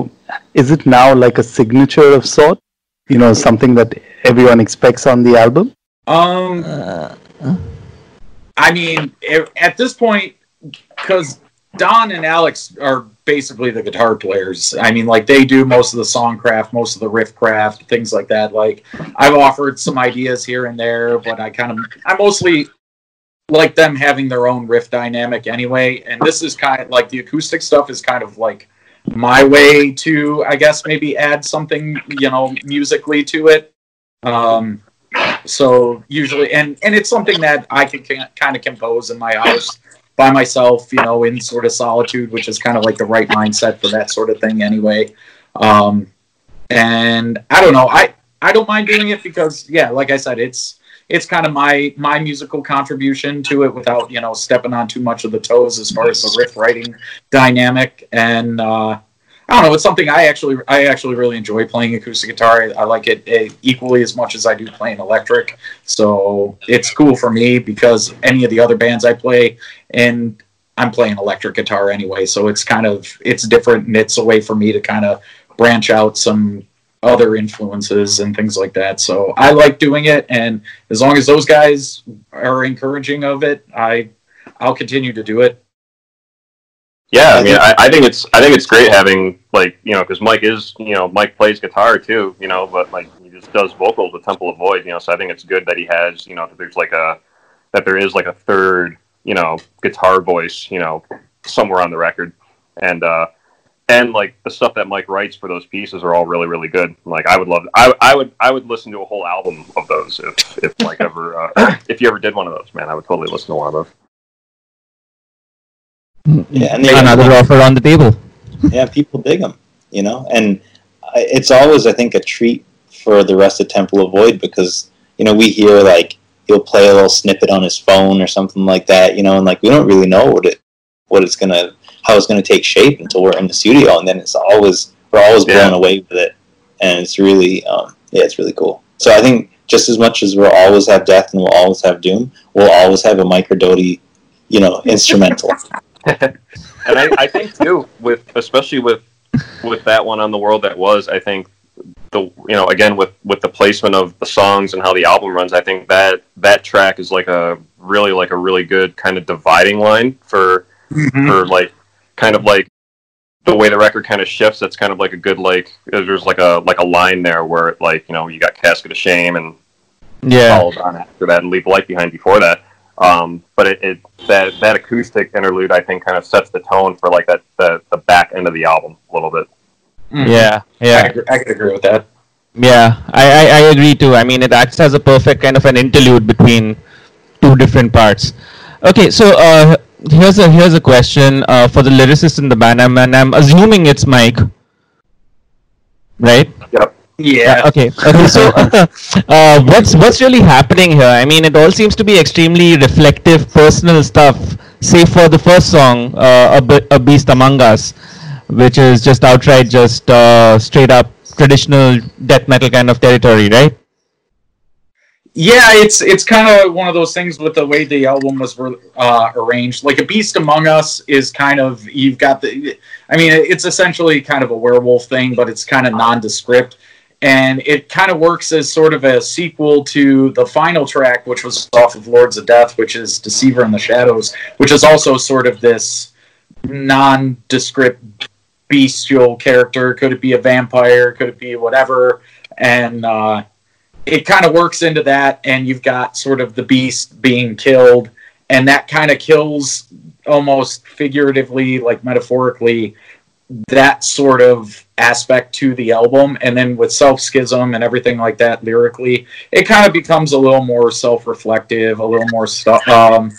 is 0.54 0.70
it 0.70 0.82
now 0.86 1.14
like 1.14 1.38
a 1.38 1.42
signature 1.42 2.10
of 2.18 2.24
sort? 2.26 2.58
You 3.08 3.18
know, 3.18 3.32
something 3.32 3.74
that 3.80 3.90
everyone 4.24 4.60
expects 4.60 5.06
on 5.12 5.22
the 5.22 5.34
album? 5.44 5.66
Um, 6.06 6.64
I 8.66 8.72
mean, 8.72 8.98
at 9.68 9.76
this 9.76 9.92
point, 9.94 10.34
because 10.96 11.40
Don 11.76 12.12
and 12.12 12.24
Alex 12.24 12.76
are 12.80 13.06
basically 13.24 13.70
the 13.70 13.82
guitar 13.82 14.14
players. 14.14 14.74
I 14.86 14.90
mean, 14.92 15.06
like 15.06 15.26
they 15.26 15.44
do 15.44 15.64
most 15.64 15.94
of 15.94 15.98
the 15.98 16.04
song 16.04 16.38
craft, 16.38 16.72
most 16.72 16.96
of 16.96 17.00
the 17.00 17.08
riff 17.08 17.34
craft, 17.34 17.78
things 17.88 18.12
like 18.12 18.28
that. 18.28 18.52
Like 18.52 18.84
I've 19.16 19.34
offered 19.34 19.78
some 19.78 19.96
ideas 19.98 20.44
here 20.44 20.66
and 20.66 20.78
there, 20.78 21.18
but 21.18 21.40
I 21.40 21.50
kind 21.50 21.72
of, 21.72 21.78
I 22.04 22.14
mostly 22.16 22.68
like 23.52 23.74
them 23.74 23.94
having 23.94 24.28
their 24.28 24.46
own 24.46 24.66
riff 24.66 24.90
dynamic 24.90 25.46
anyway. 25.46 26.02
And 26.02 26.20
this 26.22 26.42
is 26.42 26.56
kind 26.56 26.80
of 26.80 26.88
like 26.88 27.08
the 27.08 27.20
acoustic 27.20 27.62
stuff 27.62 27.90
is 27.90 28.00
kind 28.00 28.22
of 28.22 28.38
like 28.38 28.68
my 29.14 29.44
way 29.44 29.92
to, 29.92 30.44
I 30.44 30.56
guess, 30.56 30.86
maybe 30.86 31.16
add 31.16 31.44
something, 31.44 32.00
you 32.08 32.30
know, 32.30 32.54
musically 32.64 33.22
to 33.24 33.48
it. 33.48 33.74
Um, 34.22 34.82
so 35.44 36.02
usually, 36.08 36.52
and 36.52 36.78
and 36.82 36.94
it's 36.94 37.10
something 37.10 37.40
that 37.40 37.66
I 37.70 37.84
can, 37.84 38.02
can 38.02 38.28
kind 38.36 38.56
of 38.56 38.62
compose 38.62 39.10
in 39.10 39.18
my 39.18 39.34
house 39.36 39.78
by 40.16 40.30
myself, 40.30 40.92
you 40.92 41.02
know, 41.02 41.24
in 41.24 41.40
sort 41.40 41.64
of 41.64 41.72
solitude, 41.72 42.32
which 42.32 42.48
is 42.48 42.58
kind 42.58 42.78
of 42.78 42.84
like 42.84 42.96
the 42.96 43.04
right 43.04 43.28
mindset 43.28 43.80
for 43.80 43.88
that 43.88 44.10
sort 44.10 44.30
of 44.30 44.40
thing, 44.40 44.62
anyway. 44.62 45.14
Um, 45.56 46.06
and 46.70 47.44
I 47.50 47.60
don't 47.60 47.74
know, 47.74 47.88
I 47.88 48.14
I 48.40 48.52
don't 48.52 48.68
mind 48.68 48.86
doing 48.86 49.10
it 49.10 49.22
because, 49.22 49.68
yeah, 49.68 49.90
like 49.90 50.10
I 50.10 50.16
said, 50.16 50.38
it's 50.38 50.80
it's 51.08 51.26
kind 51.26 51.46
of 51.46 51.52
my 51.52 51.94
my 51.96 52.18
musical 52.18 52.62
contribution 52.62 53.42
to 53.44 53.64
it 53.64 53.74
without 53.74 54.10
you 54.10 54.20
know 54.20 54.32
stepping 54.34 54.72
on 54.72 54.88
too 54.88 55.00
much 55.00 55.24
of 55.24 55.32
the 55.32 55.40
toes 55.40 55.78
as 55.78 55.90
far 55.90 56.08
as 56.08 56.22
the 56.22 56.34
riff 56.38 56.56
writing 56.56 56.94
dynamic 57.30 58.08
and. 58.12 58.60
uh 58.60 58.98
I 59.48 59.56
don't 59.56 59.64
know. 59.64 59.74
It's 59.74 59.82
something 59.82 60.08
I 60.08 60.26
actually 60.26 60.56
I 60.66 60.86
actually 60.86 61.14
really 61.14 61.36
enjoy 61.36 61.66
playing 61.66 61.94
acoustic 61.94 62.30
guitar. 62.30 62.62
I, 62.62 62.70
I 62.70 62.84
like 62.84 63.06
it, 63.06 63.22
eh, 63.26 63.50
equally 63.60 64.02
as 64.02 64.16
much 64.16 64.34
as 64.34 64.46
I 64.46 64.54
do 64.54 64.66
playing 64.66 64.98
electric. 64.98 65.58
So 65.84 66.56
it's 66.68 66.94
cool 66.94 67.14
for 67.16 67.30
me 67.30 67.58
because 67.58 68.14
any 68.22 68.44
of 68.44 68.50
the 68.50 68.60
other 68.60 68.76
bands 68.76 69.04
I 69.04 69.12
play, 69.12 69.58
and 69.90 70.42
I'm 70.78 70.90
playing 70.90 71.18
electric 71.18 71.56
guitar 71.56 71.90
anyway. 71.90 72.24
So 72.24 72.48
it's 72.48 72.64
kind 72.64 72.86
of 72.86 73.06
it's 73.20 73.46
different 73.46 73.86
and 73.88 73.96
it's 73.96 74.16
a 74.18 74.24
way 74.24 74.40
for 74.40 74.54
me 74.54 74.72
to 74.72 74.80
kind 74.80 75.04
of 75.04 75.20
branch 75.58 75.90
out 75.90 76.16
some 76.16 76.66
other 77.02 77.36
influences 77.36 78.20
and 78.20 78.34
things 78.34 78.56
like 78.56 78.72
that. 78.74 79.00
So 79.00 79.34
I 79.36 79.50
like 79.50 79.78
doing 79.78 80.06
it, 80.06 80.26
and 80.28 80.62
as 80.90 81.00
long 81.00 81.16
as 81.16 81.26
those 81.26 81.44
guys 81.44 82.02
are 82.32 82.64
encouraging 82.64 83.24
of 83.24 83.42
it, 83.42 83.66
I 83.74 84.10
I'll 84.60 84.74
continue 84.74 85.12
to 85.12 85.22
do 85.22 85.40
it. 85.40 85.62
Yeah, 87.10 87.34
I 87.34 87.42
mean, 87.42 87.56
I, 87.56 87.74
I 87.76 87.90
think 87.90 88.06
it's 88.06 88.24
I 88.32 88.40
think 88.40 88.56
it's 88.56 88.66
great 88.66 88.90
having 88.90 89.38
like 89.52 89.78
you 89.82 89.92
know 89.92 90.02
because 90.02 90.20
Mike 90.20 90.42
is 90.42 90.74
you 90.78 90.94
know 90.94 91.08
Mike 91.08 91.36
plays 91.36 91.60
guitar 91.60 91.98
too, 91.98 92.34
you 92.40 92.48
know, 92.48 92.66
but 92.66 92.90
like 92.90 93.08
he 93.22 93.28
just 93.28 93.52
does 93.52 93.72
vocals 93.74 94.12
with 94.12 94.24
Temple 94.24 94.48
of 94.48 94.56
Void, 94.56 94.86
you 94.86 94.92
know. 94.92 94.98
So 94.98 95.12
I 95.12 95.16
think 95.16 95.30
it's 95.30 95.44
good 95.44 95.66
that 95.66 95.76
he 95.76 95.86
has 95.90 96.26
you 96.26 96.34
know 96.34 96.46
that 96.46 96.56
there's 96.56 96.76
like 96.76 96.92
a 96.92 97.18
that 97.72 97.84
there 97.84 97.98
is 97.98 98.14
like 98.14 98.26
a 98.26 98.32
third 98.32 98.96
you 99.24 99.34
know 99.34 99.58
guitar 99.82 100.22
voice 100.22 100.70
you 100.70 100.78
know 100.78 101.04
somewhere 101.44 101.82
on 101.82 101.90
the 101.90 101.96
record, 101.98 102.32
and 102.80 103.04
uh 103.04 103.26
and 103.88 104.12
like 104.12 104.34
the 104.44 104.50
stuff 104.50 104.74
that 104.74 104.88
Mike 104.88 105.08
writes 105.08 105.36
for 105.36 105.48
those 105.48 105.66
pieces 105.66 106.02
are 106.02 106.14
all 106.14 106.26
really 106.26 106.46
really 106.46 106.68
good. 106.68 106.94
Like 107.04 107.26
I 107.26 107.36
would 107.38 107.48
love 107.48 107.66
I 107.74 107.92
I 108.00 108.14
would 108.14 108.32
I 108.40 108.50
would 108.50 108.66
listen 108.66 108.92
to 108.92 109.00
a 109.00 109.04
whole 109.04 109.26
album 109.26 109.64
of 109.76 109.86
those 109.88 110.20
if 110.20 110.58
if 110.58 110.74
like 110.80 111.00
ever 111.08 111.38
uh, 111.56 111.76
if 111.88 112.00
you 112.00 112.08
ever 112.08 112.18
did 112.18 112.34
one 112.34 112.46
of 112.46 112.54
those, 112.54 112.72
man, 112.74 112.88
I 112.88 112.94
would 112.94 113.04
totally 113.04 113.30
listen 113.30 113.48
to 113.48 113.54
one 113.54 113.68
of 113.68 113.72
those. 113.72 113.86
Yeah, 116.50 116.76
and 116.76 116.84
they, 116.84 116.96
Another 116.96 117.32
offer 117.32 117.54
on 117.60 117.74
the 117.74 117.80
table. 117.80 118.16
yeah, 118.70 118.86
people 118.86 119.20
dig 119.20 119.40
them, 119.40 119.58
you 119.90 120.04
know, 120.04 120.28
and 120.32 120.60
it's 121.16 121.50
always 121.50 121.86
I 121.86 121.92
think 121.92 122.14
a 122.14 122.20
treat 122.20 122.64
for 123.02 123.24
the 123.24 123.36
rest 123.36 123.60
of 123.60 123.68
Temple 123.68 124.06
of 124.06 124.12
Void 124.12 124.40
because 124.40 124.90
you 125.18 125.24
know 125.24 125.34
we 125.34 125.50
hear 125.50 125.80
like 125.80 126.16
he'll 126.46 126.60
play 126.60 126.88
a 126.88 126.94
little 126.94 127.08
snippet 127.08 127.50
on 127.50 127.62
his 127.62 127.76
phone 127.78 128.22
or 128.22 128.26
something 128.26 128.64
like 128.64 128.86
that, 128.86 129.16
you 129.16 129.22
know, 129.22 129.36
and 129.36 129.44
like 129.44 129.62
we 129.62 129.68
don't 129.68 129.86
really 129.86 130.06
know 130.06 130.26
what 130.26 130.46
it 130.46 130.60
what 131.08 131.22
it's 131.24 131.36
gonna 131.36 131.72
how 132.04 132.16
it's 132.16 132.26
gonna 132.26 132.42
take 132.42 132.64
shape 132.64 133.00
until 133.00 133.22
we're 133.22 133.36
in 133.38 133.46
the 133.46 133.54
studio, 133.54 133.98
and 133.98 134.06
then 134.06 134.18
it's 134.18 134.34
always 134.34 134.92
we're 135.10 135.22
always 135.22 135.44
Yeah. 135.46 135.68
blown 135.68 135.74
away 135.74 136.00
with 136.08 136.18
it, 136.18 136.34
and 136.80 136.98
it's 136.98 137.18
really 137.18 137.64
um, 137.66 137.94
yeah, 138.10 138.24
it's 138.24 138.38
really 138.38 138.52
cool. 138.52 138.82
So 138.98 139.12
I 139.12 139.20
think 139.20 139.50
just 139.66 139.88
as 139.88 139.98
much 139.98 140.22
as 140.22 140.36
we'll 140.36 140.50
always 140.52 140.86
have 140.88 141.04
Death 141.04 141.32
and 141.32 141.42
we'll 141.42 141.52
always 141.54 141.82
have 141.82 142.00
Doom, 142.00 142.30
we'll 142.54 142.70
always 142.70 143.02
have 143.02 143.18
a 143.18 143.24
Mike 143.24 143.48
Ardody, 143.50 144.00
you 144.48 144.60
know, 144.60 144.82
instrumental. 144.86 145.50
and 146.06 146.38
I, 146.86 147.08
I 147.16 147.26
think 147.26 147.54
too 147.56 147.88
with 148.00 148.24
especially 148.36 148.80
with 148.80 149.02
with 149.62 149.84
that 149.84 150.04
one 150.04 150.18
on 150.20 150.30
the 150.30 150.36
world 150.38 150.60
that 150.62 150.76
was 150.76 151.08
i 151.08 151.18
think 151.18 151.46
the 152.10 152.22
you 152.22 152.56
know 152.56 152.66
again 152.66 152.96
with 152.96 153.12
with 153.24 153.40
the 153.40 153.48
placement 153.48 153.94
of 153.94 154.18
the 154.18 154.26
songs 154.26 154.74
and 154.74 154.82
how 154.82 154.92
the 154.92 155.04
album 155.04 155.30
runs 155.30 155.52
i 155.52 155.60
think 155.60 155.88
that 155.88 156.22
that 156.36 156.64
track 156.64 156.98
is 156.98 157.10
like 157.12 157.28
a 157.28 157.56
really 157.78 158.10
like 158.12 158.30
a 158.32 158.36
really 158.36 158.64
good 158.64 158.96
kind 158.96 159.16
of 159.16 159.24
dividing 159.26 159.78
line 159.78 160.18
for 160.22 160.66
for 161.12 161.46
like 161.46 161.72
kind 162.22 162.36
of 162.36 162.44
like 162.44 162.68
the 163.44 163.54
way 163.56 163.68
the 163.68 163.76
record 163.76 164.04
kind 164.06 164.20
of 164.20 164.28
shifts 164.28 164.62
it's 164.62 164.76
kind 164.76 164.92
of 164.92 164.98
like 165.00 165.12
a 165.12 165.16
good 165.16 165.38
like 165.38 165.72
there's 165.86 166.24
like 166.24 166.38
a 166.38 166.62
like 166.64 166.78
a 166.78 166.84
line 166.84 167.22
there 167.22 167.44
where 167.44 167.68
it 167.68 167.80
like 167.80 168.08
you 168.08 168.12
know 168.14 168.28
you 168.28 168.38
got 168.38 168.54
casket 168.54 168.90
of 168.92 168.96
shame 168.96 169.34
and 169.36 169.54
Yeah. 170.22 170.56
follows 170.56 170.76
on 170.76 170.94
after 170.96 171.26
that 171.26 171.42
and 171.42 171.50
leave 171.50 171.66
light 171.66 171.88
behind 171.88 172.12
before 172.12 172.38
that. 172.38 172.62
Um, 172.98 173.42
but 173.56 173.66
it, 173.66 173.78
it 173.82 173.98
that 174.28 174.54
that 174.60 174.76
acoustic 174.76 175.32
interlude 175.34 175.72
I 175.72 175.80
think 175.80 176.04
kind 176.04 176.16
of 176.16 176.24
sets 176.24 176.50
the 176.50 176.60
tone 176.60 176.94
for 176.94 177.08
like 177.10 177.26
that 177.26 177.42
the, 177.58 177.82
the 177.90 177.96
back 177.96 178.30
end 178.36 178.46
of 178.46 178.54
the 178.54 178.64
album 178.64 178.96
a 179.10 179.14
little 179.16 179.30
bit. 179.38 179.46
Yeah. 180.12 180.60
I 180.80 180.84
Yeah. 180.86 181.08
could, 181.12 181.26
I 181.28 181.38
could 181.38 181.50
agree 181.56 181.72
with 181.72 181.82
that. 181.82 182.06
Yeah, 182.54 183.00
I, 183.10 183.24
I, 183.40 183.42
I 183.58 183.60
agree 183.74 183.94
too. 183.96 184.14
I 184.14 184.24
mean, 184.24 184.42
it 184.42 184.52
acts 184.52 184.78
as 184.78 184.92
a 184.94 185.00
perfect 185.00 185.40
kind 185.42 185.56
of 185.56 185.64
an 185.64 185.76
interlude 185.76 186.26
between 186.26 186.76
two 187.40 187.56
different 187.56 187.90
parts. 187.92 188.34
Okay, 188.84 189.08
so 189.10 189.24
uh, 189.38 189.76
here's 190.10 190.38
a 190.38 190.50
here's 190.50 190.74
a 190.74 190.80
question 190.80 191.44
uh, 191.48 191.68
for 191.68 191.82
the 191.82 191.90
lyricist 191.90 192.38
in 192.38 192.48
the 192.48 192.56
band, 192.56 192.80
I'm, 192.80 192.96
and 192.98 193.14
I'm 193.14 193.34
assuming 193.34 193.86
it's 193.86 194.06
Mike, 194.06 194.38
right? 196.18 196.48
Yep. 196.72 196.94
Yeah. 197.18 197.62
Okay. 197.66 197.90
Okay. 197.90 198.26
So, 198.26 198.50
uh, 199.28 199.62
what's 199.62 199.94
what's 199.94 200.20
really 200.20 200.40
happening 200.40 200.90
here? 200.92 201.06
I 201.22 201.24
mean, 201.24 201.44
it 201.44 201.54
all 201.56 201.70
seems 201.70 201.94
to 201.96 202.04
be 202.04 202.18
extremely 202.18 202.76
reflective, 202.76 203.48
personal 203.50 204.02
stuff. 204.02 204.36
Save 204.80 205.08
for 205.10 205.28
the 205.28 205.38
first 205.38 205.70
song, 205.70 206.12
uh, 206.16 206.58
a, 206.58 206.62
Be- 206.62 206.86
a 206.90 206.98
beast 206.98 207.28
among 207.28 207.60
us, 207.60 207.92
which 208.48 208.78
is 208.78 209.02
just 209.04 209.22
outright, 209.24 209.68
just 209.68 210.10
uh, 210.10 210.58
straight 210.58 210.90
up 210.90 211.06
traditional 211.36 211.98
death 212.26 212.48
metal 212.48 212.68
kind 212.70 212.90
of 212.90 213.00
territory, 213.00 213.48
right? 213.48 213.76
Yeah, 215.34 215.70
it's 215.72 216.02
it's 216.02 216.24
kind 216.24 216.46
of 216.46 216.74
one 216.74 216.88
of 216.88 216.94
those 216.94 217.14
things 217.14 217.38
with 217.38 217.54
the 217.54 217.66
way 217.66 217.84
the 217.84 218.04
album 218.04 218.38
was 218.38 218.58
uh, 218.96 219.32
arranged. 219.34 219.82
Like 219.82 219.98
a 219.98 220.04
Beast 220.04 220.36
Among 220.36 220.66
Us 220.66 221.00
is 221.06 221.32
kind 221.32 221.58
of 221.58 221.88
you've 221.88 222.18
got 222.18 222.42
the. 222.42 222.78
I 223.08 223.16
mean, 223.16 223.32
it's 223.32 223.64
essentially 223.64 224.20
kind 224.20 224.44
of 224.44 224.50
a 224.50 224.56
werewolf 224.56 225.06
thing, 225.06 225.34
but 225.34 225.48
it's 225.48 225.64
kind 225.64 225.86
of 225.86 225.94
nondescript, 225.94 226.76
and 227.22 227.62
it 227.64 227.88
kind 227.88 228.10
of 228.10 228.18
works 228.18 228.52
as 228.52 228.70
sort 228.70 228.92
of 228.92 229.04
a 229.04 229.22
sequel 229.22 229.82
to 229.84 230.32
the 230.32 230.44
final 230.44 230.86
track, 230.86 231.26
which 231.26 231.44
was 231.44 231.66
off 231.72 231.94
of 231.94 232.06
Lords 232.08 232.36
of 232.36 232.44
Death, 232.44 232.76
which 232.76 232.94
is 232.94 233.18
Deceiver 233.18 233.64
in 233.64 233.70
the 233.70 233.78
Shadows, 233.78 234.34
which 234.58 234.70
is 234.70 234.84
also 234.84 235.16
sort 235.16 235.46
of 235.46 235.62
this 235.62 236.12
nondescript 236.64 238.28
bestial 238.68 239.36
character. 239.36 239.94
Could 239.94 240.12
it 240.12 240.20
be 240.20 240.32
a 240.32 240.38
vampire? 240.38 241.12
Could 241.12 241.30
it 241.30 241.38
be 241.38 241.56
whatever? 241.56 242.20
And 242.58 243.06
uh, 243.06 243.44
it 244.06 244.26
kind 244.26 244.44
of 244.44 244.52
works 244.52 244.82
into 244.82 245.02
that, 245.04 245.40
and 245.44 245.66
you've 245.66 245.82
got 245.82 246.16
sort 246.16 246.40
of 246.40 246.54
the 246.54 246.62
beast 246.62 247.20
being 247.22 247.56
killed, 247.56 248.10
and 248.50 248.66
that 248.68 248.88
kind 248.88 249.10
of 249.10 249.18
kills 249.18 249.92
almost 250.26 250.86
figuratively, 250.86 251.78
like 251.78 252.02
metaphorically, 252.04 252.94
that 253.68 254.02
sort 254.02 254.40
of 254.40 254.84
aspect 254.98 255.54
to 255.54 255.74
the 255.74 255.92
album. 255.92 256.38
And 256.40 256.56
then 256.56 256.76
with 256.76 256.92
Self 256.92 257.20
Schism 257.20 257.74
and 257.74 257.84
everything 257.84 258.18
like 258.18 258.38
that 258.38 258.64
lyrically, 258.64 259.26
it 259.50 259.64
kind 259.64 259.86
of 259.86 259.92
becomes 259.92 260.32
a 260.32 260.38
little 260.38 260.64
more 260.64 260.90
self 260.90 261.26
reflective, 261.26 262.00
a 262.00 262.06
little 262.06 262.28
more 262.30 262.46
stuff, 262.46 262.86
um, 262.88 263.30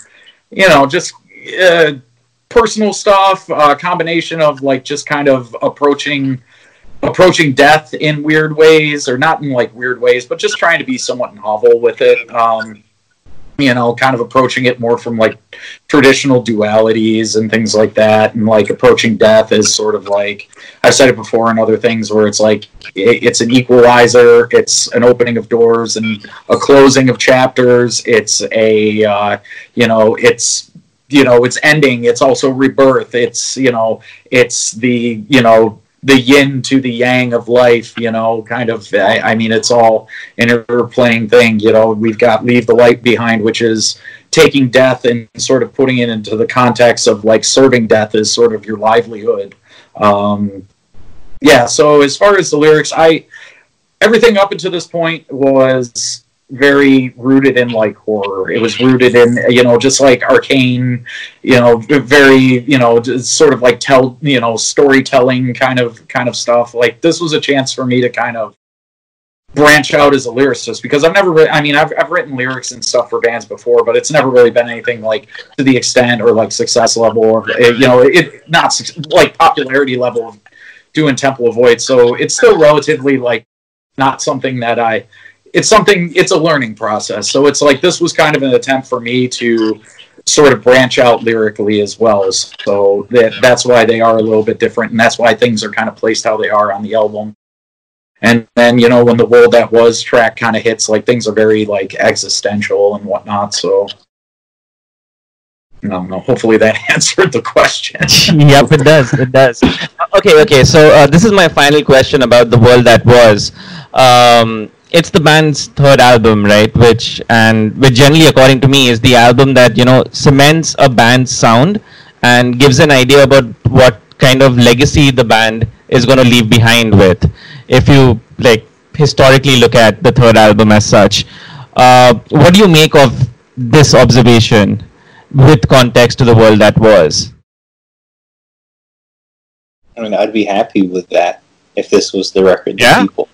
you 0.50 0.68
know, 0.68 0.86
just. 0.86 1.14
Uh, 1.60 1.92
personal 2.54 2.92
stuff 2.92 3.48
a 3.50 3.74
combination 3.74 4.40
of 4.40 4.62
like 4.62 4.84
just 4.84 5.06
kind 5.06 5.28
of 5.28 5.56
approaching 5.60 6.40
approaching 7.08 7.52
death 7.52 7.94
in 7.94 8.22
weird 8.22 8.56
ways 8.56 9.08
or 9.08 9.18
not 9.18 9.42
in 9.42 9.50
like 9.50 9.74
weird 9.74 10.00
ways 10.00 10.26
but 10.26 10.38
just 10.38 10.58
trying 10.58 10.78
to 10.78 10.84
be 10.84 10.98
somewhat 10.98 11.34
novel 11.34 11.80
with 11.80 12.00
it 12.00 12.30
um 12.34 12.82
you 13.58 13.72
know, 13.72 13.94
kind 13.94 14.14
of 14.14 14.20
approaching 14.20 14.64
it 14.64 14.80
more 14.80 14.98
from 14.98 15.16
like 15.16 15.38
traditional 15.86 16.42
dualities 16.42 17.38
and 17.38 17.50
things 17.50 17.74
like 17.74 17.94
that, 17.94 18.34
and 18.34 18.46
like 18.46 18.70
approaching 18.70 19.16
death 19.16 19.52
as 19.52 19.72
sort 19.72 19.94
of 19.94 20.08
like 20.08 20.50
I've 20.82 20.94
said 20.94 21.08
it 21.08 21.16
before 21.16 21.50
in 21.50 21.58
other 21.58 21.76
things 21.76 22.12
where 22.12 22.26
it's 22.26 22.40
like 22.40 22.66
it's 22.96 23.40
an 23.40 23.52
equalizer, 23.52 24.48
it's 24.50 24.92
an 24.92 25.04
opening 25.04 25.36
of 25.36 25.48
doors 25.48 25.96
and 25.96 26.24
a 26.48 26.56
closing 26.56 27.08
of 27.08 27.18
chapters. 27.18 28.02
It's 28.06 28.42
a 28.50 29.04
uh, 29.04 29.38
you 29.74 29.86
know, 29.86 30.16
it's 30.16 30.72
you 31.08 31.22
know, 31.22 31.44
it's 31.44 31.58
ending. 31.62 32.04
It's 32.04 32.22
also 32.22 32.50
rebirth. 32.50 33.14
It's 33.14 33.56
you 33.56 33.70
know, 33.70 34.00
it's 34.32 34.72
the 34.72 35.24
you 35.28 35.42
know 35.42 35.80
the 36.04 36.20
yin 36.20 36.60
to 36.60 36.80
the 36.82 36.90
yang 36.90 37.32
of 37.32 37.48
life, 37.48 37.98
you 37.98 38.10
know, 38.10 38.42
kind 38.42 38.68
of. 38.68 38.86
I, 38.92 39.20
I, 39.20 39.34
mean, 39.34 39.50
it's 39.50 39.70
all 39.70 40.08
an 40.36 40.48
interplaying 40.48 41.30
thing. 41.30 41.58
You 41.58 41.72
know, 41.72 41.92
we've 41.92 42.18
got 42.18 42.44
leave 42.44 42.66
the 42.66 42.74
light 42.74 43.02
behind, 43.02 43.42
which 43.42 43.62
is 43.62 44.00
taking 44.30 44.68
death 44.68 45.06
and 45.06 45.28
sort 45.36 45.62
of 45.62 45.72
putting 45.72 45.98
it 45.98 46.10
into 46.10 46.36
the 46.36 46.46
context 46.46 47.06
of 47.06 47.24
like 47.24 47.42
serving 47.42 47.86
death 47.86 48.14
as 48.14 48.30
sort 48.30 48.54
of 48.54 48.66
your 48.66 48.76
livelihood. 48.76 49.54
Um, 49.96 50.68
yeah. 51.40 51.64
So 51.64 52.02
as 52.02 52.16
far 52.16 52.36
as 52.36 52.50
the 52.50 52.58
lyrics, 52.58 52.92
I 52.94 53.26
everything 54.02 54.36
up 54.36 54.52
until 54.52 54.70
this 54.70 54.86
point 54.86 55.30
was 55.32 56.23
very 56.50 57.14
rooted 57.16 57.56
in 57.56 57.70
like 57.70 57.96
horror. 57.96 58.50
It 58.50 58.60
was 58.60 58.80
rooted 58.80 59.14
in 59.14 59.38
you 59.50 59.64
know 59.64 59.78
just 59.78 60.00
like 60.00 60.22
arcane, 60.22 61.04
you 61.42 61.60
know, 61.60 61.78
very 61.78 62.60
you 62.60 62.78
know 62.78 63.02
sort 63.02 63.52
of 63.52 63.62
like 63.62 63.80
tell 63.80 64.18
you 64.20 64.40
know 64.40 64.56
storytelling 64.56 65.54
kind 65.54 65.80
of 65.80 66.06
kind 66.08 66.28
of 66.28 66.36
stuff. 66.36 66.74
Like 66.74 67.00
this 67.00 67.20
was 67.20 67.32
a 67.32 67.40
chance 67.40 67.72
for 67.72 67.86
me 67.86 68.00
to 68.00 68.10
kind 68.10 68.36
of 68.36 68.54
branch 69.54 69.94
out 69.94 70.12
as 70.14 70.26
a 70.26 70.30
lyricist 70.30 70.82
because 70.82 71.04
I've 71.04 71.14
never 71.14 71.30
re- 71.32 71.48
I 71.48 71.62
mean 71.62 71.76
I've 71.76 71.92
I've 71.98 72.10
written 72.10 72.36
lyrics 72.36 72.72
and 72.72 72.84
stuff 72.84 73.08
for 73.08 73.20
bands 73.20 73.46
before, 73.46 73.84
but 73.84 73.96
it's 73.96 74.10
never 74.10 74.28
really 74.28 74.50
been 74.50 74.68
anything 74.68 75.00
like 75.00 75.28
to 75.56 75.64
the 75.64 75.76
extent 75.76 76.20
or 76.20 76.32
like 76.32 76.52
success 76.52 76.96
level 76.96 77.38
of 77.38 77.48
eh, 77.50 77.70
you 77.70 77.86
know 77.86 78.00
it 78.02 78.48
not 78.48 78.78
like 79.10 79.38
popularity 79.38 79.96
level 79.96 80.28
of 80.28 80.38
doing 80.92 81.16
Temple 81.16 81.48
of 81.48 81.54
Void. 81.54 81.80
So 81.80 82.14
it's 82.14 82.36
still 82.36 82.58
relatively 82.58 83.16
like 83.16 83.46
not 83.96 84.20
something 84.20 84.58
that 84.60 84.78
I 84.78 85.06
it's 85.54 85.68
something 85.68 86.12
it's 86.14 86.32
a 86.32 86.36
learning 86.36 86.74
process 86.74 87.30
so 87.30 87.46
it's 87.46 87.62
like 87.62 87.80
this 87.80 88.00
was 88.00 88.12
kind 88.12 88.36
of 88.36 88.42
an 88.42 88.52
attempt 88.54 88.86
for 88.86 89.00
me 89.00 89.26
to 89.26 89.80
sort 90.26 90.52
of 90.52 90.62
branch 90.62 90.98
out 90.98 91.22
lyrically 91.22 91.80
as 91.80 91.98
well 91.98 92.30
so 92.32 93.06
that 93.10 93.32
that's 93.40 93.64
why 93.64 93.84
they 93.84 94.00
are 94.00 94.18
a 94.18 94.22
little 94.22 94.42
bit 94.42 94.58
different 94.58 94.90
and 94.90 95.00
that's 95.00 95.18
why 95.18 95.32
things 95.32 95.62
are 95.62 95.70
kind 95.70 95.88
of 95.88 95.96
placed 95.96 96.24
how 96.24 96.36
they 96.36 96.50
are 96.50 96.72
on 96.72 96.82
the 96.82 96.94
album 96.94 97.34
and 98.20 98.46
then 98.56 98.78
you 98.78 98.88
know 98.88 99.04
when 99.04 99.16
the 99.16 99.26
world 99.26 99.52
that 99.52 99.70
was 99.70 100.02
track 100.02 100.36
kind 100.36 100.56
of 100.56 100.62
hits 100.62 100.88
like 100.88 101.06
things 101.06 101.28
are 101.28 101.32
very 101.32 101.64
like 101.64 101.94
existential 101.94 102.96
and 102.96 103.04
whatnot 103.04 103.54
so 103.54 103.86
I 105.84 105.88
don't 105.88 106.08
know. 106.08 106.20
Hopefully 106.20 106.56
that 106.56 106.78
answered 106.90 107.30
the 107.30 107.42
question. 107.42 108.00
yep, 108.48 108.72
it 108.72 108.84
does. 108.84 109.12
It 109.12 109.30
does. 109.30 109.62
Okay, 110.16 110.40
okay. 110.40 110.64
So 110.64 110.88
uh, 110.94 111.06
this 111.06 111.26
is 111.26 111.32
my 111.32 111.46
final 111.46 111.84
question 111.84 112.22
about 112.22 112.48
the 112.48 112.56
world 112.56 112.86
that 112.86 113.04
was. 113.04 113.52
Um, 113.92 114.70
it's 114.94 115.10
the 115.10 115.20
band's 115.20 115.66
third 115.66 116.00
album, 116.00 116.44
right? 116.44 116.72
Which 116.76 117.20
and 117.28 117.76
which 117.76 117.94
generally, 117.94 118.26
according 118.26 118.60
to 118.60 118.68
me, 118.68 118.88
is 118.88 119.00
the 119.00 119.16
album 119.16 119.52
that 119.54 119.76
you 119.76 119.84
know 119.84 120.04
cements 120.12 120.76
a 120.78 120.88
band's 120.88 121.36
sound 121.36 121.80
and 122.22 122.60
gives 122.60 122.78
an 122.78 122.92
idea 122.92 123.24
about 123.24 123.46
what 123.68 124.00
kind 124.18 124.40
of 124.40 124.56
legacy 124.56 125.10
the 125.10 125.24
band 125.24 125.66
is 125.88 126.06
going 126.06 126.18
to 126.18 126.24
leave 126.24 126.48
behind 126.48 126.96
with. 126.96 127.28
If 127.66 127.88
you 127.88 128.20
like 128.38 128.64
historically 128.94 129.56
look 129.56 129.74
at 129.74 130.00
the 130.02 130.12
third 130.12 130.36
album 130.36 130.70
as 130.70 130.86
such, 130.86 131.26
uh, 131.76 132.14
what 132.30 132.54
do 132.54 132.60
you 132.60 132.68
make 132.68 132.94
of 132.94 133.28
this 133.56 133.94
observation 133.94 134.82
with 135.32 135.68
context 135.68 136.18
to 136.18 136.24
the 136.24 136.34
world 136.34 136.60
that 136.60 136.78
was? 136.78 137.32
I 139.96 140.02
mean, 140.02 140.14
I'd 140.14 140.32
be 140.32 140.44
happy 140.44 140.86
with 140.86 141.08
that 141.10 141.42
if 141.74 141.90
this 141.90 142.12
was 142.12 142.30
the 142.30 142.44
record 142.44 142.80
yeah. 142.80 143.02
people. 143.02 143.28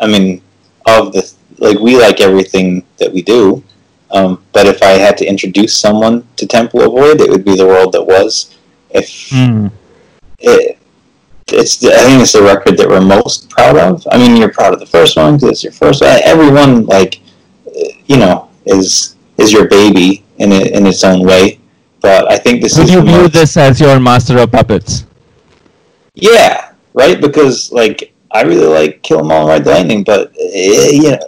I 0.00 0.06
mean, 0.06 0.42
of 0.86 1.12
the 1.12 1.30
like 1.58 1.78
we 1.78 1.96
like 1.96 2.20
everything 2.20 2.84
that 2.98 3.12
we 3.12 3.22
do. 3.22 3.62
Um, 4.10 4.44
but 4.52 4.66
if 4.66 4.82
I 4.82 4.92
had 4.92 5.16
to 5.18 5.26
introduce 5.26 5.76
someone 5.76 6.26
to 6.36 6.46
Temple 6.46 6.80
of 6.82 6.92
Void, 6.92 7.20
it 7.20 7.30
would 7.30 7.44
be 7.44 7.56
the 7.56 7.66
world 7.66 7.92
that 7.92 8.02
was. 8.02 8.56
If 8.90 9.08
mm. 9.30 9.70
it, 10.40 10.78
it's, 11.48 11.84
I 11.84 12.04
think 12.04 12.22
it's 12.22 12.32
the 12.32 12.42
record 12.42 12.76
that 12.78 12.88
we're 12.88 13.00
most 13.00 13.48
proud 13.50 13.76
of. 13.76 14.06
I 14.10 14.18
mean, 14.18 14.36
you're 14.36 14.52
proud 14.52 14.72
of 14.72 14.80
the 14.80 14.86
first 14.86 15.16
one 15.16 15.36
because 15.36 15.50
it's 15.50 15.64
your 15.64 15.72
first. 15.72 16.02
One. 16.02 16.20
Everyone, 16.24 16.86
like, 16.86 17.20
you 18.06 18.16
know, 18.16 18.50
is 18.66 19.16
is 19.38 19.52
your 19.52 19.68
baby 19.68 20.24
in 20.38 20.52
it, 20.52 20.72
in 20.72 20.86
its 20.86 21.04
own 21.04 21.24
way. 21.24 21.60
But 22.00 22.30
I 22.30 22.38
think 22.38 22.62
this 22.62 22.76
Would 22.78 22.88
is. 22.88 22.94
you 22.94 23.02
view 23.02 23.28
this 23.28 23.56
as 23.56 23.80
your 23.80 24.00
master 24.00 24.38
of 24.38 24.50
puppets? 24.50 25.04
Yeah, 26.14 26.72
right. 26.94 27.20
Because 27.20 27.70
like 27.70 28.12
I 28.32 28.42
really 28.42 28.66
like 28.66 29.02
Kill 29.02 29.20
'Em 29.20 29.32
All 29.32 29.40
and 29.40 29.48
Ride 29.48 29.64
the 29.64 29.70
Lightning, 29.70 30.04
but 30.04 30.28
uh, 30.28 30.90
you 30.90 31.10
know, 31.12 31.18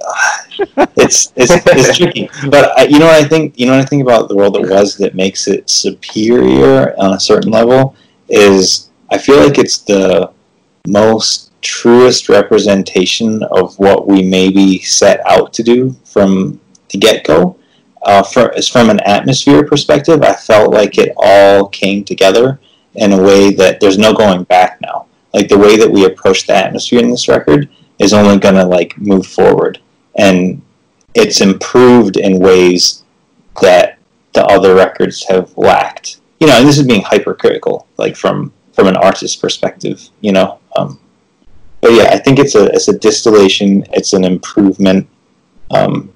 it's 0.97 1.33
it's 1.37 1.53
it's 1.67 1.97
tricky. 1.97 2.29
But 2.49 2.79
I, 2.79 2.85
you 2.85 2.99
know 2.99 3.07
what 3.07 3.23
I 3.23 3.25
think? 3.25 3.59
You 3.59 3.67
know 3.67 3.73
what 3.73 3.83
I 3.83 3.87
think 3.87 4.03
about 4.03 4.29
the 4.29 4.37
world 4.37 4.55
that 4.55 4.69
was 4.69 4.97
that 4.99 5.15
makes 5.15 5.49
it 5.49 5.69
superior 5.69 6.95
on 6.99 7.15
a 7.15 7.21
certain 7.21 7.51
level 7.51 7.97
is 8.29 8.91
I 9.11 9.19
feel 9.19 9.45
like 9.45 9.59
it's 9.59 9.79
the 9.79 10.31
most 10.87 11.53
truest 11.61 12.29
representation 12.29 13.43
of 13.45 13.79
what 13.79 14.09
we 14.09 14.23
maybe 14.23 14.81
set 14.81 15.21
out 15.27 15.53
to 15.55 15.63
do 15.63 15.95
from 16.05 16.61
the 16.91 16.99
get 16.99 17.25
go. 17.25 17.57
Uh, 18.05 18.21
for, 18.21 18.53
from 18.63 18.91
an 18.91 18.99
atmosphere 19.01 19.65
perspective, 19.65 20.23
I 20.23 20.33
felt 20.33 20.73
like 20.75 20.99
it 20.99 21.13
all 21.17 21.69
came 21.69 22.03
together 22.03 22.59
in 22.97 23.13
a 23.13 23.23
way 23.23 23.53
that 23.53 23.79
there's 23.79 23.97
no 23.97 24.13
going 24.13 24.43
back 24.45 24.81
like 25.35 25.49
the 25.49 25.59
way 25.59 25.77
that 25.77 25.91
we 25.91 26.05
approach 26.05 26.47
the 26.47 26.55
atmosphere 26.55 27.01
in 27.01 27.11
this 27.11 27.29
record 27.29 27.69
is 27.99 28.13
only 28.13 28.39
going 28.39 28.55
to 28.55 28.65
like 28.65 28.97
move 28.99 29.27
forward. 29.27 29.81
And 30.17 30.63
it's 31.15 31.41
improved 31.41 32.17
in 32.17 32.39
ways 32.39 33.03
that 33.61 33.99
the 34.33 34.45
other 34.47 34.75
records 34.75 35.25
have 35.29 35.57
lacked. 35.57 36.21
You 36.41 36.49
know 36.49 36.59
and 36.59 36.67
this 36.67 36.79
is 36.79 36.87
being 36.87 37.03
hypercritical 37.03 37.87
like 37.99 38.17
from 38.17 38.53
from 38.73 38.89
an 38.89 38.97
artist's 38.97 39.37
perspective 39.37 40.09
you 40.23 40.33
know? 40.33 40.59
Um, 40.75 40.99
but 41.81 41.93
yeah 41.93 42.09
i 42.11 42.19
think 42.19 42.39
it's 42.39 42.55
a 42.55 42.65
it's 42.73 42.89
a 42.89 42.99
distillation 42.99 43.85
it's 43.93 44.13
an 44.15 44.25
improvement 44.25 45.07
um, 45.71 46.13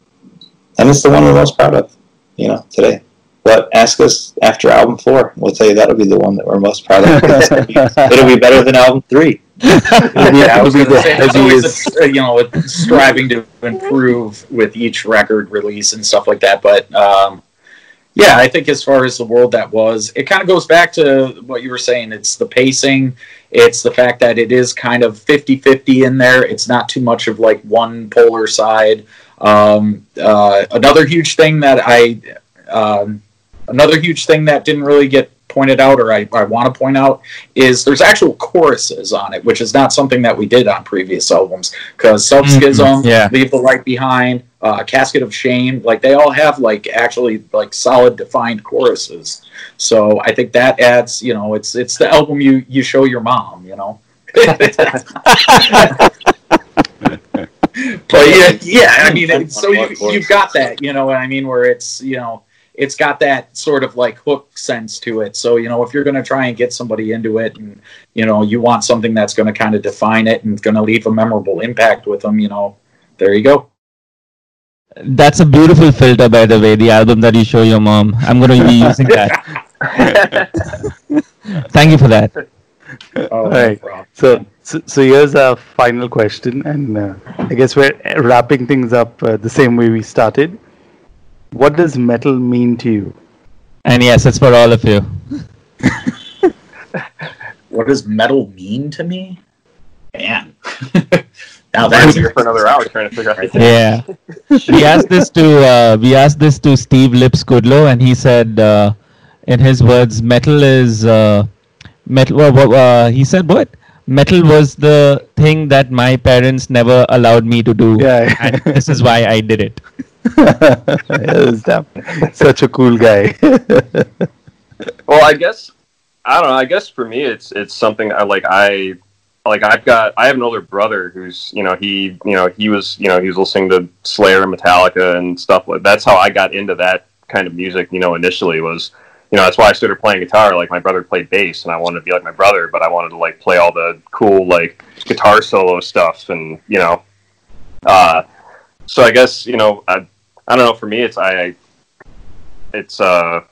and 0.79 0.89
it's 0.89 1.03
the 1.03 1.11
one 1.11 1.23
we're 1.25 1.35
most 1.35 1.57
proud 1.57 1.75
of 1.75 1.95
you 2.37 2.49
know 2.49 2.67
today 2.71 3.03
but 3.47 3.68
ask 3.72 4.01
us 4.01 4.34
after 4.42 4.68
album 4.70 4.99
four. 4.99 5.32
We'll 5.36 5.55
tell 5.55 5.68
you 5.68 5.74
that'll 5.74 5.94
be 5.94 6.05
the 6.05 6.18
one 6.18 6.34
that 6.34 6.44
we're 6.44 6.59
most 6.59 6.84
proud 6.84 7.05
of. 7.05 7.22
it'll 8.12 8.26
be 8.26 8.40
better 8.40 8.64
than 8.64 8.74
album 8.74 9.03
three. 9.03 9.40
yeah, 9.59 10.57
I 10.59 10.62
was 10.62 10.74
going 10.74 10.86
to 10.86 11.01
say, 11.01 11.16
it's 11.16 11.36
always, 11.36 12.12
you 12.12 12.20
know, 12.20 12.51
striving 12.62 13.28
to 13.28 13.47
improve 13.62 14.51
with 14.51 14.76
each 14.76 15.05
record 15.05 15.53
release 15.53 15.92
and 15.92 16.05
stuff 16.05 16.26
like 16.26 16.40
that. 16.40 16.61
But 16.61 16.92
um, 16.92 17.40
yeah, 18.14 18.36
I 18.36 18.49
think 18.49 18.68
as 18.68 18.82
far 18.82 19.05
as 19.05 19.16
the 19.16 19.24
world 19.24 19.53
that 19.53 19.70
was, 19.70 20.12
it 20.16 20.24
kind 20.24 20.42
of 20.42 20.49
goes 20.49 20.66
back 20.66 20.92
to 20.94 21.40
what 21.47 21.62
you 21.62 21.70
were 21.70 21.78
saying. 21.78 22.11
It's 22.11 22.34
the 22.34 22.47
pacing, 22.47 23.16
it's 23.53 23.80
the 23.80 23.92
fact 23.92 24.18
that 24.20 24.38
it 24.38 24.51
is 24.51 24.72
kind 24.72 25.05
of 25.05 25.20
50 25.20 25.59
50 25.59 26.03
in 26.03 26.18
there. 26.18 26.44
It's 26.44 26.66
not 26.66 26.88
too 26.88 27.01
much 27.01 27.28
of 27.28 27.38
like 27.38 27.62
one 27.62 28.11
polar 28.11 28.49
side. 28.49 29.07
Um, 29.38 30.05
uh, 30.20 30.66
another 30.72 31.07
huge 31.07 31.36
thing 31.36 31.61
that 31.61 31.80
I. 31.86 32.20
Um, 32.68 33.22
Another 33.69 34.01
huge 34.01 34.27
thing 34.27 34.45
that 34.47 34.64
didn't 34.64 34.85
really 34.85 35.09
get 35.09 35.31
pointed 35.49 35.81
out, 35.81 35.99
or 35.99 36.12
I, 36.12 36.29
I 36.35 36.45
want 36.45 36.73
to 36.73 36.79
point 36.79 36.99
out, 36.99 37.23
is 37.55 37.83
there's 37.83 38.03
actual 38.03 38.35
choruses 38.35 39.14
on 39.14 39.33
it, 39.33 39.43
which 39.45 39.62
is 39.62 39.73
not 39.73 39.91
something 39.93 40.21
that 40.21 40.37
we 40.37 40.45
did 40.45 40.69
on 40.69 40.85
previous 40.85 41.31
albums. 41.31 41.75
Because 41.97 42.27
Self 42.27 42.47
Schism, 42.47 42.87
mm-hmm. 42.87 43.09
yeah. 43.09 43.29
Leave 43.33 43.51
the 43.51 43.57
Light 43.57 43.85
Behind, 43.85 44.43
uh, 44.61 44.85
Casket 44.85 45.23
of 45.23 45.35
Shame, 45.35 45.83
like 45.83 46.03
they 46.03 46.12
all 46.12 46.31
have 46.31 46.59
like 46.59 46.87
actually 46.89 47.45
like 47.53 47.73
solid 47.73 48.17
defined 48.17 48.64
choruses. 48.64 49.43
So 49.79 50.21
I 50.21 50.35
think 50.35 50.53
that 50.53 50.79
adds, 50.79 51.23
you 51.23 51.33
know, 51.35 51.55
it's 51.55 51.75
it's 51.75 51.97
the 51.97 52.09
album 52.11 52.41
you 52.41 52.64
you 52.69 52.83
show 52.83 53.05
your 53.05 53.21
mom, 53.21 53.64
you 53.64 53.77
know. 53.77 54.01
but 54.35 54.53
yeah, 58.12 58.59
yeah, 58.61 58.95
I 58.99 59.12
mean, 59.14 59.49
so 59.49 59.71
you 59.71 59.97
you've 60.11 60.29
got 60.29 60.53
that, 60.53 60.83
you 60.83 60.93
know 60.93 61.07
what 61.07 61.17
I 61.17 61.27
mean, 61.27 61.47
where 61.47 61.64
it's 61.64 62.03
you 62.03 62.17
know 62.17 62.43
it's 62.77 62.95
got 62.95 63.18
that 63.20 63.57
sort 63.57 63.83
of 63.83 63.97
like 63.97 64.18
hook 64.18 64.57
sense 64.57 64.99
to 65.01 65.20
it. 65.22 65.37
So, 65.37 65.57
you 65.57 65.68
know, 65.68 65.83
if 65.83 65.95
you're 65.95 66.05
going 66.05 66.16
to 66.16 66.22
try 66.22 66.47
and 66.47 66.57
get 66.57 66.72
somebody 66.72 67.12
into 67.12 67.39
it 67.39 67.57
and, 67.57 67.81
you 68.14 68.27
know, 68.27 68.43
you 68.43 68.61
want 68.61 68.85
something 68.85 69.14
that's 69.14 69.35
going 69.35 69.47
to 69.47 69.53
kind 69.53 69.74
of 69.74 69.83
define 69.83 70.27
it 70.27 70.45
and 70.45 70.61
going 70.61 70.74
to 70.74 70.83
leave 70.83 71.07
a 71.07 71.12
memorable 71.12 71.61
impact 71.61 72.07
with 72.07 72.20
them, 72.20 72.39
you 72.39 72.49
know, 72.49 72.77
there 73.18 73.35
you 73.35 73.43
go. 73.43 73.70
That's 74.97 75.41
a 75.41 75.47
beautiful 75.47 75.93
filter, 75.93 76.29
by 76.29 76.47
the 76.47 76.59
way, 76.59 76.74
the 76.74 76.91
album 76.91 77.20
that 77.20 77.35
you 77.35 77.45
show 77.45 77.62
your 77.62 77.81
mom. 77.81 78.14
I'm 78.20 78.39
going 78.39 78.61
to 78.61 78.66
be 78.66 78.74
using 78.74 79.09
that. 79.09 79.66
Thank 81.70 81.91
you 81.91 81.99
for 81.99 82.09
that. 82.09 82.33
Oh, 83.16 83.29
All 83.31 83.51
right. 83.51 83.83
No 83.83 84.07
so, 84.12 84.47
so, 84.62 84.81
so 84.87 85.03
here's 85.03 85.35
our 85.35 85.57
final 85.57 86.09
question, 86.09 86.66
and 86.66 86.97
uh, 86.97 87.14
I 87.39 87.55
guess 87.55 87.77
we're 87.77 87.93
wrapping 88.18 88.66
things 88.66 88.93
up 88.93 89.22
uh, 89.22 89.37
the 89.37 89.51
same 89.51 89.77
way 89.77 89.91
we 89.91 90.03
started. 90.03 90.59
What 91.53 91.76
does 91.76 91.97
metal 91.99 92.34
mean 92.38 92.76
to 92.78 92.90
you? 92.90 93.14
And 93.84 94.03
yes, 94.03 94.26
it's 94.26 94.38
for 94.38 94.53
all 94.55 94.72
of 94.72 94.84
you. 94.84 95.01
What 97.68 97.88
does 97.88 98.07
metal 98.07 98.47
mean 98.57 98.90
to 98.92 99.05
me? 99.05 99.38
Man. 100.16 100.57
now 100.94 101.88
That's 101.88 102.07
that's 102.07 102.14
here 102.14 102.30
for 102.30 102.40
another 102.40 102.66
hour 102.66 102.82
trying 102.86 103.11
to 103.11 103.14
figure 103.14 103.32
out. 103.32 103.55
Yeah. 103.55 104.01
we 104.49 104.82
asked 104.82 105.11
this 105.11 105.28
to 105.30 105.47
uh, 105.72 105.97
we 106.01 106.14
asked 106.14 106.38
this 106.38 106.59
to 106.61 106.74
Steve 106.76 107.12
Lips 107.12 107.44
Kudlow, 107.44 107.92
and 107.92 108.01
he 108.01 108.14
said, 108.14 108.59
uh, 108.59 108.94
in 109.47 109.61
his 109.61 109.82
words, 109.82 110.22
metal 110.22 110.62
is 110.62 111.05
uh, 111.05 111.47
metal. 112.07 112.40
Uh, 112.40 113.11
he 113.11 113.24
said 113.24 113.47
what? 113.47 113.68
Metal 114.07 114.42
was 114.42 114.74
the 114.74 115.26
thing 115.36 115.68
that 115.68 115.90
my 115.90 116.16
parents 116.16 116.70
never 116.70 117.05
allowed 117.11 117.44
me 117.44 117.62
to 117.62 117.74
do, 117.74 117.99
Yeah. 118.01 118.34
and 118.40 118.62
this 118.74 118.88
is 118.88 119.03
why 119.03 119.26
I 119.26 119.40
did 119.42 119.61
it. 119.61 119.80
Yes, 121.09 121.62
damn. 121.62 121.87
Such 122.33 122.62
a 122.62 122.68
cool 122.68 122.97
guy. 122.97 123.35
Well, 125.07 125.24
I 125.24 125.33
guess 125.33 125.70
I 126.27 126.41
don't 126.41 126.51
know. 126.51 126.57
I 126.57 126.64
guess 126.64 126.89
for 126.89 127.07
me, 127.07 127.22
it's 127.22 127.53
it's 127.53 127.72
something 127.72 128.12
I 128.12 128.24
like. 128.24 128.45
I 128.47 128.95
like. 129.47 129.62
I've 129.62 129.85
got. 129.85 130.12
I 130.16 130.27
have 130.27 130.35
an 130.35 130.43
older 130.43 130.61
brother 130.61 131.11
who's 131.11 131.53
you 131.55 131.62
know 131.62 131.77
he 131.77 132.18
you 132.24 132.35
know 132.35 132.49
he 132.49 132.68
was 132.68 132.99
you 132.99 133.09
know 133.09 133.20
he 133.20 133.29
was 133.29 133.39
listening 133.39 133.70
to 133.70 133.89
Slayer 134.03 134.43
and 134.43 134.53
Metallica 134.53 135.16
and 135.16 135.39
stuff 135.39 135.68
like. 135.68 135.83
That's 135.83 136.05
how 136.05 136.16
I 136.16 136.31
got 136.31 136.55
into 136.55 136.74
that 136.74 137.07
kind 137.29 137.47
of 137.47 137.55
music. 137.55 137.93
You 137.93 138.01
know, 138.01 138.16
initially 138.16 138.61
was 138.61 138.91
you 139.31 139.37
know 139.37 139.45
that's 139.45 139.57
why 139.57 139.68
I 139.68 139.72
started 139.72 140.01
playing 140.01 140.20
guitar. 140.20 140.57
Like 140.57 140.68
my 140.68 140.81
brother 140.81 141.03
played 141.03 141.31
bass, 141.31 141.64
and 141.64 141.72
I 141.72 141.77
wanted 141.77 142.01
to 142.01 142.05
be 142.05 142.12
like 142.12 142.24
my 142.24 142.33
brother, 142.33 142.68
but 142.68 142.83
I 142.83 142.89
wanted 142.89 143.11
to 143.11 143.16
like 143.16 143.39
play 143.39 143.59
all 143.59 143.72
the 143.72 144.01
cool 144.11 144.47
like 144.49 144.83
guitar 145.05 145.41
solo 145.43 145.81
stuff, 145.81 146.29
and 146.29 146.61
you 146.66 146.79
know. 146.79 147.03
Uh, 147.87 148.24
so 148.87 149.05
I 149.05 149.12
guess 149.12 149.47
you 149.47 149.57
know 149.57 149.85
I 149.87 150.07
I 150.49 150.57
don't 150.57 150.64
know. 150.64 150.74
For 150.74 150.86
me, 150.86 151.01
it's 151.01 151.18
I. 151.18 151.55
It's 152.72 153.01
uh. 153.01 153.42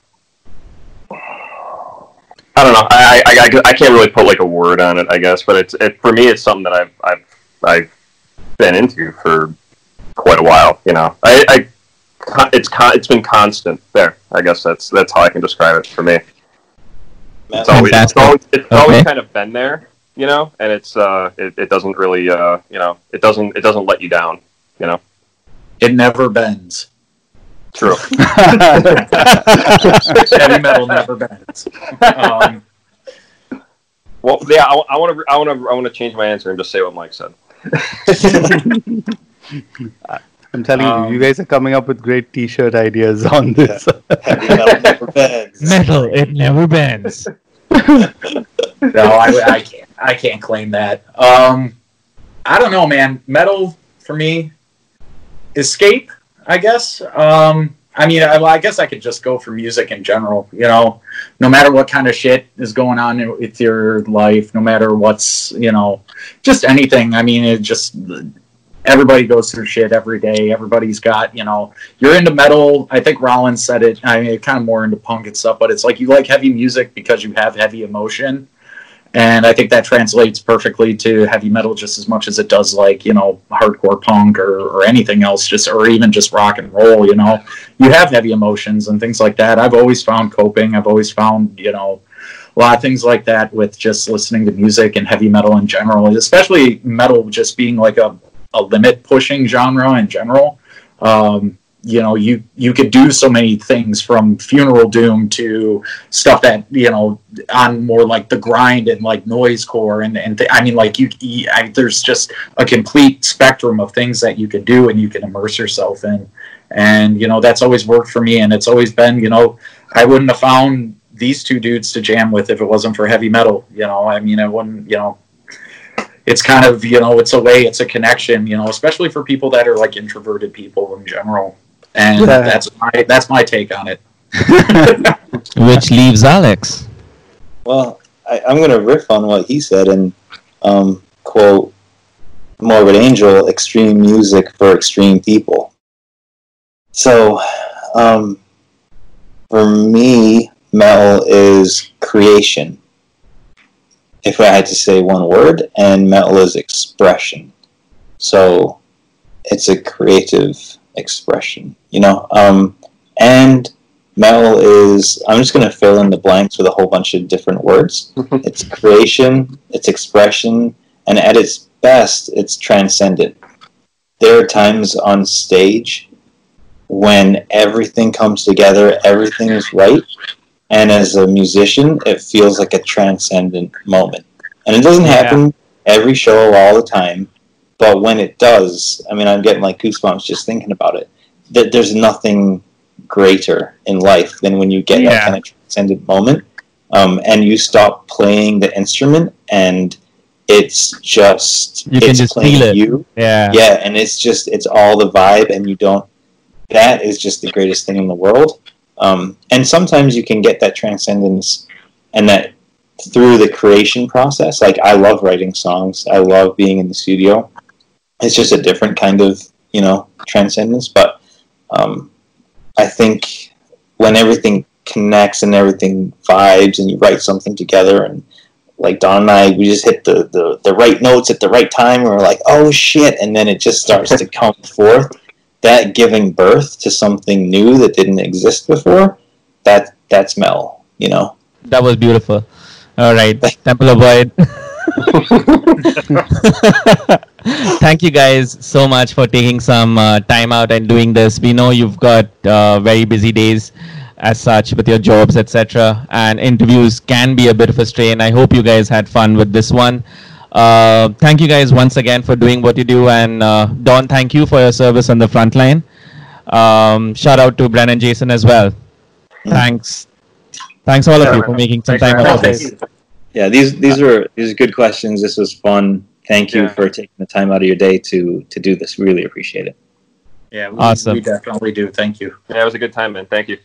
I 2.57 2.63
don't 2.63 2.73
know. 2.73 2.87
I, 2.89 3.21
I, 3.25 3.31
I, 3.41 3.61
I 3.65 3.73
can't 3.73 3.91
really 3.91 4.07
put 4.07 4.25
like 4.25 4.39
a 4.39 4.45
word 4.45 4.79
on 4.79 4.97
it, 4.97 5.07
I 5.09 5.17
guess, 5.17 5.43
but 5.43 5.57
it's 5.57 5.73
it, 5.75 5.99
for 5.99 6.13
me. 6.13 6.27
It's 6.27 6.41
something 6.41 6.63
that 6.63 6.73
I've 6.73 6.91
I've 7.03 7.25
I've 7.63 7.91
been 8.57 8.75
into 8.75 9.11
for 9.11 9.53
quite 10.15 10.39
a 10.39 10.43
while. 10.43 10.79
You 10.85 10.93
know, 10.93 11.15
I, 11.23 11.45
I 11.49 11.67
it's 12.53 12.69
con- 12.69 12.91
it's 12.95 13.07
been 13.07 13.21
constant 13.21 13.81
there. 13.93 14.17
I 14.31 14.41
guess 14.41 14.63
that's 14.63 14.89
that's 14.89 15.13
how 15.13 15.21
I 15.21 15.29
can 15.29 15.41
describe 15.41 15.77
it 15.77 15.87
for 15.87 16.03
me. 16.03 16.19
It's 17.49 17.69
always 17.69 17.91
it's 17.93 18.13
always, 18.15 18.47
it's 18.53 18.71
always 18.71 19.03
kind 19.03 19.19
of 19.19 19.31
been 19.33 19.53
there, 19.53 19.89
you 20.15 20.25
know, 20.25 20.51
and 20.59 20.71
it's 20.71 20.95
uh 20.97 21.31
it, 21.37 21.53
it 21.57 21.69
doesn't 21.69 21.97
really 21.97 22.29
uh 22.29 22.59
you 22.69 22.79
know 22.79 22.97
it 23.11 23.21
doesn't 23.21 23.55
it 23.57 23.61
doesn't 23.61 23.85
let 23.85 24.01
you 24.01 24.09
down, 24.09 24.39
you 24.79 24.87
know. 24.87 24.99
It 25.79 25.93
never 25.93 26.29
bends. 26.29 26.87
True. 27.73 27.95
Heavy 30.31 30.61
metal 30.61 30.87
never 30.87 31.15
bends. 31.15 31.67
Um, 32.01 32.63
Well, 34.21 34.39
yeah, 34.49 34.63
I 34.65 34.97
want 34.97 35.15
to 35.17 35.23
I 35.29 35.37
want 35.37 35.49
to 35.49 35.69
I 35.69 35.73
want 35.73 35.85
to 35.85 35.93
change 35.93 36.15
my 36.15 36.25
answer 36.25 36.49
and 36.49 36.57
just 36.57 36.71
say 36.71 36.81
what 36.81 36.93
Mike 36.95 37.13
said. 37.13 37.33
I'm 40.53 40.63
telling 40.63 40.85
Um, 40.85 41.07
you, 41.07 41.13
you 41.15 41.19
guys 41.19 41.39
are 41.39 41.45
coming 41.45 41.73
up 41.73 41.87
with 41.87 42.01
great 42.01 42.31
T-shirt 42.33 42.73
ideas 42.75 43.25
on 43.25 43.53
this. 43.53 43.85
Heavy 44.23 44.47
metal 44.47 44.79
never 44.81 45.07
bends. 45.07 45.61
Metal, 45.61 46.03
it 46.05 46.31
never 46.33 46.65
bends. 46.67 47.27
no, 47.69 49.03
I, 49.03 49.41
I 49.45 49.61
can't. 49.61 49.89
I 49.97 50.13
can't 50.13 50.41
claim 50.41 50.71
that. 50.71 51.03
Um, 51.19 51.75
I 52.45 52.57
don't 52.59 52.71
know, 52.71 52.87
man. 52.87 53.21
Metal 53.27 53.77
for 53.99 54.15
me, 54.15 54.51
escape. 55.55 56.11
I 56.47 56.57
guess. 56.57 57.01
Um, 57.01 57.75
I 57.95 58.07
mean, 58.07 58.23
I, 58.23 58.35
I 58.35 58.57
guess 58.57 58.77
I 58.77 58.85
could 58.85 59.01
just 59.01 59.23
go 59.23 59.39
for 59.39 59.51
music 59.51 59.91
in 59.91 60.03
general. 60.03 60.49
You 60.51 60.61
know, 60.61 61.01
no 61.39 61.49
matter 61.49 61.71
what 61.71 61.89
kind 61.89 62.07
of 62.07 62.15
shit 62.15 62.47
is 62.57 62.73
going 62.73 62.99
on 62.99 63.39
with 63.39 63.59
your 63.59 64.01
life, 64.01 64.53
no 64.53 64.61
matter 64.61 64.95
what's 64.95 65.53
you 65.53 65.71
know, 65.71 66.01
just 66.43 66.65
anything. 66.65 67.13
I 67.13 67.23
mean, 67.23 67.43
it 67.43 67.61
just 67.61 67.95
everybody 68.85 69.25
goes 69.25 69.51
through 69.51 69.65
shit 69.65 69.91
every 69.91 70.19
day. 70.19 70.51
Everybody's 70.51 70.99
got, 70.99 71.35
you 71.35 71.43
know, 71.43 71.73
you're 71.99 72.15
into 72.15 72.33
metal. 72.33 72.87
I 72.91 72.99
think 72.99 73.21
Rollins 73.21 73.63
said 73.63 73.83
it. 73.83 73.99
I 74.03 74.21
mean, 74.21 74.39
kind 74.39 74.57
of 74.57 74.65
more 74.65 74.83
into 74.83 74.97
punk 74.97 75.27
and 75.27 75.35
stuff, 75.35 75.59
but 75.59 75.71
it's 75.71 75.83
like 75.83 75.99
you 75.99 76.07
like 76.07 76.27
heavy 76.27 76.51
music 76.53 76.93
because 76.93 77.23
you 77.23 77.33
have 77.33 77.55
heavy 77.55 77.83
emotion. 77.83 78.47
And 79.15 79.45
I 79.45 79.53
think 79.53 79.69
that 79.69 79.85
translates 79.85 80.39
perfectly 80.41 80.93
to 80.97 81.23
heavy 81.23 81.47
metal 81.47 81.73
just 81.73 81.97
as 81.97 82.09
much 82.09 82.27
as 82.27 82.37
it 82.37 82.49
does 82.49 82.73
like, 82.73 83.05
you 83.05 83.13
know, 83.13 83.41
hardcore 83.49 84.01
punk 84.01 84.37
or, 84.37 84.59
or 84.59 84.83
anything 84.83 85.23
else, 85.23 85.47
just 85.47 85.69
or 85.69 85.87
even 85.87 86.11
just 86.11 86.33
rock 86.33 86.57
and 86.57 86.71
roll, 86.73 87.05
you 87.05 87.15
know. 87.15 87.41
You 87.77 87.91
have 87.91 88.09
heavy 88.09 88.33
emotions 88.33 88.89
and 88.89 88.99
things 88.99 89.21
like 89.21 89.37
that. 89.37 89.57
I've 89.57 89.73
always 89.73 90.03
found 90.03 90.33
coping. 90.33 90.75
I've 90.75 90.85
always 90.85 91.11
found, 91.11 91.57
you 91.57 91.71
know, 91.71 92.01
a 92.57 92.59
lot 92.59 92.75
of 92.75 92.81
things 92.81 93.05
like 93.05 93.23
that 93.23 93.53
with 93.53 93.77
just 93.77 94.09
listening 94.09 94.45
to 94.47 94.51
music 94.51 94.97
and 94.97 95.07
heavy 95.07 95.29
metal 95.29 95.57
in 95.59 95.65
general, 95.65 96.15
especially 96.17 96.81
metal 96.83 97.29
just 97.29 97.55
being 97.55 97.77
like 97.77 97.97
a, 97.97 98.19
a 98.53 98.61
limit 98.61 99.01
pushing 99.03 99.47
genre 99.47 99.93
in 99.93 100.09
general. 100.09 100.59
Um, 100.99 101.57
you 101.85 102.01
know, 102.01 102.15
you 102.15 102.43
you 102.55 102.73
could 102.73 102.89
do 102.89 103.11
so 103.11 103.29
many 103.29 103.57
things 103.57 104.01
from 104.01 104.39
funeral 104.39 104.89
doom 104.89 105.29
to 105.29 105.83
stuff 106.09 106.41
that 106.41 106.65
you 106.71 106.89
know 106.89 107.21
on 107.53 107.85
more 107.85 108.03
like 108.03 108.27
the 108.27 108.39
grind 108.39 108.87
and 108.87 109.03
like 109.03 109.23
noisecore 109.25 110.03
and 110.03 110.17
and 110.17 110.35
th- 110.35 110.49
I 110.51 110.63
mean 110.63 110.73
like 110.73 110.97
you, 110.97 111.11
you 111.19 111.47
I, 111.53 111.67
there's 111.67 112.01
just 112.01 112.33
a 112.57 112.65
complete 112.65 113.23
spectrum 113.23 113.79
of 113.79 113.91
things 113.91 114.19
that 114.21 114.39
you 114.39 114.47
can 114.47 114.63
do 114.63 114.89
and 114.89 114.99
you 114.99 115.09
can 115.09 115.23
immerse 115.23 115.59
yourself 115.59 116.03
in, 116.03 116.27
and 116.71 117.21
you 117.21 117.27
know 117.27 117.39
that's 117.39 117.61
always 117.61 117.85
worked 117.85 118.09
for 118.09 118.21
me 118.21 118.39
and 118.39 118.51
it's 118.51 118.67
always 118.67 118.91
been 118.91 119.19
you 119.19 119.29
know 119.29 119.59
I 119.93 120.05
wouldn't 120.05 120.31
have 120.31 120.39
found 120.39 120.99
these 121.13 121.43
two 121.43 121.59
dudes 121.59 121.93
to 121.93 122.01
jam 122.01 122.31
with 122.31 122.49
if 122.49 122.61
it 122.61 122.65
wasn't 122.65 122.95
for 122.95 123.05
heavy 123.05 123.29
metal. 123.29 123.63
You 123.71 123.85
know, 123.85 124.07
I 124.07 124.19
mean 124.19 124.39
I 124.39 124.47
wouldn't 124.47 124.89
you 124.89 124.97
know 124.97 125.19
it's 126.25 126.41
kind 126.41 126.65
of 126.65 126.83
you 126.83 126.99
know 126.99 127.19
it's 127.19 127.33
a 127.33 127.39
way 127.39 127.61
it's 127.67 127.79
a 127.79 127.85
connection 127.85 128.47
you 128.47 128.57
know 128.57 128.69
especially 128.69 129.09
for 129.09 129.23
people 129.23 129.51
that 129.51 129.67
are 129.67 129.77
like 129.77 129.95
introverted 129.97 130.51
people 130.51 130.95
in 130.97 131.05
general 131.05 131.55
and 131.95 132.19
Yeah. 132.19 132.41
that's 132.41 132.69
my 132.79 132.91
that's 133.07 133.29
my 133.29 133.43
take 133.43 133.75
on 133.77 133.87
it 133.87 133.99
Which 135.57 135.91
leaves 135.91 136.23
Alex. 136.23 136.87
Well, 137.65 138.01
I, 138.29 138.41
I'm 138.47 138.57
going 138.57 138.69
to 138.69 138.81
riff 138.81 139.09
on 139.09 139.25
what 139.27 139.45
he 139.47 139.59
said 139.59 139.87
and 139.87 140.11
um, 140.61 141.01
quote 141.23 141.73
Morbid 142.59 142.95
Angel 142.95 143.47
extreme 143.47 143.99
music 144.01 144.53
for 144.57 144.73
extreme 144.73 145.19
people. 145.19 145.73
So, 146.91 147.39
um, 147.93 148.39
for 149.49 149.65
me, 149.69 150.51
metal 150.71 151.23
is 151.27 151.91
creation. 152.01 152.77
If 154.23 154.39
I 154.39 154.45
had 154.45 154.65
to 154.65 154.75
say 154.75 155.01
one 155.01 155.27
word, 155.27 155.69
and 155.77 156.09
metal 156.09 156.37
is 156.37 156.55
expression. 156.55 157.53
So, 158.17 158.79
it's 159.45 159.69
a 159.69 159.79
creative 159.81 160.57
expression, 160.97 161.75
you 161.89 161.99
know? 161.99 162.27
Um, 162.31 162.77
and 163.19 163.71
metal 164.17 164.59
is 164.59 165.21
i'm 165.27 165.37
just 165.37 165.53
going 165.53 165.65
to 165.65 165.75
fill 165.75 165.99
in 165.99 166.09
the 166.09 166.17
blanks 166.17 166.57
with 166.57 166.67
a 166.67 166.71
whole 166.71 166.87
bunch 166.87 167.13
of 167.13 167.27
different 167.27 167.61
words 167.63 168.13
it's 168.45 168.63
creation 168.63 169.59
it's 169.71 169.87
expression 169.89 170.73
and 171.07 171.19
at 171.19 171.35
its 171.35 171.69
best 171.81 172.29
it's 172.33 172.55
transcendent 172.55 173.35
there 174.19 174.39
are 174.41 174.45
times 174.47 174.95
on 174.95 175.25
stage 175.25 176.09
when 176.87 177.45
everything 177.51 178.11
comes 178.11 178.45
together 178.45 178.97
everything 179.03 179.49
is 179.49 179.73
right 179.73 180.03
and 180.69 180.91
as 180.91 181.15
a 181.15 181.27
musician 181.27 181.99
it 182.05 182.21
feels 182.21 182.57
like 182.57 182.73
a 182.73 182.81
transcendent 182.83 183.71
moment 183.85 184.25
and 184.65 184.75
it 184.75 184.81
doesn't 184.83 185.03
Yeah. 185.05 185.11
happen 185.23 185.53
every 185.85 186.13
show 186.13 186.53
all 186.53 186.75
the 186.75 186.87
time 186.87 187.29
but 187.77 188.01
when 188.01 188.19
it 188.19 188.37
does 188.37 189.05
i 189.11 189.13
mean 189.13 189.27
i'm 189.27 189.41
getting 189.41 189.61
like 189.61 189.79
goosebumps 189.79 190.23
just 190.23 190.45
thinking 190.45 190.71
about 190.71 190.95
it 190.95 191.09
that 191.51 191.71
there's 191.71 191.93
nothing 191.93 192.63
greater 193.07 193.75
in 193.85 193.99
life 193.99 194.39
than 194.39 194.57
when 194.57 194.71
you 194.71 194.81
get 194.81 195.03
that 195.03 195.23
kind 195.23 195.35
of 195.37 195.43
transcendent 195.43 196.07
moment 196.07 196.43
um, 196.91 197.19
and 197.25 197.43
you 197.43 197.57
stop 197.57 198.07
playing 198.07 198.59
the 198.59 198.75
instrument 198.77 199.33
and 199.51 199.97
it's 200.47 200.97
just 201.01 201.87
You 201.87 201.99
can 201.99 202.09
it's 202.11 202.19
just 202.19 202.33
playing 202.33 202.59
feel 202.59 202.67
it. 202.69 202.75
you. 202.75 203.05
Yeah. 203.17 203.51
yeah 203.53 203.81
and 203.83 203.97
it's 203.97 204.17
just 204.19 204.47
it's 204.47 204.67
all 204.67 204.97
the 204.97 205.11
vibe 205.11 205.49
and 205.49 205.67
you 205.67 205.75
don't 205.75 206.05
that 206.69 207.01
is 207.03 207.17
just 207.17 207.41
the 207.41 207.51
greatest 207.51 207.85
thing 207.85 207.97
in 207.97 208.07
the 208.07 208.15
world. 208.15 208.59
Um, 208.97 209.37
and 209.51 209.67
sometimes 209.67 210.15
you 210.15 210.23
can 210.23 210.41
get 210.41 210.59
that 210.61 210.75
transcendence 210.75 211.67
and 212.13 212.27
that 212.29 212.53
through 213.11 213.37
the 213.37 213.49
creation 213.49 214.07
process. 214.07 214.61
Like 214.61 214.79
i 214.83 214.93
love 214.93 215.21
writing 215.21 215.53
songs. 215.53 216.07
I 216.07 216.17
love 216.17 216.55
being 216.55 216.77
in 216.79 216.87
the 216.87 216.93
studio 216.93 217.49
it's 218.25 218.35
just 218.35 218.51
a 218.51 218.61
different 218.61 218.97
kind 218.97 219.21
of 219.21 219.41
you 219.71 219.81
know 219.81 220.07
transcendence 220.27 220.87
but 220.87 221.21
um, 221.71 222.11
i 222.77 222.85
think 222.85 223.53
when 223.97 224.15
everything 224.15 224.65
connects 224.85 225.43
and 225.43 225.55
everything 225.55 226.11
vibes 226.23 226.79
and 226.79 226.89
you 226.91 226.97
write 226.97 227.21
something 227.21 227.55
together 227.55 228.03
and 228.03 228.23
like 228.77 228.99
Don 228.99 229.23
and 229.23 229.31
I, 229.31 229.51
we 229.51 229.65
just 229.65 229.85
hit 229.85 230.03
the, 230.03 230.27
the, 230.31 230.59
the 230.63 230.73
right 230.73 231.01
notes 231.01 231.29
at 231.29 231.39
the 231.39 231.49
right 231.49 231.69
time. 231.71 232.01
And 232.01 232.09
we're 232.09 232.19
like, 232.19 232.41
oh 232.45 232.71
shit. 232.71 233.17
And 233.21 233.35
then 233.35 233.47
it 233.47 233.59
just 233.59 233.81
starts 233.81 234.15
to 234.15 234.27
come 234.39 234.53
forth. 234.55 235.11
that 235.61 235.95
giving 235.95 236.31
birth 236.31 236.79
to 236.81 236.91
something 236.91 237.49
new 237.49 237.77
that 237.79 237.95
didn't 237.95 238.19
exist 238.19 238.67
before, 238.67 239.17
that 239.63 239.95
that's 240.09 240.37
Mel, 240.37 240.85
you 240.97 241.09
know. 241.09 241.37
That 241.63 241.81
was 241.81 241.95
beautiful. 241.95 242.45
All 242.97 243.15
right, 243.15 243.41
Temple 243.63 243.89
of 243.89 243.99
Void. 243.99 244.31
Thank 247.79 248.01
you 248.01 248.11
guys 248.11 248.57
so 248.65 248.87
much 248.87 249.13
for 249.13 249.27
taking 249.27 249.59
some 249.59 249.97
uh, 249.97 250.19
time 250.21 250.51
out 250.51 250.71
and 250.71 250.87
doing 250.87 251.13
this. 251.13 251.39
We 251.39 251.53
know 251.53 251.69
you've 251.69 251.99
got 251.99 252.27
uh, 252.45 252.79
very 252.79 253.05
busy 253.05 253.31
days 253.31 253.71
as 254.17 254.39
such 254.39 254.73
with 254.73 254.87
your 254.87 254.97
jobs, 254.99 255.37
etc. 255.37 256.07
And 256.09 256.39
interviews 256.39 256.99
can 256.99 257.35
be 257.35 257.49
a 257.49 257.53
bit 257.53 257.69
of 257.69 257.77
a 257.79 257.85
strain. 257.85 258.21
I 258.21 258.31
hope 258.31 258.53
you 258.53 258.63
guys 258.63 258.89
had 258.89 259.07
fun 259.07 259.35
with 259.37 259.51
this 259.51 259.71
one. 259.71 260.03
Uh, 260.51 261.09
thank 261.19 261.41
you 261.41 261.47
guys 261.47 261.73
once 261.73 261.97
again 261.97 262.21
for 262.21 262.35
doing 262.35 262.61
what 262.61 262.77
you 262.77 262.83
do. 262.83 263.09
And 263.09 263.43
uh, 263.43 263.67
Don, 263.83 264.07
thank 264.07 264.33
you 264.33 264.45
for 264.45 264.59
your 264.59 264.71
service 264.71 265.09
on 265.09 265.17
the 265.17 265.27
front 265.27 265.53
line. 265.55 265.83
Um, 266.47 267.13
shout 267.13 267.39
out 267.39 267.57
to 267.57 267.69
Brent 267.69 267.91
and 267.91 267.99
Jason 267.99 268.31
as 268.31 268.45
well. 268.45 268.73
Thanks. 269.45 270.07
Thanks 270.85 271.07
all 271.07 271.21
of 271.21 271.35
you 271.35 271.43
for 271.43 271.53
making 271.53 271.83
some 271.83 271.97
time 271.97 272.17
out 272.17 272.27
of 272.27 272.41
this. 272.41 272.73
Us. 273.35 273.39
Yeah, 273.39 273.49
these 273.49 273.75
these 273.79 274.01
were 274.01 274.27
these 274.35 274.51
are 274.51 274.55
good 274.55 274.75
questions. 274.75 275.21
This 275.21 275.37
was 275.37 275.53
fun. 275.53 276.07
Thank 276.27 276.53
you 276.53 276.63
Yeah. 276.63 276.69
for 276.69 276.89
taking 276.89 277.15
the 277.17 277.25
time 277.25 277.51
out 277.51 277.57
of 277.57 277.67
your 277.67 277.75
day 277.75 277.97
to 277.99 278.45
to 278.49 278.59
do 278.59 278.75
this. 278.75 278.97
Really 278.99 279.23
appreciate 279.25 279.67
it. 279.67 279.75
Yeah, 280.51 280.69
we, 280.69 280.77
Awesome. 280.77 281.13
we 281.13 281.21
definitely 281.21 281.71
do. 281.71 281.91
Thank 281.91 282.19
you. 282.21 282.35
Yeah, 282.49 282.61
it 282.61 282.65
was 282.65 282.75
a 282.75 282.79
good 282.79 282.93
time, 282.93 283.13
man. 283.13 283.25
Thank 283.25 283.49
you. 283.49 283.57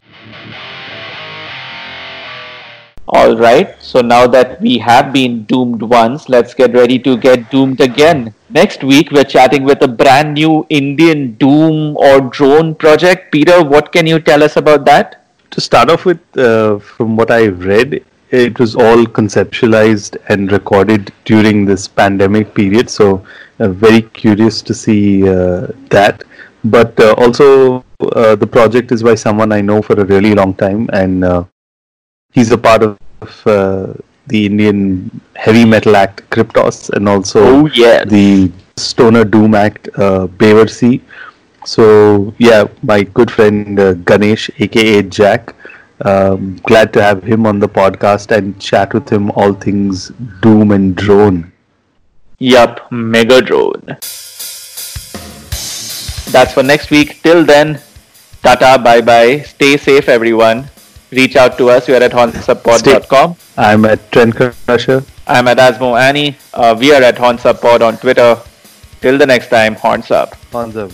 All 3.08 3.36
right. 3.36 3.74
So 3.80 4.00
now 4.00 4.26
that 4.28 4.60
we 4.60 4.78
have 4.78 5.12
been 5.12 5.44
doomed 5.44 5.82
once, 5.82 6.28
let's 6.28 6.54
get 6.54 6.72
ready 6.74 6.98
to 7.00 7.16
get 7.16 7.50
doomed 7.50 7.80
again. 7.80 8.34
Next 8.50 8.84
week, 8.84 9.10
we're 9.10 9.24
chatting 9.24 9.64
with 9.64 9.82
a 9.82 9.88
brand 9.88 10.34
new 10.34 10.66
Indian 10.68 11.34
Doom 11.34 11.96
or 11.96 12.20
drone 12.20 12.74
project. 12.74 13.32
Peter, 13.32 13.64
what 13.64 13.90
can 13.92 14.06
you 14.06 14.20
tell 14.20 14.42
us 14.44 14.56
about 14.56 14.84
that? 14.84 15.26
To 15.50 15.60
start 15.60 15.90
off 15.90 16.04
with, 16.04 16.20
uh, 16.38 16.78
from 16.78 17.16
what 17.16 17.30
I've 17.30 17.64
read, 17.64 18.04
it 18.30 18.58
was 18.58 18.74
all 18.76 19.04
conceptualized 19.04 20.16
and 20.28 20.52
recorded 20.52 21.12
during 21.24 21.64
this 21.64 21.88
pandemic 21.88 22.54
period. 22.54 22.88
So, 22.90 23.24
uh, 23.58 23.68
very 23.68 24.02
curious 24.02 24.62
to 24.62 24.74
see 24.74 25.28
uh, 25.28 25.68
that. 25.90 26.24
But 26.64 26.98
uh, 27.00 27.14
also, 27.18 27.84
uh, 28.12 28.36
the 28.36 28.46
project 28.46 28.92
is 28.92 29.02
by 29.02 29.14
someone 29.14 29.52
I 29.52 29.60
know 29.60 29.82
for 29.82 29.94
a 30.00 30.04
really 30.04 30.34
long 30.34 30.54
time, 30.54 30.88
and 30.92 31.24
uh, 31.24 31.44
he's 32.32 32.50
a 32.52 32.58
part 32.58 32.82
of 32.82 32.98
uh, 33.46 33.94
the 34.26 34.46
Indian 34.46 35.10
heavy 35.36 35.64
metal 35.64 35.96
act 35.96 36.28
Kryptos, 36.30 36.90
and 36.90 37.08
also 37.08 37.40
Oh, 37.42 37.66
yeah. 37.66 38.04
the 38.04 38.52
Stoner 38.76 39.24
Doom 39.24 39.54
Act, 39.54 39.88
uh, 39.96 40.26
Bevar 40.26 40.68
Sea. 40.68 41.02
So 41.64 42.34
yeah, 42.38 42.64
my 42.82 43.02
good 43.02 43.30
friend 43.30 43.78
uh, 43.78 43.94
Ganesh, 43.94 44.50
aka 44.58 45.02
Jack. 45.02 45.54
Um, 46.04 46.58
glad 46.64 46.92
to 46.94 47.02
have 47.02 47.22
him 47.22 47.46
on 47.46 47.58
the 47.58 47.68
podcast 47.68 48.30
and 48.34 48.58
chat 48.60 48.94
with 48.94 49.08
him 49.08 49.30
all 49.32 49.52
things 49.52 50.08
Doom 50.40 50.70
and 50.70 50.96
Drone. 50.96 51.52
Yup, 52.38 52.90
Mega 52.90 53.40
Drone. 53.42 53.84
That's 56.32 56.54
for 56.54 56.62
next 56.62 56.90
week. 56.90 57.22
Till 57.22 57.44
then, 57.44 57.80
tata, 58.42 58.80
bye 58.82 59.00
bye. 59.00 59.40
Stay 59.40 59.76
safe, 59.76 60.08
everyone. 60.08 60.70
Reach 61.10 61.36
out 61.36 61.58
to 61.58 61.70
us. 61.70 61.88
We 61.88 61.94
are 61.94 62.02
at 62.02 62.12
hornsuppod.com. 62.12 63.36
I'm 63.56 63.84
at 63.84 64.10
Trend 64.12 64.36
Crusher. 64.36 65.04
I'm 65.26 65.48
at 65.48 65.58
Asmo 65.58 66.00
Annie. 66.00 66.36
Uh, 66.54 66.74
we 66.78 66.92
are 66.92 67.02
at 67.02 67.16
Hornsuppod 67.16 67.82
on 67.86 67.96
Twitter. 67.98 68.36
Till 69.00 69.16
the 69.16 69.26
next 69.26 69.48
time, 69.48 69.74
horns 69.74 70.10
up. 70.10 70.34
Hands 70.52 70.76
up. 70.76 70.90